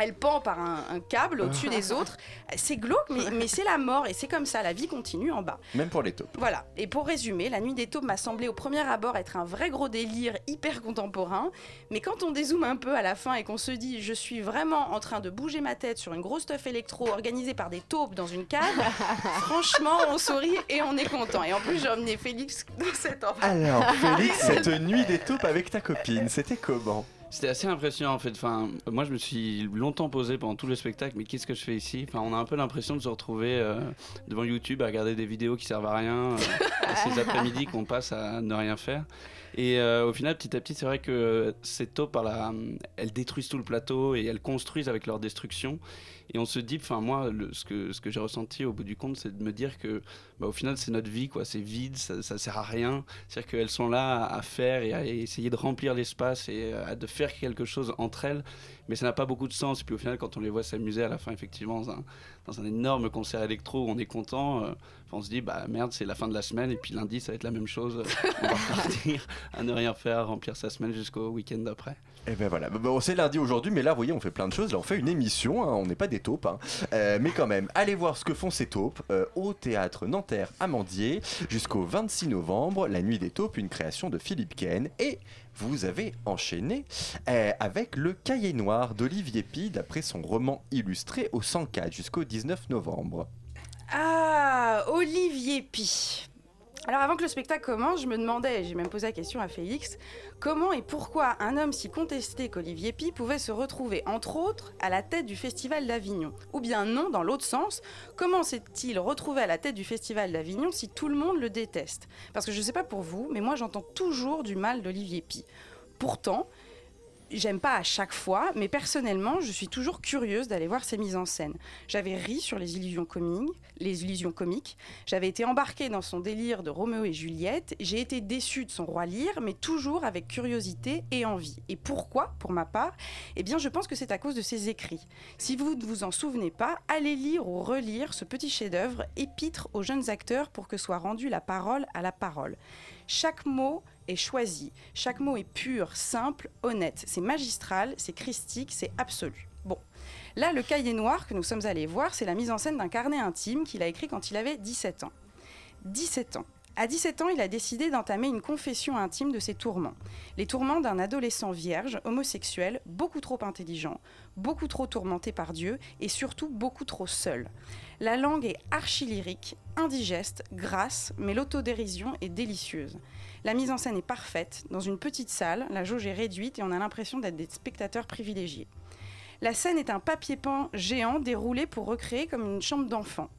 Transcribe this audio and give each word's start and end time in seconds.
Elle 0.00 0.14
pend 0.14 0.40
par 0.40 0.60
un, 0.60 0.84
un 0.90 1.00
câble 1.00 1.40
au-dessus 1.40 1.68
des 1.68 1.92
autres. 1.92 2.16
C'est 2.56 2.76
glauque, 2.76 3.10
mais, 3.10 3.30
mais 3.30 3.48
c'est 3.48 3.64
la 3.64 3.78
mort 3.78 4.06
et 4.06 4.14
c'est 4.14 4.26
comme 4.26 4.46
ça, 4.46 4.62
la 4.62 4.72
vie 4.72 4.88
continue 4.88 5.32
en 5.32 5.42
bas. 5.42 5.58
Même 5.74 5.90
pour 5.90 6.02
les 6.02 6.12
taupes. 6.12 6.34
Voilà, 6.38 6.64
et 6.76 6.86
pour 6.86 7.06
résumer, 7.06 7.50
La 7.50 7.60
Nuit 7.60 7.74
des 7.74 7.86
Taupes 7.86 8.04
m'a 8.04 8.16
semblé 8.16 8.48
au 8.48 8.52
premier 8.52 8.80
abord 8.80 9.16
être 9.16 9.36
un 9.36 9.44
vrai 9.44 9.68
gros 9.70 9.88
délire 9.88 10.34
hyper 10.46 10.80
contemporain, 10.80 11.50
mais 11.90 12.00
quand 12.00 12.22
on 12.22 12.30
dézoome 12.30 12.64
un 12.64 12.76
peu 12.76 12.94
à 12.94 13.02
la 13.02 13.14
fin 13.14 13.34
et 13.34 13.44
qu'on 13.44 13.58
se 13.58 13.70
dit 13.70 14.00
je 14.00 14.12
suis 14.12 14.40
vraiment 14.40 14.92
en 14.94 15.00
train 15.00 15.20
de 15.20 15.28
bouger 15.30 15.60
ma 15.60 15.74
tête 15.74 15.98
sur 15.98 16.14
une 16.14 16.22
grosse 16.22 16.42
stuff 16.42 16.66
électro 16.66 17.08
organisée 17.08 17.54
par 17.54 17.68
des 17.68 17.80
taupes 17.80 18.14
dans 18.14 18.26
une 18.26 18.46
cave, 18.46 18.62
franchement 19.42 19.98
on 20.08 20.16
sourit 20.18 20.56
et 20.68 20.80
on 20.82 20.96
est 20.96 21.08
content. 21.08 21.42
Et 21.44 21.52
en 21.52 21.60
plus 21.60 21.80
j'ai 21.82 21.88
emmené 21.88 22.16
Félix 22.16 22.64
dans 22.78 22.94
cette 22.94 23.24
enfant. 23.24 23.40
Alors, 23.42 23.84
Félix, 23.94 24.38
cette 24.46 24.68
nuit 24.80 25.04
des 25.04 25.18
taupes 25.18 25.44
avec 25.44 25.70
ta 25.70 25.80
copine, 25.80 26.28
c'était 26.28 26.56
comment? 26.56 27.04
C'était 27.30 27.48
assez 27.48 27.66
impressionnant 27.66 28.14
en 28.14 28.18
fait. 28.18 28.30
Enfin, 28.30 28.70
moi 28.90 29.04
je 29.04 29.12
me 29.12 29.18
suis 29.18 29.62
longtemps 29.74 30.08
posé 30.08 30.38
pendant 30.38 30.56
tout 30.56 30.66
le 30.66 30.74
spectacle, 30.74 31.14
mais 31.16 31.24
qu'est-ce 31.24 31.46
que 31.46 31.54
je 31.54 31.62
fais 31.62 31.76
ici? 31.76 32.06
Enfin, 32.08 32.20
on 32.20 32.32
a 32.32 32.38
un 32.38 32.44
peu 32.46 32.56
l'impression 32.56 32.96
de 32.96 33.00
se 33.02 33.08
retrouver 33.08 33.54
euh, 33.58 33.80
devant 34.28 34.44
YouTube 34.44 34.80
à 34.82 34.86
regarder 34.86 35.14
des 35.14 35.26
vidéos 35.26 35.56
qui 35.56 35.66
servent 35.66 35.86
à 35.86 35.96
rien, 35.96 36.14
euh, 36.32 36.36
ces 37.04 37.20
après-midi 37.20 37.66
qu'on 37.66 37.84
passe 37.84 38.12
à 38.12 38.40
ne 38.40 38.54
rien 38.54 38.76
faire. 38.78 39.04
Et 39.56 39.78
euh, 39.78 40.06
au 40.06 40.12
final, 40.12 40.36
petit 40.38 40.56
à 40.56 40.60
petit, 40.60 40.74
c'est 40.74 40.86
vrai 40.86 41.00
que 41.00 41.54
ces 41.62 41.86
taupes, 41.86 42.12
par 42.12 42.22
la- 42.22 42.52
elles 42.96 43.12
détruisent 43.12 43.48
tout 43.48 43.56
le 43.58 43.64
plateau 43.64 44.14
et 44.14 44.24
elles 44.24 44.40
construisent 44.40 44.88
avec 44.88 45.06
leur 45.06 45.18
destruction. 45.20 45.78
Et 46.32 46.38
on 46.38 46.44
se 46.46 46.58
dit, 46.60 46.78
enfin 46.80 47.00
moi, 47.00 47.30
le- 47.30 47.52
ce 47.52 47.64
que, 47.64 47.92
ce 47.92 48.00
que 48.00 48.10
j'ai 48.10 48.20
ressenti 48.20 48.64
au 48.64 48.72
bout 48.72 48.84
du 48.84 48.96
compte, 48.96 49.16
c'est 49.16 49.36
de 49.36 49.42
me 49.44 49.52
dire 49.52 49.78
que, 49.78 50.02
bah, 50.40 50.46
au 50.46 50.52
final, 50.52 50.76
c'est 50.76 50.90
notre 50.90 51.10
vie, 51.10 51.28
quoi. 51.28 51.44
C'est 51.44 51.60
vide, 51.60 51.96
ça, 51.96 52.22
ça 52.22 52.38
sert 52.38 52.58
à 52.58 52.62
rien. 52.62 53.04
C'est-à-dire 53.28 53.50
qu'elles 53.50 53.70
sont 53.70 53.88
là 53.88 54.24
à 54.24 54.42
faire 54.42 54.82
et 54.82 54.92
à 54.92 55.04
essayer 55.04 55.50
de 55.50 55.56
remplir 55.56 55.94
l'espace 55.94 56.48
et 56.48 56.72
à 56.72 56.94
de 56.94 57.06
faire 57.06 57.32
quelque 57.32 57.64
chose 57.64 57.94
entre 57.98 58.24
elles, 58.24 58.44
mais 58.88 58.96
ça 58.96 59.06
n'a 59.06 59.12
pas 59.12 59.26
beaucoup 59.26 59.48
de 59.48 59.52
sens. 59.52 59.80
Et 59.80 59.84
puis 59.84 59.94
au 59.94 59.98
final, 59.98 60.18
quand 60.18 60.36
on 60.36 60.40
les 60.40 60.50
voit 60.50 60.62
s'amuser 60.62 61.02
à 61.02 61.08
la 61.08 61.18
fin, 61.18 61.32
effectivement, 61.32 61.80
dans 61.80 61.90
un, 61.90 62.04
dans 62.46 62.60
un 62.60 62.64
énorme 62.64 63.10
concert 63.10 63.42
électro 63.42 63.84
où 63.86 63.90
on 63.90 63.98
est 63.98 64.06
content, 64.06 64.64
euh, 64.64 64.72
on 65.12 65.22
se 65.22 65.30
dit, 65.30 65.40
bah 65.40 65.64
merde, 65.68 65.92
c'est 65.92 66.04
la 66.04 66.14
fin 66.14 66.28
de 66.28 66.34
la 66.34 66.42
semaine 66.42 66.70
et 66.70 66.76
puis 66.76 66.94
lundi, 66.94 67.20
ça 67.20 67.32
va 67.32 67.36
être 67.36 67.44
la 67.44 67.50
même 67.50 67.66
chose. 67.66 68.02
on 68.42 68.46
va 68.46 68.54
repartir 68.54 69.26
à 69.52 69.62
ne 69.62 69.72
rien 69.72 69.94
faire, 69.94 70.26
remplir 70.26 70.56
sa 70.56 70.70
semaine 70.70 70.92
jusqu'au 70.92 71.28
week-end 71.30 71.58
d'après. 71.58 71.96
Et 72.26 72.34
ben 72.34 72.48
voilà, 72.48 72.68
bon, 72.68 73.00
c'est 73.00 73.14
lundi 73.14 73.38
aujourd'hui, 73.38 73.72
mais 73.72 73.82
là, 73.82 73.92
vous 73.92 73.96
voyez, 73.96 74.12
on 74.12 74.20
fait 74.20 74.30
plein 74.30 74.48
de 74.48 74.52
choses. 74.52 74.70
Là, 74.72 74.78
on 74.78 74.82
fait 74.82 74.98
une 74.98 75.08
émission, 75.08 75.62
hein, 75.62 75.72
on 75.72 75.86
n'est 75.86 75.94
pas 75.94 76.08
des 76.08 76.20
taupes. 76.20 76.44
hein. 76.44 76.58
Euh, 76.92 77.18
mais 77.18 77.30
quand 77.30 77.46
même, 77.46 77.68
allez 77.74 77.94
voir 77.94 78.18
ce 78.18 78.24
que 78.24 78.34
font 78.34 78.50
ces 78.50 78.66
taupes 78.66 79.00
euh, 79.10 79.24
au 79.34 79.54
théâtre 79.54 80.06
Nanterre 80.06 80.52
Amandier 80.60 81.22
jusqu'au 81.48 81.84
26 81.84 82.28
novembre, 82.28 82.86
La 82.86 83.00
Nuit 83.00 83.18
des 83.18 83.30
taupes, 83.30 83.56
une 83.56 83.70
création 83.70 84.10
de 84.10 84.18
Philippe 84.18 84.54
Ken. 84.56 84.90
Et 84.98 85.20
vous 85.58 85.84
avez 85.84 86.14
enchaîné 86.24 86.84
euh, 87.28 87.52
avec 87.58 87.96
Le 87.96 88.12
Cahier 88.12 88.52
Noir 88.52 88.94
d'Olivier 88.94 89.42
Pi, 89.42 89.70
d'après 89.70 90.02
son 90.02 90.22
roman 90.22 90.62
illustré 90.70 91.28
au 91.32 91.42
104 91.42 91.92
jusqu'au 91.92 92.24
19 92.24 92.70
novembre. 92.70 93.28
Ah, 93.92 94.84
Olivier 94.88 95.62
Pi. 95.62 96.28
Alors 96.86 97.02
avant 97.02 97.16
que 97.16 97.22
le 97.22 97.28
spectacle 97.28 97.62
commence, 97.64 98.00
je 98.00 98.06
me 98.06 98.16
demandais, 98.16 98.64
j'ai 98.64 98.74
même 98.74 98.88
posé 98.88 99.06
la 99.06 99.12
question 99.12 99.40
à 99.40 99.48
Félix, 99.48 99.98
comment 100.40 100.72
et 100.72 100.80
pourquoi 100.80 101.36
un 101.40 101.58
homme 101.58 101.72
si 101.72 101.90
contesté 101.90 102.48
qu'Olivier 102.48 102.92
Pi 102.92 103.12
pouvait 103.12 103.38
se 103.38 103.52
retrouver, 103.52 104.02
entre 104.06 104.36
autres, 104.36 104.72
à 104.80 104.88
la 104.88 105.02
tête 105.02 105.26
du 105.26 105.36
Festival 105.36 105.86
d'Avignon? 105.86 106.32
Ou 106.54 106.60
bien 106.60 106.86
non, 106.86 107.10
dans 107.10 107.22
l'autre 107.22 107.44
sens, 107.44 107.82
comment 108.16 108.42
s'est-il 108.42 108.98
retrouvé 108.98 109.42
à 109.42 109.46
la 109.46 109.58
tête 109.58 109.74
du 109.74 109.84
Festival 109.84 110.32
d'Avignon 110.32 110.70
si 110.72 110.88
tout 110.88 111.08
le 111.08 111.16
monde 111.16 111.38
le 111.38 111.50
déteste? 111.50 112.08
Parce 112.32 112.46
que 112.46 112.52
je 112.52 112.58
ne 112.58 112.62
sais 112.62 112.72
pas 112.72 112.84
pour 112.84 113.02
vous, 113.02 113.28
mais 113.32 113.42
moi 113.42 113.54
j'entends 113.54 113.84
toujours 113.94 114.42
du 114.42 114.56
mal 114.56 114.80
d'Olivier 114.80 115.20
Pi. 115.20 115.44
Pourtant, 115.98 116.48
J'aime 117.30 117.60
pas 117.60 117.76
à 117.76 117.82
chaque 117.82 118.14
fois, 118.14 118.52
mais 118.54 118.68
personnellement, 118.68 119.40
je 119.40 119.52
suis 119.52 119.68
toujours 119.68 120.00
curieuse 120.00 120.48
d'aller 120.48 120.66
voir 120.66 120.82
ses 120.82 120.96
mises 120.96 121.14
en 121.14 121.26
scène. 121.26 121.54
J'avais 121.86 122.16
ri 122.16 122.40
sur 122.40 122.58
les 122.58 122.76
illusions 122.76 123.04
comiques, 123.04 123.52
comiques. 124.34 124.78
J'avais 125.04 125.28
été 125.28 125.44
embarquée 125.44 125.90
dans 125.90 126.00
son 126.00 126.20
délire 126.20 126.62
de 126.62 126.70
Roméo 126.70 127.04
et 127.04 127.12
Juliette. 127.12 127.76
J'ai 127.80 128.00
été 128.00 128.22
déçue 128.22 128.64
de 128.64 128.70
son 128.70 128.86
roi 128.86 129.04
Lear, 129.04 129.42
mais 129.42 129.52
toujours 129.52 130.04
avec 130.04 130.26
curiosité 130.26 131.04
et 131.10 131.26
envie. 131.26 131.58
Et 131.68 131.76
pourquoi, 131.76 132.34
pour 132.38 132.50
ma 132.50 132.64
part? 132.64 132.96
Eh 133.36 133.42
bien, 133.42 133.58
je 133.58 133.68
pense 133.68 133.86
que 133.86 133.94
c'est 133.94 134.10
à 134.10 134.18
cause 134.18 134.34
de 134.34 134.42
ses 134.42 134.70
écrits. 134.70 135.06
Si 135.36 135.56
vous 135.56 135.74
ne 135.74 135.84
vous 135.84 136.04
en 136.04 136.10
souvenez 136.10 136.50
pas, 136.50 136.78
allez 136.88 137.14
lire 137.14 137.46
ou 137.46 137.62
relire 137.62 138.14
ce 138.14 138.24
petit 138.24 138.48
chef-d'œuvre, 138.48 139.04
épître 139.16 139.68
aux 139.74 139.82
jeunes 139.82 140.08
acteurs 140.08 140.48
pour 140.48 140.66
que 140.66 140.78
soit 140.78 140.98
rendue 140.98 141.28
la 141.28 141.42
parole 141.42 141.84
à 141.92 142.00
la 142.00 142.12
parole. 142.12 142.56
Chaque 143.06 143.44
mot 143.44 143.82
est 144.08 144.72
chaque 144.94 145.20
mot 145.20 145.36
est 145.36 145.44
pur, 145.44 145.96
simple, 145.96 146.50
honnête. 146.62 147.04
C'est 147.06 147.20
magistral, 147.20 147.94
c'est 147.96 148.12
christique, 148.12 148.72
c'est 148.72 148.90
absolu. 148.98 149.48
Bon, 149.64 149.78
là, 150.36 150.52
le 150.52 150.62
cahier 150.62 150.94
noir 150.94 151.26
que 151.26 151.34
nous 151.34 151.42
sommes 151.42 151.66
allés 151.66 151.86
voir, 151.86 152.14
c'est 152.14 152.24
la 152.24 152.34
mise 152.34 152.50
en 152.50 152.58
scène 152.58 152.78
d'un 152.78 152.88
carnet 152.88 153.18
intime 153.18 153.64
qu'il 153.64 153.82
a 153.82 153.86
écrit 153.86 154.08
quand 154.08 154.30
il 154.30 154.36
avait 154.36 154.56
17 154.56 155.04
ans. 155.04 155.12
17 155.84 156.36
ans. 156.36 156.44
À 156.80 156.86
17 156.86 157.22
ans, 157.22 157.28
il 157.28 157.40
a 157.40 157.48
décidé 157.48 157.90
d'entamer 157.90 158.28
une 158.28 158.40
confession 158.40 158.96
intime 158.96 159.32
de 159.32 159.40
ses 159.40 159.54
tourments. 159.54 159.94
Les 160.36 160.46
tourments 160.46 160.80
d'un 160.80 161.00
adolescent 161.00 161.50
vierge, 161.50 162.00
homosexuel, 162.04 162.80
beaucoup 162.86 163.20
trop 163.20 163.38
intelligent, 163.42 164.00
beaucoup 164.36 164.68
trop 164.68 164.86
tourmenté 164.86 165.32
par 165.32 165.52
Dieu 165.52 165.80
et 166.00 166.06
surtout 166.06 166.48
beaucoup 166.48 166.84
trop 166.84 167.08
seul. 167.08 167.50
La 167.98 168.16
langue 168.16 168.44
est 168.44 168.58
archi-lyrique, 168.70 169.56
indigeste, 169.74 170.44
grasse, 170.52 171.12
mais 171.18 171.34
l'autodérision 171.34 172.12
est 172.20 172.28
délicieuse. 172.28 172.96
La 173.44 173.54
mise 173.54 173.70
en 173.70 173.78
scène 173.78 173.96
est 173.96 174.02
parfaite. 174.02 174.64
Dans 174.70 174.80
une 174.80 174.98
petite 174.98 175.30
salle, 175.30 175.66
la 175.70 175.84
jauge 175.84 176.06
est 176.06 176.12
réduite 176.12 176.58
et 176.58 176.62
on 176.62 176.72
a 176.72 176.78
l'impression 176.78 177.18
d'être 177.18 177.36
des 177.36 177.48
spectateurs 177.48 178.06
privilégiés. 178.06 178.66
La 179.40 179.54
scène 179.54 179.78
est 179.78 179.90
un 179.90 180.00
papier 180.00 180.36
peint 180.36 180.68
géant 180.72 181.20
déroulé 181.20 181.66
pour 181.66 181.86
recréer 181.86 182.26
comme 182.26 182.44
une 182.44 182.62
chambre 182.62 182.88
d'enfant. 182.88 183.30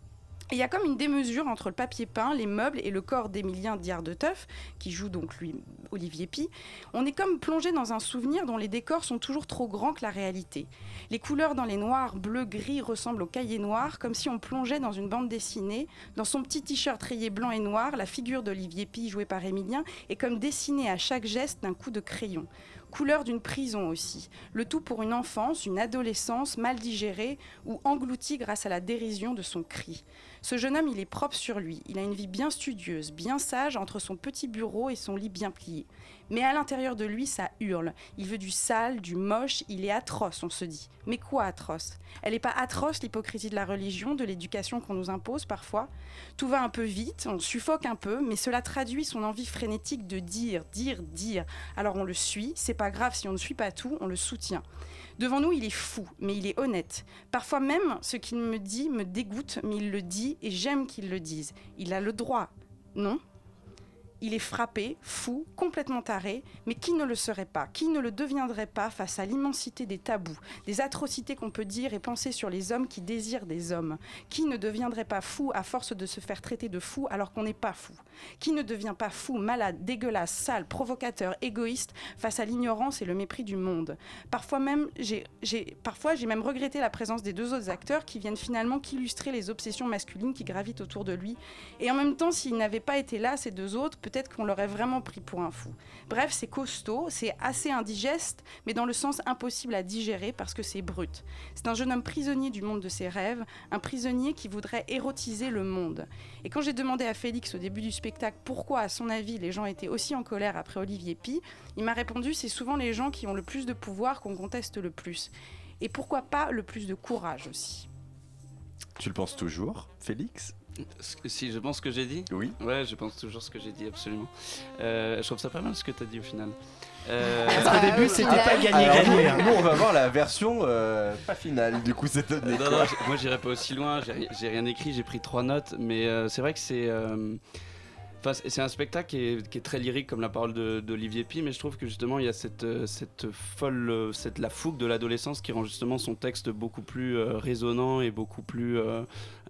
Il 0.52 0.58
y 0.58 0.64
a 0.64 0.68
comme 0.68 0.84
une 0.84 0.98
démesure 0.98 1.46
entre 1.46 1.70
le 1.70 1.76
papier 1.76 2.08
peint, 2.08 2.34
les 2.34 2.48
meubles 2.48 2.80
et 2.84 2.90
le 2.90 3.02
corps 3.02 3.30
d'Émilien 3.30 3.76
Diardeteuf, 3.76 4.48
qui 4.80 4.90
joue 4.90 5.08
donc 5.08 5.38
lui 5.38 5.54
Olivier 5.92 6.26
Pi. 6.26 6.50
On 6.94 7.06
est 7.06 7.12
comme 7.12 7.38
plongé 7.38 7.72
dans 7.72 7.94
un 7.94 8.00
souvenir 8.00 8.48
dont 8.48 8.58
les 8.58 8.68
décors 8.68 9.04
sont 9.04 9.20
toujours 9.20 9.46
trop 9.46 9.68
grands 9.68 9.94
que 9.94 10.02
la 10.02 10.10
réalité. 10.10 10.66
Les 11.12 11.20
couleurs 11.20 11.54
dans 11.54 11.66
les 11.66 11.78
noirs, 11.78 12.16
bleus, 12.16 12.46
gris 12.46 12.82
ressemblent 12.82 13.22
au 13.22 13.28
cahier 13.28 13.60
noir, 13.60 14.00
comme 14.00 14.16
si 14.16 14.28
on 14.28 14.40
plongeait 14.40 14.80
dans 14.80 14.92
une 14.92 15.08
bande 15.08 15.30
dessinée. 15.30 15.88
Dans 16.16 16.26
son 16.26 16.42
petit 16.42 16.64
t-shirt 16.64 17.02
rayé 17.04 17.30
blanc 17.30 17.52
et 17.52 17.60
noir, 17.60 17.96
la 17.96 18.08
figure 18.08 18.42
d'Olivier 18.42 18.88
Pi, 18.88 19.10
jouée 19.10 19.26
par 19.26 19.46
Émilien, 19.46 19.84
est 20.10 20.16
comme 20.16 20.40
dessinée 20.40 20.90
à 20.90 20.98
chaque 20.98 21.28
geste 21.28 21.62
d'un 21.62 21.76
coup 21.76 21.92
de 21.92 22.00
crayon. 22.00 22.48
Couleur 22.90 23.24
d'une 23.24 23.40
prison 23.40 23.88
aussi. 23.90 24.30
Le 24.54 24.66
tout 24.66 24.82
pour 24.82 25.04
une 25.04 25.14
enfance, 25.14 25.68
une 25.68 25.78
adolescence 25.78 26.58
mal 26.58 26.78
digérée 26.78 27.38
ou 27.68 27.80
engloutie 27.84 28.40
grâce 28.40 28.66
à 28.66 28.70
la 28.70 28.80
dérision 28.80 29.36
de 29.36 29.44
son 29.44 29.62
cri. 29.62 30.04
Ce 30.42 30.58
jeune 30.58 30.78
homme, 30.78 30.88
il 30.88 31.00
est 31.00 31.06
propre 31.06 31.36
sur 31.36 31.60
lui. 31.60 31.82
Il 31.88 32.00
a 32.00 32.04
une 32.04 32.14
vie 32.14 32.28
bien 32.28 32.50
studieuse, 32.50 33.12
bien 33.12 33.40
sage 33.40 33.78
entre 33.78 34.00
son 34.00 34.16
petit 34.16 34.48
bureau 34.48 34.90
et 34.90 34.96
son 34.96 35.16
lit 35.16 35.30
bien 35.30 35.52
plié. 35.52 35.86
Mais 36.30 36.44
à 36.44 36.54
l'intérieur 36.54 36.96
de 36.96 37.06
lui, 37.06 37.26
ça 37.26 37.50
hurle. 37.60 37.94
Il 38.18 38.28
veut 38.28 38.38
du 38.38 38.52
sale, 38.52 39.02
du 39.02 39.16
moche, 39.16 39.64
il 39.68 39.84
est 39.84 39.92
atroce, 39.92 40.44
on 40.44 40.50
se 40.50 40.64
dit. 40.64 40.90
Mais 41.08 41.18
quoi 41.18 41.44
atroce? 41.44 41.98
Elle 42.22 42.34
n'est 42.34 42.40
pas 42.40 42.52
atroce 42.52 43.02
l'hypocrisie 43.02 43.50
de 43.50 43.56
la 43.56 43.66
religion, 43.66 44.14
de 44.14 44.24
l'éducation 44.24 44.80
qu'on 44.80 44.94
nous 44.94 45.10
impose 45.10 45.46
parfois? 45.46 45.90
Tout 46.38 46.48
va 46.48 46.62
un 46.62 46.70
peu 46.70 46.84
vite, 46.84 47.28
on 47.30 47.40
suffoque 47.40 47.86
un 47.88 47.96
peu, 47.96 48.22
mais 48.22 48.36
cela 48.36 48.62
traduit 48.62 49.06
son 49.06 49.24
envie 49.24 49.48
frénétique 49.48 50.06
de 50.06 50.20
dire, 50.20 50.66
dire, 50.72 51.02
dire. 51.02 51.46
Alors 51.76 51.96
on 51.96 52.04
le 52.04 52.14
suit, 52.14 52.54
c'est 52.56 52.76
pas 52.76 52.92
grave 52.92 53.16
si 53.16 53.28
on 53.28 53.34
ne 53.34 53.38
suit 53.38 53.56
pas 53.56 53.72
tout, 53.72 53.98
on 54.00 54.06
le 54.06 54.16
soutient. 54.16 54.62
Devant 55.20 55.42
nous, 55.42 55.52
il 55.52 55.66
est 55.66 55.70
fou, 55.70 56.08
mais 56.20 56.36
il 56.36 56.48
est 56.48 56.58
honnête. 56.58 57.06
Parfois 57.30 57.60
même, 57.60 57.98
ce 58.02 58.16
qu'il 58.16 58.38
me 58.38 58.58
dit 58.58 58.90
me 58.90 59.04
dégoûte, 59.04 59.60
mais 59.64 59.76
il 59.76 59.92
le 59.92 60.02
dit 60.02 60.38
et 60.42 60.50
j'aime 60.50 60.88
qu'il 60.88 61.10
le 61.10 61.20
dise. 61.20 61.52
Il 61.78 61.94
a 61.94 62.00
le 62.00 62.14
droit, 62.14 62.50
non? 62.96 63.20
Il 64.22 64.34
est 64.34 64.40
frappé, 64.40 64.98
fou, 65.02 65.46
complètement 65.56 66.02
taré, 66.02 66.44
mais 66.66 66.76
qui 66.76 66.94
ne 66.94 67.04
le 67.04 67.16
serait 67.16 67.46
pas 67.46 67.68
Qui 67.68 67.88
ne 67.88 68.00
le 68.00 68.12
deviendrait 68.12 68.66
pas 68.68 68.90
face 68.90 69.20
à 69.20 69.26
l'immensité 69.26 69.86
des 69.86 69.98
tabous, 69.98 70.38
des 70.66 70.82
atrocités 70.82 71.36
qu'on 71.36 71.52
peut 71.52 71.66
dire 71.66 71.94
et 71.94 72.00
penser 72.00 72.32
sur 72.32 72.50
les 72.50 72.72
hommes 72.72 72.88
qui 72.88 73.02
désirent 73.02 73.46
des 73.46 73.72
hommes. 73.72 73.98
Qui 74.30 74.46
ne 74.46 74.58
deviendrait 74.58 75.06
pas 75.06 75.22
fou 75.22 75.52
à 75.54 75.64
force 75.64 75.96
de 75.96 76.06
se 76.06 76.20
faire 76.20 76.42
traiter 76.42 76.70
de 76.70 76.80
fou 76.80 77.08
alors 77.10 77.32
qu'on 77.32 77.44
n'est 77.44 77.54
pas 77.54 77.74
fou? 77.74 77.94
Qui 78.40 78.52
ne 78.52 78.62
devient 78.62 78.96
pas 78.98 79.10
fou, 79.10 79.38
malade, 79.38 79.86
dégueulasse, 79.86 80.32
sale, 80.32 80.66
provocateur, 80.66 81.36
égoïste 81.42 81.94
face 82.18 82.40
à 82.40 82.46
l'ignorance 82.46 83.02
et 83.02 83.06
le 83.06 83.16
mépris 83.16 83.44
du 83.44 83.56
monde? 83.56 83.98
Parfois 84.32 84.60
j'ai 85.04 86.26
même 86.26 86.42
regretté 86.42 86.80
la 86.80 86.90
présence 86.90 87.24
des 87.24 87.34
deux 87.34 87.54
autres 87.54 87.70
acteurs 87.70 88.06
qui 88.06 88.20
viennent 88.20 88.38
finalement 88.38 88.80
qu'illustrer 88.80 89.32
les 89.32 89.50
obsessions 89.50 89.88
masculines 89.88 90.34
qui 90.34 90.44
gravitent 90.44 90.82
autour 90.82 91.06
de 91.06 91.14
lui. 91.14 91.38
Et 91.80 91.90
en 91.90 91.96
même 91.96 92.16
temps, 92.16 92.32
s'ils 92.32 92.58
n'avaient 92.58 92.80
pas 92.80 92.98
été 92.98 93.18
là, 93.20 93.38
ces 93.38 93.52
deux 93.52 93.76
autres, 93.76 93.98
peut-être 94.10 94.36
qu'on 94.36 94.44
l'aurait 94.44 94.68
vraiment 94.68 95.02
pris 95.02 95.22
pour 95.22 95.42
un 95.42 95.52
fou. 95.52 95.74
Bref, 96.10 96.32
c'est 96.32 96.48
costaud, 96.48 97.08
c'est 97.10 97.36
assez 97.40 97.70
indigeste, 97.72 98.44
mais 98.66 98.74
dans 98.74 98.86
le 98.86 98.94
sens 98.94 99.22
impossible 99.26 99.76
à 99.76 99.84
digérer 99.84 100.32
parce 100.32 100.54
que 100.54 100.64
c'est 100.64 100.82
brut. 100.82 101.24
C'est 101.56 101.68
un 101.68 101.74
jeune 101.74 101.92
homme 101.92 102.04
prisonnier 102.04 102.50
du 102.50 102.62
monde 102.62 102.82
de 102.82 102.90
ses 102.90 103.08
rêves, 103.08 103.44
un 103.72 103.80
prisonnier 103.80 104.34
qui 104.34 104.48
voudrait 104.48 104.86
érotiser 104.88 105.50
le 105.50 105.64
monde. 105.64 106.08
Et 106.44 106.50
quand 106.50 106.62
j'ai 106.62 106.74
demandé 106.74 107.06
à 107.06 107.14
Félix 107.14 107.54
au 107.56 107.60
début 107.60 107.82
du 107.82 107.92
spectacle 107.92 108.38
pourquoi, 108.44 108.82
à 108.82 108.90
son 108.90 109.10
avis, 109.10 109.38
les 109.38 109.52
gens 109.52 109.66
étaient 109.66 109.88
aussi 109.88 110.16
en 110.16 110.24
colère 110.24 110.58
après 110.58 110.80
Olivier 110.80 111.16
Pi, 111.16 111.42
il 111.78 111.84
m'a 111.84 111.94
répondu 111.94 112.34
c'est 112.34 112.50
souvent 112.50 112.76
les 112.76 112.94
gens 112.94 113.12
qui 113.12 113.28
ont 113.28 113.34
le 113.34 113.44
plus 113.44 113.66
de 113.66 113.74
pouvoir 113.74 114.22
qu'on 114.22 114.36
conteste 114.36 114.78
le 114.78 114.92
plus. 114.92 115.32
et 115.82 115.90
pourquoi 115.90 116.24
pas 116.24 116.52
le 116.52 116.64
plus 116.64 116.88
de 116.88 116.96
courage 116.96 117.48
aussi 117.48 117.90
Tu 119.00 119.10
le 119.10 119.14
penses 119.14 119.36
toujours, 119.36 119.88
Félix? 120.00 120.56
Si 121.26 121.52
je 121.52 121.60
pense 121.60 121.78
ce 121.78 121.82
que 121.82 121.92
j'ai 121.92 122.06
dit 122.06 122.24
Oui. 122.32 122.52
Ouais, 122.62 122.86
je 122.86 122.96
pense 122.96 123.16
toujours 123.18 123.42
ce 123.42 123.50
que 123.50 123.60
j'ai 123.60 123.72
dit, 123.72 123.88
absolument. 123.88 124.28
Euh, 124.82 125.18
je 125.18 125.26
trouve 125.28 125.38
ça 125.40 125.50
pas 125.50 125.62
mal 125.62 125.76
ce 125.76 125.84
que 125.84 125.92
tu 125.92 126.04
as 126.04 126.06
dit 126.06 126.20
au 126.20 126.24
final. 126.24 126.50
Euh, 127.10 127.48
Parce 127.64 127.80
qu'au 127.80 127.86
début, 127.92 128.10
c'était 128.10 128.30
pas 128.30 128.58
gagné, 128.58 128.86
Alors, 128.86 128.96
gagné. 129.04 129.24
nous, 129.24 129.30
hein. 129.30 129.38
nous, 129.46 129.52
on 129.58 129.62
va 129.62 129.74
voir 129.76 129.94
la 129.94 130.10
version 130.10 130.60
euh, 130.64 131.16
pas 131.26 131.36
finale 131.36 131.82
du 131.84 131.94
coup 131.94 132.08
cette 132.08 132.32
année. 132.32 132.58
Non, 132.58 132.70
non, 132.72 132.78
moi 133.08 133.16
j'irai 133.16 133.38
pas 133.38 133.50
aussi 133.50 133.74
loin, 133.74 134.02
j'ai 134.02 134.12
ri- 134.14 134.28
j'ai 134.40 134.50
rien 134.50 134.66
écrit, 134.66 134.94
j'ai 134.94 135.04
pris 135.04 135.20
trois 135.20 135.44
notes, 135.44 135.76
mais 135.80 136.06
euh, 136.08 136.28
c'est 136.30 136.42
vrai 136.42 136.54
que 136.54 136.60
c'est. 136.60 136.88
euh, 136.90 137.36
Enfin, 138.22 138.34
c'est- 138.34 138.60
un 138.62 138.68
spectacle 138.68 139.08
qui 139.08 139.18
est, 139.18 139.50
qui 139.50 139.60
est 139.60 139.62
très 139.62 139.80
lyrique 139.80 140.06
comme 140.08 140.20
la 140.20 140.28
parole 140.28 140.52
de- 140.54 140.82
d'Olivier 140.82 141.24
Pi, 141.24 141.42
mais 141.42 141.54
je 141.54 141.60
trouve 141.60 141.78
que 141.78 141.86
justement 141.88 142.20
il 142.20 142.26
y 142.26 142.28
a 142.28 142.34
cette, 142.34 142.66
cette 142.86 143.28
folle, 143.32 144.10
cette, 144.12 144.40
la 144.40 144.50
fougue 144.50 144.76
de 144.76 144.86
l'adolescence 144.86 145.40
qui 145.40 145.54
rend 145.54 145.64
justement 145.64 145.98
son 145.98 146.16
texte 146.16 146.50
beaucoup 146.50 146.82
plus 146.82 147.16
euh, 147.18 147.38
résonnant 147.38 148.02
et 148.02 148.12
beaucoup 148.12 148.42
plus 148.42 148.78
euh, 148.78 149.04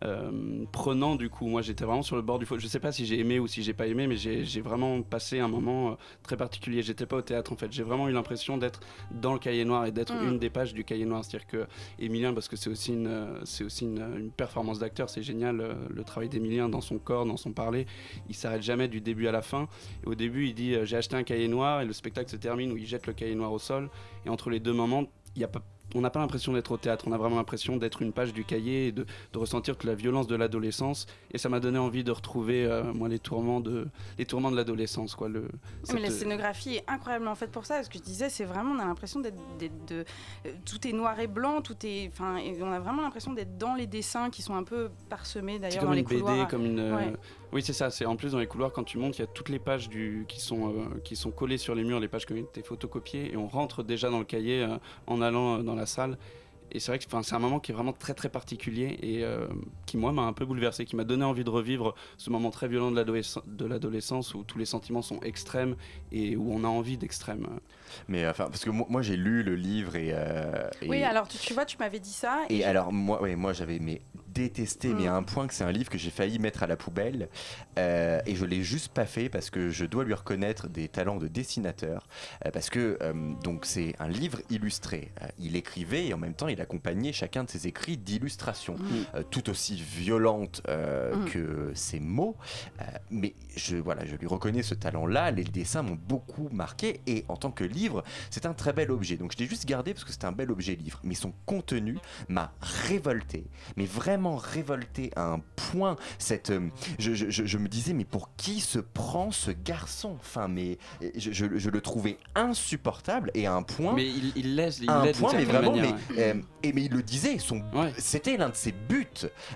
euh, 0.03 0.65
prenant 0.71 1.15
du 1.15 1.29
coup. 1.29 1.47
Moi 1.47 1.61
j'étais 1.61 1.85
vraiment 1.85 2.03
sur 2.03 2.15
le 2.15 2.21
bord 2.21 2.39
du 2.39 2.45
faux. 2.45 2.59
Je 2.59 2.67
sais 2.67 2.79
pas 2.79 2.91
si 2.91 3.05
j'ai 3.05 3.19
aimé 3.19 3.39
ou 3.39 3.47
si 3.47 3.63
j'ai 3.63 3.73
pas 3.73 3.87
aimé, 3.87 4.07
mais 4.07 4.17
j'ai 4.17 4.61
vraiment 4.61 5.01
passé 5.01 5.39
un 5.39 5.47
moment 5.47 5.91
euh, 5.91 5.95
très 6.23 6.37
particulier. 6.37 6.81
J'étais 6.81 7.05
pas 7.05 7.17
au 7.17 7.21
théâtre 7.21 7.51
en 7.51 7.55
fait, 7.55 7.71
j'ai 7.71 7.83
vraiment 7.83 8.07
eu 8.09 8.11
l'impression 8.11 8.57
d'être 8.57 8.81
dans 9.11 9.33
le 9.33 9.39
cahier 9.39 9.65
noir 9.65 9.85
et 9.85 9.91
d'être 9.91 10.13
Mm. 10.13 10.27
une 10.27 10.39
des 10.39 10.49
pages 10.49 10.73
du 10.73 10.83
cahier 10.83 11.05
noir. 11.05 11.23
C'est-à-dire 11.23 11.47
que 11.47 11.67
Emilien, 11.99 12.33
parce 12.33 12.47
que 12.47 12.55
c'est 12.55 12.69
aussi 12.69 12.93
une, 12.93 13.07
euh, 13.07 13.39
c'est 13.45 13.63
aussi 13.63 13.85
une, 13.85 13.99
une 14.17 14.31
performance 14.31 14.79
d'acteur, 14.79 15.09
c'est 15.09 15.23
génial 15.23 15.77
le 15.89 16.03
travail 16.03 16.29
d'Emilien 16.29 16.69
dans 16.69 16.81
son 16.81 16.97
corps, 16.97 17.25
dans 17.25 17.37
son 17.37 17.51
parler. 17.51 17.85
Il 18.27 18.35
s'arrête 18.35 18.61
jamais 18.61 18.87
du 18.87 19.01
début 19.01 19.27
à 19.27 19.31
la 19.31 19.41
fin. 19.41 19.67
Et 20.03 20.07
au 20.07 20.15
début, 20.15 20.47
il 20.47 20.53
dit 20.53 20.75
euh, 20.75 20.85
j'ai 20.85 20.97
acheté 20.97 21.15
un 21.15 21.23
cahier 21.23 21.47
noir 21.47 21.81
et 21.81 21.85
le 21.85 21.93
spectacle 21.93 22.29
se 22.29 22.35
termine 22.35 22.71
où 22.71 22.77
il 22.77 22.85
jette 22.85 23.07
le 23.07 23.13
cahier 23.13 23.35
noir 23.35 23.51
au 23.51 23.59
sol. 23.59 23.89
Et 24.25 24.29
entre 24.29 24.49
les 24.49 24.59
deux 24.59 24.73
moments, 24.73 25.05
il 25.35 25.41
y 25.41 25.45
a 25.45 25.47
pas 25.47 25.61
on 25.95 26.01
n'a 26.01 26.09
pas 26.09 26.19
l'impression 26.19 26.53
d'être 26.53 26.71
au 26.71 26.77
théâtre, 26.77 27.05
on 27.07 27.11
a 27.11 27.17
vraiment 27.17 27.37
l'impression 27.37 27.77
d'être 27.77 28.01
une 28.01 28.11
page 28.13 28.33
du 28.33 28.43
cahier 28.45 28.87
et 28.87 28.91
de, 28.91 29.05
de 29.33 29.37
ressentir 29.39 29.75
toute 29.75 29.87
la 29.87 29.95
violence 29.95 30.27
de 30.27 30.35
l'adolescence. 30.35 31.07
Et 31.31 31.37
ça 31.37 31.49
m'a 31.49 31.59
donné 31.59 31.79
envie 31.79 32.03
de 32.03 32.11
retrouver, 32.11 32.65
euh, 32.65 32.83
moi, 32.93 33.07
les 33.09 33.19
tourments 33.19 33.59
de, 33.59 33.87
les 34.17 34.25
tourments 34.25 34.51
de 34.51 34.55
l'adolescence. 34.55 35.15
Quoi, 35.15 35.29
le, 35.29 35.41
Oui, 35.41 35.47
Mais 35.93 35.99
la 36.01 36.09
cette- 36.09 36.19
scénographie 36.19 36.75
est 36.75 36.83
incroyablement 36.87 37.35
faite 37.35 37.51
pour 37.51 37.65
ça. 37.65 37.81
Ce 37.83 37.89
que 37.89 37.97
je 37.97 38.03
disais, 38.03 38.29
c'est 38.29 38.45
vraiment, 38.45 38.75
on 38.75 38.79
a 38.79 38.85
l'impression 38.85 39.19
d'être, 39.19 39.37
de, 39.59 40.05
euh, 40.45 40.51
tout 40.65 40.87
est 40.87 40.93
noir 40.93 41.19
et 41.19 41.27
blanc, 41.27 41.61
tout 41.61 41.75
est, 41.83 42.09
enfin, 42.11 42.37
et 42.37 42.57
on 42.61 42.71
a 42.71 42.79
vraiment 42.79 43.01
l'impression 43.01 43.33
d'être 43.33 43.57
dans 43.57 43.75
les 43.75 43.87
dessins 43.87 44.29
qui 44.29 44.41
sont 44.41 44.55
un 44.55 44.63
peu 44.63 44.89
parsemés 45.09 45.59
d'ailleurs 45.59 45.83
dans 45.85 45.91
les 45.91 46.01
une 46.01 46.05
BD, 46.07 46.19
couloirs. 46.21 46.47
comme 46.47 46.65
une. 46.65 46.79
euh, 46.79 46.95
Ouais. 46.95 47.13
Oui, 47.51 47.63
c'est 47.63 47.73
ça. 47.73 47.89
C'est 47.89 48.05
en 48.05 48.15
plus 48.15 48.33
dans 48.33 48.37
les 48.37 48.45
couloirs 48.45 48.71
quand 48.71 48.83
tu 48.83 48.99
montes, 48.99 49.17
il 49.17 49.21
y 49.21 49.23
a 49.23 49.27
toutes 49.27 49.49
les 49.49 49.57
pages 49.57 49.89
du 49.89 50.25
qui 50.27 50.39
sont 50.39 50.69
euh, 50.69 50.99
qui 51.03 51.15
sont 51.15 51.31
collées 51.31 51.57
sur 51.57 51.73
les 51.73 51.83
murs, 51.83 51.99
les 51.99 52.07
pages 52.07 52.27
qui 52.27 52.33
ont 52.33 52.37
été 52.37 52.61
photocopiées, 52.61 53.33
et 53.33 53.37
on 53.37 53.47
rentre 53.47 53.81
déjà 53.81 54.11
dans 54.11 54.19
le 54.19 54.25
cahier 54.25 54.61
euh, 54.61 54.77
en 55.07 55.19
allant 55.19 55.57
euh, 55.57 55.63
dans 55.63 55.73
la 55.73 55.78
salle. 55.85 56.17
Et 56.71 56.79
c'est 56.79 56.91
vrai 56.91 56.99
que 56.99 57.05
c'est 57.23 57.33
un 57.33 57.39
moment 57.39 57.59
qui 57.59 57.71
est 57.71 57.75
vraiment 57.75 57.93
très 57.93 58.13
très 58.13 58.29
particulier 58.29 58.99
et 59.01 59.23
euh, 59.23 59.47
qui 59.87 59.97
moi 59.97 60.11
m'a 60.11 60.21
un 60.21 60.33
peu 60.33 60.45
bouleversé, 60.45 60.85
qui 60.85 60.95
m'a 60.95 61.03
donné 61.03 61.23
envie 61.23 61.43
de 61.43 61.49
revivre 61.49 61.95
ce 62.17 62.29
moment 62.29 62.51
très 62.51 62.67
violent 62.67 62.91
de 62.91 62.95
l'adolescence- 62.95 63.43
de 63.47 63.65
l'adolescence 63.65 64.35
où 64.35 64.43
tous 64.43 64.59
les 64.59 64.65
sentiments 64.65 65.01
sont 65.01 65.19
extrêmes 65.21 65.75
et 66.11 66.35
où 66.35 66.53
on 66.53 66.63
a 66.63 66.67
envie 66.67 66.97
d'extrême. 66.97 67.47
Mais 68.07 68.27
enfin, 68.27 68.45
parce 68.45 68.63
que 68.63 68.69
moi, 68.69 68.85
moi, 68.89 69.01
j'ai 69.01 69.17
lu 69.17 69.43
le 69.43 69.55
livre 69.55 69.95
et. 69.95 70.09
euh, 70.13 70.69
et- 70.81 70.89
Oui, 70.89 71.03
alors 71.03 71.27
tu, 71.27 71.37
tu 71.37 71.53
vois, 71.53 71.65
tu 71.65 71.77
m'avais 71.77 71.99
dit 71.99 72.11
ça. 72.13 72.41
Et 72.49 72.63
alors 72.63 72.91
moi, 72.91 73.21
ouais, 73.21 73.35
moi 73.35 73.53
j'avais 73.53 73.79
mais 73.79 74.01
détesté, 74.27 74.93
mais 74.93 75.07
à 75.07 75.15
un 75.15 75.23
point 75.23 75.47
que 75.47 75.53
c'est 75.53 75.63
un 75.63 75.71
livre 75.71 75.89
que 75.89 75.97
j'ai 75.97 76.11
failli 76.11 76.37
mettre 76.39 76.61
à 76.63 76.67
la 76.67 76.77
poubelle 76.77 77.29
euh, 77.77 78.21
et 78.27 78.35
je 78.35 78.45
l'ai 78.45 78.61
juste 78.63 78.89
pas 78.89 79.05
fait 79.05 79.27
parce 79.27 79.49
que 79.49 79.69
je 79.69 79.85
dois 79.85 80.03
lui 80.03 80.13
reconnaître 80.13 80.67
des 80.69 80.87
talents 80.87 81.17
de 81.17 81.27
dessinateur 81.27 82.07
euh, 82.45 82.51
parce 82.51 82.69
que 82.69 82.97
euh, 83.01 83.13
donc 83.43 83.65
c'est 83.65 83.95
un 83.99 84.07
livre 84.07 84.39
illustré. 84.51 85.11
Euh, 85.21 85.27
il 85.39 85.55
écrivait 85.55 86.05
et 86.07 86.13
en 86.13 86.17
même 86.17 86.35
temps 86.35 86.47
il 86.47 86.61
accompagnait 86.61 87.11
chacun 87.11 87.43
de 87.43 87.49
ses 87.49 87.67
écrits 87.67 87.97
d'illustrations 87.97 88.75
euh, 89.15 89.23
tout 89.29 89.49
aussi 89.49 89.75
violentes 89.75 90.61
euh, 90.67 91.15
Mm. 91.15 91.25
que 91.25 91.71
ses 91.73 91.99
mots, 91.99 92.35
Euh, 92.81 92.83
mais 93.09 93.33
je 93.55 93.77
voilà, 93.77 94.05
je 94.05 94.15
lui 94.15 94.27
reconnais 94.27 94.61
ce 94.63 94.75
talent-là. 94.75 95.31
Les 95.31 95.43
dessins 95.43 95.81
m'ont 95.81 95.97
beaucoup 96.07 96.49
marqué 96.51 97.01
et 97.07 97.25
en 97.29 97.35
tant 97.35 97.51
que 97.51 97.63
livre, 97.63 97.78
c'est 98.29 98.45
un 98.45 98.53
très 98.53 98.73
bel 98.73 98.91
objet. 98.91 99.15
Donc 99.17 99.31
je 99.33 99.37
l'ai 99.37 99.47
juste 99.47 99.65
gardé 99.65 99.93
parce 99.93 100.03
que 100.03 100.11
c'est 100.11 100.25
un 100.25 100.31
bel 100.31 100.51
objet 100.51 100.75
livre, 100.75 100.99
mais 101.03 101.15
son 101.15 101.33
contenu 101.45 101.97
m'a 102.27 102.51
révolté, 102.61 103.45
mais 103.77 103.85
vraiment 103.85 104.35
révolté 104.35 105.11
à 105.15 105.25
un 105.33 105.39
point. 105.55 105.95
Cette, 106.17 106.49
euh, 106.49 106.69
je, 106.97 107.13
je- 107.13 107.29
je- 107.29 107.45
je 107.45 107.57
me 107.57 107.67
disais 107.67 107.93
mais 107.93 108.05
pour 108.05 108.35
qui 108.35 108.59
se 108.59 108.79
prend 108.79 109.31
ce 109.31 109.51
garçon? 109.51 110.15
Enfin 110.19 110.47
mais 110.47 110.77
je, 111.15 111.45
le 111.69 111.81
trouvais 111.81 112.17
insupportable 112.35 113.31
et 113.33 113.45
à 113.47 113.53
un 113.53 113.63
point. 113.63 113.93
Mais 113.93 114.07
il, 114.07 114.31
il 114.35 114.55
laisse, 114.55 114.79
il 114.81 114.89
à 114.89 114.99
un 115.01 115.11
point, 115.11 115.33
mais 115.33 115.45
vraiment, 115.45 115.71
manière, 115.71 115.95
mais, 116.09 116.15
ouais. 116.15 116.23
euh, 116.35 116.41
et 116.63 116.73
mais 116.73 116.83
il 116.83 116.91
le 116.91 117.03
disait, 117.03 117.37
son, 117.39 117.61
c'était 117.97 118.37
l'un 118.37 118.49
de 118.49 118.55
ses 118.55 118.71
buts. 118.71 119.05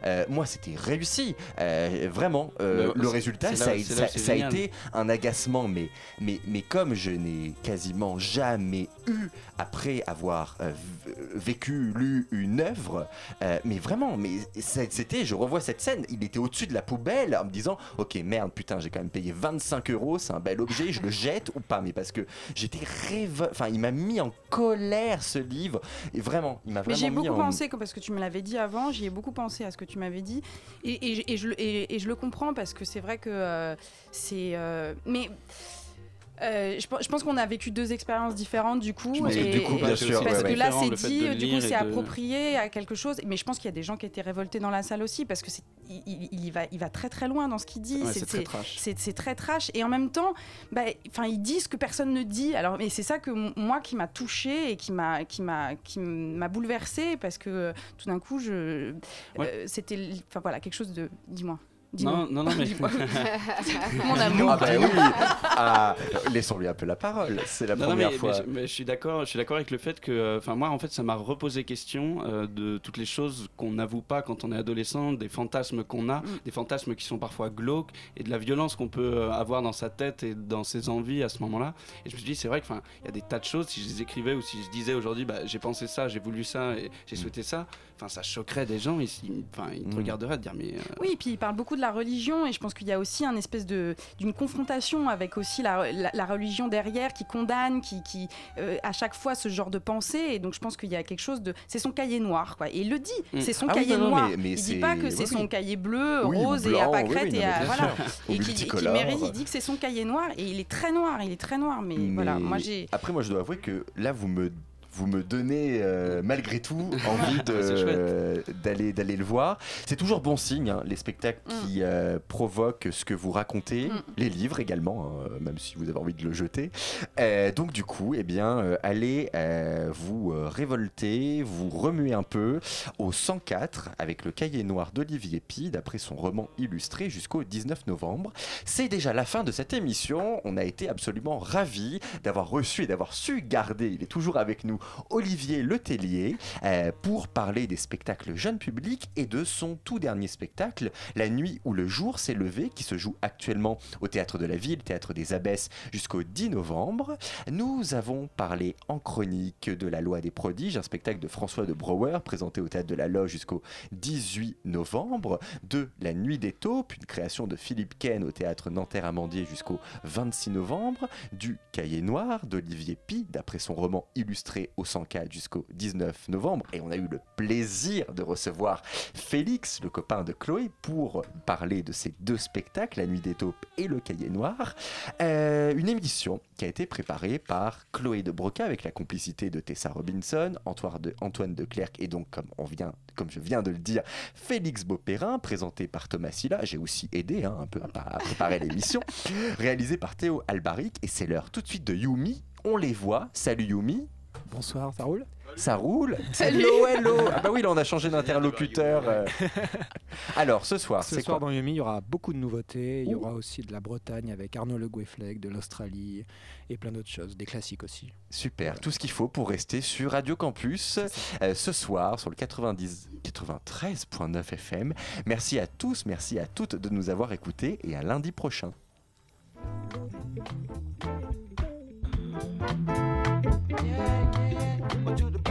Euh, 0.06 0.26
moi, 0.30 0.46
c'était 0.46 0.76
réussi, 0.76 1.36
vraiment. 1.58 2.52
le 2.60 3.08
résultat, 3.08 3.56
ça, 3.56 3.76
là 3.76 4.08
ça- 4.08 4.32
a 4.32 4.36
été 4.36 4.72
un 4.94 5.10
agacement, 5.10 5.68
mais, 5.68 5.90
mais, 6.22 6.40
mais 6.48 6.62
comme 6.62 6.94
je 6.94 7.12
n'ai 7.12 7.54
quasiment 7.64 8.13
jamais 8.18 8.88
eu, 9.08 9.30
après 9.58 10.04
avoir 10.08 10.58
euh, 10.62 10.72
vécu, 11.36 11.92
lu 11.96 12.28
une 12.32 12.62
œuvre, 12.62 13.08
euh, 13.42 13.60
mais 13.66 13.78
vraiment, 13.78 14.18
mais 14.18 14.40
c'était, 14.60 15.26
je 15.26 15.36
revois 15.36 15.60
cette 15.62 15.82
scène, 15.82 16.06
il 16.10 16.24
était 16.24 16.40
au-dessus 16.40 16.68
de 16.68 16.74
la 16.74 16.82
poubelle 16.82 17.36
en 17.36 17.46
me 17.46 17.50
disant, 17.50 17.78
ok, 17.98 18.16
merde, 18.24 18.52
putain, 18.52 18.80
j'ai 18.80 18.90
quand 18.90 19.00
même 19.00 19.10
payé 19.10 19.32
25 19.32 19.90
euros, 19.92 20.18
c'est 20.18 20.34
un 20.34 20.40
bel 20.40 20.62
objet, 20.62 20.92
je 20.92 21.02
le 21.02 21.10
jette 21.12 21.52
ou 21.56 21.60
pas, 21.60 21.82
mais 21.82 21.94
parce 21.94 22.12
que 22.12 22.26
j'étais 22.56 22.86
révo... 23.10 23.46
Enfin, 23.52 23.68
il 23.68 23.80
m'a 23.80 23.92
mis 23.92 24.20
en 24.22 24.32
colère 24.50 25.24
ce 25.24 25.40
livre, 25.40 25.82
et 26.14 26.22
vraiment, 26.22 26.62
il 26.66 26.74
m'a 26.74 26.80
Mais 26.82 26.94
vraiment 26.94 26.98
j'y 26.98 27.06
ai 27.06 27.10
mis 27.10 27.16
beaucoup 27.16 27.42
en... 27.42 27.46
pensé, 27.46 27.70
parce 27.70 27.94
que 27.94 28.00
tu 28.00 28.12
me 28.12 28.20
l'avais 28.20 28.42
dit 28.42 28.58
avant, 28.58 28.92
j'y 28.92 29.06
ai 29.06 29.10
beaucoup 29.10 29.32
pensé 29.32 29.64
à 29.64 29.72
ce 29.72 29.78
que 29.78 29.86
tu 29.86 29.98
m'avais 30.00 30.22
dit. 30.22 30.42
Et, 30.84 30.92
et- 30.94 31.34
et 31.34 31.38
je, 31.38 31.48
le- 31.50 31.60
et- 31.62 31.94
et 31.96 32.00
je 32.00 32.08
le 32.08 32.16
comprends 32.16 32.54
parce 32.54 32.74
que 32.74 32.86
c'est 32.86 33.00
vrai 33.00 33.18
que 33.18 33.30
euh, 33.32 33.76
c'est. 34.12 34.58
mais. 35.06 35.30
Euh, 36.42 36.78
je, 36.80 36.88
pense- 36.88 37.04
je 37.04 37.10
pense 37.10 37.24
qu'on 37.24 37.38
a 37.38 37.46
vécu 37.46 37.70
deux 37.72 37.94
expériences 37.94 38.34
différentes 38.36 38.80
du 38.80 38.94
coup. 38.94 39.14
Je 39.14 39.22
pense 39.22 39.34
que 39.34 39.38
et- 39.40 39.52
du 39.52 39.62
coup, 39.62 39.76
bien 39.76 39.96
sûr, 39.96 40.24
parce 40.24 40.38
ouais, 40.38 40.44
que 40.44 40.48
ouais. 40.50 40.56
là 40.56 40.72
c'est 40.72 41.08
dit, 41.08 41.36
du 41.36 41.48
coup 41.54 41.62
c'est 41.62 41.70
de- 41.70 41.74
approprié 41.76 42.58
à 42.58 42.70
quelque 42.70 42.96
chose. 42.96 43.18
Mais 43.26 43.38
je 43.38 43.44
pense 43.44 43.58
qu'il 43.58 43.66
y 43.66 43.70
a 43.70 43.72
des 43.74 43.84
gens 43.84 43.98
qui 43.98 44.06
étaient 44.06 44.22
révoltés 44.22 44.60
dans 44.60 44.72
la 44.72 44.82
salle 44.84 45.04
aussi 45.04 45.26
parce 45.26 45.42
que 45.42 45.52
c'est, 45.52 45.64
il, 45.90 46.02
il- 46.08 46.30
il 46.32 46.46
y 46.46 46.52
va, 46.52 46.62
il 46.72 46.80
va 46.80 46.90
très 46.90 47.08
très 47.10 47.28
loin 47.28 47.48
dans 47.48 47.58
ce 47.60 47.66
qu'il 47.66 47.82
dit. 47.82 48.02
Ouais, 48.02 48.12
c'est 48.14 48.26
très 48.26 48.44
trash. 48.44 48.76
c'est- 48.78 48.98
c'est 48.98 49.14
très 49.14 49.36
trash. 49.36 49.70
Et 49.74 49.84
en 49.84 49.90
même 49.90 50.10
temps, 50.10 50.34
bah, 50.72 50.82
enfin, 51.10 51.26
il 51.26 51.40
dit 51.42 51.60
ce 51.60 51.68
que 51.70 51.78
personne 51.78 52.14
ne 52.14 52.24
dit. 52.24 52.56
Alors, 52.56 52.78
mais 52.78 52.90
c'est 52.90 53.04
ça 53.04 53.20
que 53.20 53.32
moi 53.60 53.80
qui 53.80 53.96
m'a 53.96 54.08
touché 54.08 54.72
et 54.72 54.76
qui 54.76 54.92
m'a 54.92 55.24
qui 55.26 55.42
m'a 55.44 55.76
qui 55.76 56.00
m'a 56.00 56.48
bouleversé 56.48 57.16
parce 57.18 57.38
que 57.38 57.50
euh, 57.50 57.74
tout 57.98 58.10
d'un 58.10 58.20
coup, 58.20 58.40
je 58.40 58.94
euh, 59.40 59.64
c'était, 59.68 60.10
enfin 60.30 60.40
voilà, 60.42 60.60
quelque 60.60 60.74
chose 60.74 60.94
de. 60.94 61.10
Dis-moi. 61.28 61.60
Non, 62.00 62.28
non, 62.30 62.44
non, 62.44 62.52
mais. 62.58 62.66
Mon 64.06 64.16
amour. 64.20 64.52
Ah 64.52 64.58
bah 64.58 64.68
oui 64.80 64.86
Ah, 65.44 65.96
Laissons-lui 66.32 66.68
un 66.68 66.74
peu 66.74 66.86
la 66.86 66.96
parole, 66.96 67.40
c'est 67.46 67.68
la 67.68 67.76
Non, 67.76 67.82
non, 67.82 67.88
première 67.90 68.12
mais, 68.12 68.18
fois. 68.18 68.32
mais 68.32 68.38
je, 68.38 68.44
mais 68.50 68.62
je 68.68 68.74
suis 68.74 68.86
d'accord, 68.86 69.22
je 69.22 69.26
suis 69.26 69.38
d'accord 69.38 69.58
avec 69.58 69.70
le 69.72 69.78
fait 69.78 70.00
que, 70.00 70.12
euh, 70.12 70.38
enfin 70.40 70.56
moi 70.56 70.70
en 70.70 70.80
fait 70.80 70.92
ça 70.92 71.04
m'a 71.04 71.16
reposé 71.16 71.64
question 71.64 72.24
euh, 72.26 72.48
de 72.48 72.78
toutes 72.80 72.98
les 72.98 73.06
choses 73.06 73.50
qu'on 73.58 73.72
n'avoue 73.72 74.02
pas 74.02 74.22
quand 74.22 74.44
on 74.44 74.52
est 74.52 74.58
adolescent, 74.58 75.14
des 75.14 75.30
fantasmes 75.30 75.84
qu'on 75.84 76.10
a, 76.10 76.24
des 76.46 76.52
fantasmes 76.52 76.96
qui 76.96 77.06
sont 77.06 77.18
parfois 77.20 77.50
glauques 77.50 77.92
et 78.18 78.24
de 78.24 78.30
la 78.30 78.38
violence 78.38 78.76
qu'on 78.76 78.88
peut 78.88 79.14
euh, 79.16 79.32
avoir 79.32 79.62
dans 79.62 79.74
sa 79.74 79.90
tête 79.90 80.24
et 80.24 80.34
dans 80.36 80.64
ses 80.64 80.90
envies 80.90 81.22
à 81.24 81.30
ce 81.30 81.40
moment-là. 81.44 81.74
Et 82.06 82.10
je 82.10 82.16
me 82.16 82.20
suis 82.20 82.28
dit 82.30 82.36
c'est 82.36 82.48
vrai 82.48 82.60
que, 82.62 82.66
enfin 82.66 82.82
il 83.04 83.06
y 83.06 83.10
a 83.10 83.12
des 83.12 83.22
tas 83.22 83.40
de 83.40 83.46
choses 83.46 83.68
si 83.68 83.82
je 83.84 83.88
les 83.88 84.02
écrivais 84.02 84.34
ou 84.34 84.42
si 84.42 84.58
je 84.64 84.70
disais 84.72 84.94
aujourd'hui 84.94 85.26
bah, 85.26 85.46
j'ai 85.46 85.60
pensé 85.60 85.86
ça, 85.88 86.08
j'ai 86.08 86.20
voulu 86.20 86.44
ça 86.44 86.74
et 86.76 86.90
j'ai 87.06 87.16
souhaité 87.16 87.44
ça, 87.44 87.68
enfin 88.04 88.10
ça 88.14 88.22
choquerait 88.22 88.66
des 88.66 88.80
gens, 88.80 89.00
ils, 89.00 89.10
ils- 89.24 89.46
enfin 89.54 89.70
ils 89.74 89.84
te 89.84 89.96
Mm. 89.96 89.98
regarderaient 89.98 90.36
et 90.36 90.38
te 90.38 90.44
dire 90.44 90.54
mais 90.56 90.74
euh, 90.74 90.96
Oui, 91.00 91.10
et 91.14 91.16
puis 91.16 91.32
il 91.32 91.38
parle 91.38 91.56
beaucoup 91.56 91.76
de 91.76 91.82
la 91.82 91.92
religion, 91.92 92.46
et 92.46 92.52
je 92.52 92.60
pense 92.60 92.74
qu'il 92.74 92.88
y 92.88 92.92
a 92.92 93.00
aussi 93.00 93.26
un 93.26 93.36
espèce 93.36 93.66
de 93.66 93.96
d'une 94.20 94.34
confrontation 94.34 95.08
avec 95.10 95.38
aussi 95.38 95.62
la, 95.62 95.92
la- 95.92 96.12
la 96.14 96.26
religion 96.26 96.68
derrière 96.68 97.14
qui 97.14 97.24
condamne, 97.26 97.82
qui, 97.82 98.02
qui 98.04 98.28
euh, 98.58 98.78
à 98.84 98.92
chaque 98.92 99.14
fois 99.16 99.36
ce 99.36 99.48
genre 99.50 99.70
de 99.70 99.78
pensée, 99.80 100.26
et 100.32 100.40
donc 100.40 100.54
je 100.54 100.60
pense 100.60 100.76
qu'il 100.78 100.90
y 100.90 100.96
a 100.96 101.04
quelque 101.04 101.20
chose 101.22 101.42
de, 101.42 101.54
c'est 101.68 101.80
son 101.80 101.92
cahier 101.92 102.20
noir, 102.20 102.58
quoi. 102.58 102.70
Et 102.70 102.80
il 102.82 102.90
le 102.90 103.00
dit, 103.00 103.12
Mm. 103.34 103.40
c'est 103.42 103.54
son 103.54 103.68
Ah 103.70 103.74
oui, 103.76 103.84
cahier 103.86 103.98
non, 103.98 104.10
noir. 104.10 104.30
mais- 104.30 104.38
mais 104.38 104.52
il 104.52 104.62
dit 104.64 104.80
pas 104.80 104.96
que 104.96 105.10
c'est 105.10 105.24
oui, 105.24 105.28
son 105.28 105.42
oui. 105.42 105.50
cahier 105.50 105.76
bleu, 105.76 106.26
Oui, 106.26 106.38
rose 106.38 106.68
et 106.68 106.80
à 106.80 106.88
pâquerette 106.88 107.34
et 107.34 107.44
à 107.44 107.64
voilà, 107.66 107.94
et 108.30 108.38
qui, 108.40 108.66
mérite, 108.90 109.20
il 109.24 109.32
dit 109.32 109.44
que 109.46 109.50
c'est 109.50 109.62
son 109.62 109.76
cahier 109.76 110.04
noir, 110.06 110.30
et 110.38 110.44
il 110.44 110.60
est 110.60 110.68
très 110.70 110.92
noir, 110.92 111.22
il 111.24 111.32
est 111.32 111.40
très 111.40 111.58
noir, 111.58 111.82
mais, 111.82 111.96
voilà, 112.14 112.40
moi 112.40 112.58
j'ai. 112.58 112.88
Après, 112.92 113.14
moi, 113.14 113.22
je 113.22 113.30
dois 113.30 113.40
avouer 113.42 113.58
que 113.58 113.86
là, 113.96 114.12
vous 114.12 114.28
me 114.28 114.52
vous 114.94 115.08
me 115.08 115.24
donnez 115.24 115.80
euh, 115.82 116.22
malgré 116.24 116.60
tout 116.60 116.90
envie 117.08 117.42
euh, 117.50 118.42
d'aller 118.64 118.94
d'aller 118.94 119.16
le 119.16 119.24
voir. 119.24 119.58
C'est 119.86 119.96
toujours 119.96 120.22
bon 120.22 120.38
signe, 120.38 120.70
hein, 120.70 120.84
les 120.86 120.96
spectacles 120.96 121.42
qui 121.66 121.82
euh, 121.82 122.20
provoquent 122.28 122.90
ce 122.92 123.06
que 123.06 123.14
vous 123.14 123.32
racontez, 123.32 123.84
Mm. 123.84 124.02
les 124.18 124.30
livres 124.30 124.60
également, 124.60 125.06
hein, 125.26 125.30
même 125.40 125.58
si 125.58 125.76
vous 125.76 125.90
avez 125.90 125.98
envie 126.00 126.14
de 126.14 126.24
le 126.24 126.34
jeter. 126.34 126.72
Euh, 127.20 127.52
donc 127.52 127.72
du 127.72 127.84
coup, 127.84 128.14
eh 128.16 128.24
bien, 128.24 128.60
euh, 128.60 128.78
allez 128.84 129.30
euh, 129.36 129.90
vous 129.94 130.32
euh, 130.32 130.48
révolter, 130.48 131.44
vous 131.44 131.70
remuer 131.70 132.14
un 132.14 132.24
peu 132.24 132.60
au 133.00 133.12
104 133.12 133.90
avec 133.98 134.26
le 134.26 134.32
cahier 134.32 134.64
noir 134.64 134.92
d'Olivier 134.94 135.40
Pi, 135.40 135.70
d'après 135.70 135.98
son 135.98 136.16
roman 136.16 136.50
illustré 136.58 137.10
jusqu'au 137.10 137.44
19 137.44 137.88
novembre. 137.88 138.32
C'est 138.66 138.88
déjà 138.88 139.14
la 139.14 139.26
fin 139.26 139.44
de 139.44 139.52
cette 139.52 139.74
émission. 139.74 140.42
On 140.46 140.58
a 140.58 140.64
été 140.64 140.90
absolument 140.90 141.40
ravis 141.40 142.00
d'avoir 142.24 142.50
reçu 142.50 142.84
et 142.84 142.88
d'avoir 142.88 143.14
su 143.14 143.42
garder, 143.42 143.90
il 143.90 144.04
est 144.04 144.08
toujours 144.08 144.38
avec 144.38 144.64
nous, 144.64 144.80
Olivier 145.10 145.64
Letellier 145.64 146.38
euh, 146.64 146.92
pour 147.02 147.28
parler 147.28 147.68
des 147.68 147.78
spectacles 147.78 148.36
jeunes 148.36 148.60
publics 148.60 149.10
et 149.16 149.26
de 149.26 149.44
son 149.44 149.78
tout 149.84 150.00
dernier 150.00 150.28
spectacle, 150.28 150.92
La 151.16 151.30
nuit 151.30 151.62
où 151.66 151.74
le 151.74 151.88
jour 151.88 152.20
s'est 152.20 152.34
levé, 152.34 152.70
qui 152.74 152.84
se 152.84 152.98
joue 152.98 153.16
actuellement 153.22 153.78
au 154.02 154.08
Théâtre 154.08 154.38
de 154.38 154.46
la 154.46 154.56
Ville, 154.56 154.84
Théâtre 154.84 155.14
des 155.14 155.34
Abbesses, 155.34 155.70
jusqu'au 155.92 156.24
10 156.24 156.50
novembre. 156.52 157.18
Nous 157.52 157.94
avons 157.94 158.28
parlé 158.36 158.76
en 158.88 159.00
chronique 159.00 159.70
de 159.70 159.88
La 159.88 160.02
Loi 160.02 160.22
des 160.22 160.32
Prodiges, 160.32 160.78
un 160.78 160.84
spectacle 160.84 161.20
de 161.20 161.28
François 161.28 161.66
de 161.66 161.74
Brouwer, 161.74 162.20
présenté 162.24 162.62
au 162.62 162.68
Théâtre 162.68 162.88
de 162.88 162.96
la 162.96 163.08
Loge 163.08 163.32
jusqu'au 163.32 163.62
18 163.92 164.58
novembre, 164.66 165.40
de 165.64 165.90
La 166.00 166.14
Nuit 166.14 166.38
des 166.38 166.52
Taupes, 166.52 166.96
une 166.96 167.06
création 167.06 167.48
de 167.48 167.56
Philippe 167.56 167.98
Ken 167.98 168.24
au 168.24 168.32
Théâtre 168.32 168.70
Nanterre-Amandier 168.70 169.46
jusqu'au 169.46 169.80
26 170.04 170.52
novembre, 170.52 171.10
du 171.32 171.58
Cahier 171.72 172.02
Noir 172.02 172.46
d'Olivier 172.46 172.98
Pi, 173.08 173.26
d'après 173.30 173.60
son 173.60 173.74
roman 173.74 174.06
illustré 174.16 174.70
au 174.78 174.86
104 174.86 175.32
jusqu'au 175.32 175.66
19 175.74 176.30
novembre. 176.30 176.66
Et 176.74 176.82
on 176.82 176.92
a 176.92 176.96
eu 176.96 177.08
le 177.10 177.20
plaisir 177.36 178.12
de 178.14 178.24
recevoir 178.24 178.82
Félix, 178.86 179.82
le 179.82 179.90
copain 179.90 180.24
de 180.24 180.34
Chloé, 180.34 180.70
pour 180.82 181.24
parler 181.46 181.84
de 181.84 181.92
ces 181.92 182.14
deux 182.20 182.38
spectacles, 182.38 183.00
La 183.00 183.08
Nuit 183.08 183.20
des 183.20 183.36
Taupes 183.36 183.66
et 183.78 183.88
Le 183.88 184.00
Cahier 184.00 184.30
Noir. 184.30 184.76
Euh, 185.22 185.74
une 185.76 185.90
émission 185.90 186.42
qui 186.58 186.66
a 186.66 186.68
été 186.68 186.86
préparée 186.86 187.40
par 187.40 187.90
Chloé 187.92 188.24
de 188.24 188.32
Broca 188.32 188.66
avec 188.66 188.84
la 188.84 188.92
complicité 188.92 189.50
de 189.50 189.60
Tessa 189.60 189.90
Robinson, 189.90 190.54
Antoine 190.66 191.02
de, 191.02 191.16
Antoine 191.22 191.56
de 191.56 191.66
Clercq 191.66 192.00
et 192.00 192.08
donc, 192.08 192.30
comme, 192.30 192.48
on 192.58 192.66
vient, 192.66 192.94
comme 193.16 193.30
je 193.30 193.40
viens 193.40 193.62
de 193.62 193.72
le 193.72 193.80
dire, 193.80 194.04
Félix 194.36 194.84
Beaupérin, 194.84 195.40
présenté 195.40 195.88
par 195.88 196.08
Thomas 196.08 196.32
Silla. 196.32 196.60
J'ai 196.64 196.78
aussi 196.78 197.10
aidé 197.12 197.44
hein, 197.44 197.58
un 197.60 197.68
peu 197.68 197.82
à, 197.82 198.16
à 198.16 198.20
préparer 198.20 198.60
l'émission, 198.60 199.02
réalisé 199.58 199.98
par 199.98 200.16
Théo 200.16 200.44
Albaric. 200.48 200.96
Et 201.02 201.08
c'est 201.08 201.28
l'heure 201.28 201.52
tout 201.52 201.62
de 201.62 201.68
suite 201.68 201.84
de 201.84 201.94
Yumi. 201.94 202.44
On 202.64 202.78
les 202.78 202.94
voit. 202.94 203.30
Salut 203.34 203.66
Yumi. 203.66 204.08
Bonsoir, 204.54 204.94
ça 204.94 205.04
roule 205.04 205.26
Ça 205.56 205.76
roule 205.76 206.16
Salut. 206.32 206.60
Hello, 206.62 206.86
hello 206.88 207.18
Ah 207.36 207.40
bah 207.40 207.50
oui, 207.52 207.64
là 207.64 207.72
on 207.72 207.78
a 207.78 207.84
changé 207.84 208.10
d'interlocuteur. 208.10 209.04
euh. 209.08 209.26
Alors, 210.36 210.66
ce 210.66 210.78
soir, 210.78 211.04
Ce 211.04 211.20
soir 211.22 211.40
quoi 211.40 211.48
dans 211.48 211.52
Yumi, 211.54 211.72
il 211.72 211.76
y 211.76 211.82
aura 211.82 212.02
beaucoup 212.02 212.34
de 212.34 212.38
nouveautés. 212.38 213.02
Il 213.02 213.10
y 213.10 213.16
aura 213.16 213.34
aussi 213.34 213.62
de 213.62 213.72
la 213.72 213.80
Bretagne 213.80 214.32
avec 214.32 214.56
Arnaud 214.56 214.78
Le 214.78 214.88
Gouefleg, 214.88 215.40
de 215.40 215.50
l'Australie 215.50 216.24
et 216.70 216.78
plein 216.78 216.92
d'autres 216.92 217.10
choses, 217.10 217.36
des 217.36 217.46
classiques 217.46 217.84
aussi. 217.84 218.14
Super, 218.30 218.80
tout 218.80 218.92
ce 218.92 219.00
qu'il 219.00 219.10
faut 219.12 219.28
pour 219.28 219.50
rester 219.50 219.82
sur 219.82 220.12
Radio 220.12 220.36
Campus 220.36 221.00
euh, 221.42 221.56
ce 221.56 221.72
soir 221.72 222.20
sur 222.20 222.30
le 222.30 222.36
90 222.36 223.10
93.9 223.24 224.54
FM. 224.54 224.94
Merci 225.26 225.58
à 225.60 225.66
tous, 225.66 226.06
merci 226.06 226.38
à 226.38 226.46
toutes 226.46 226.76
de 226.76 226.90
nous 226.90 227.10
avoir 227.10 227.34
écoutés 227.34 227.80
et 227.84 227.96
à 227.96 228.04
lundi 228.04 228.32
prochain. 228.32 228.72
Yeah, 232.34 234.32
yeah. 234.52 235.43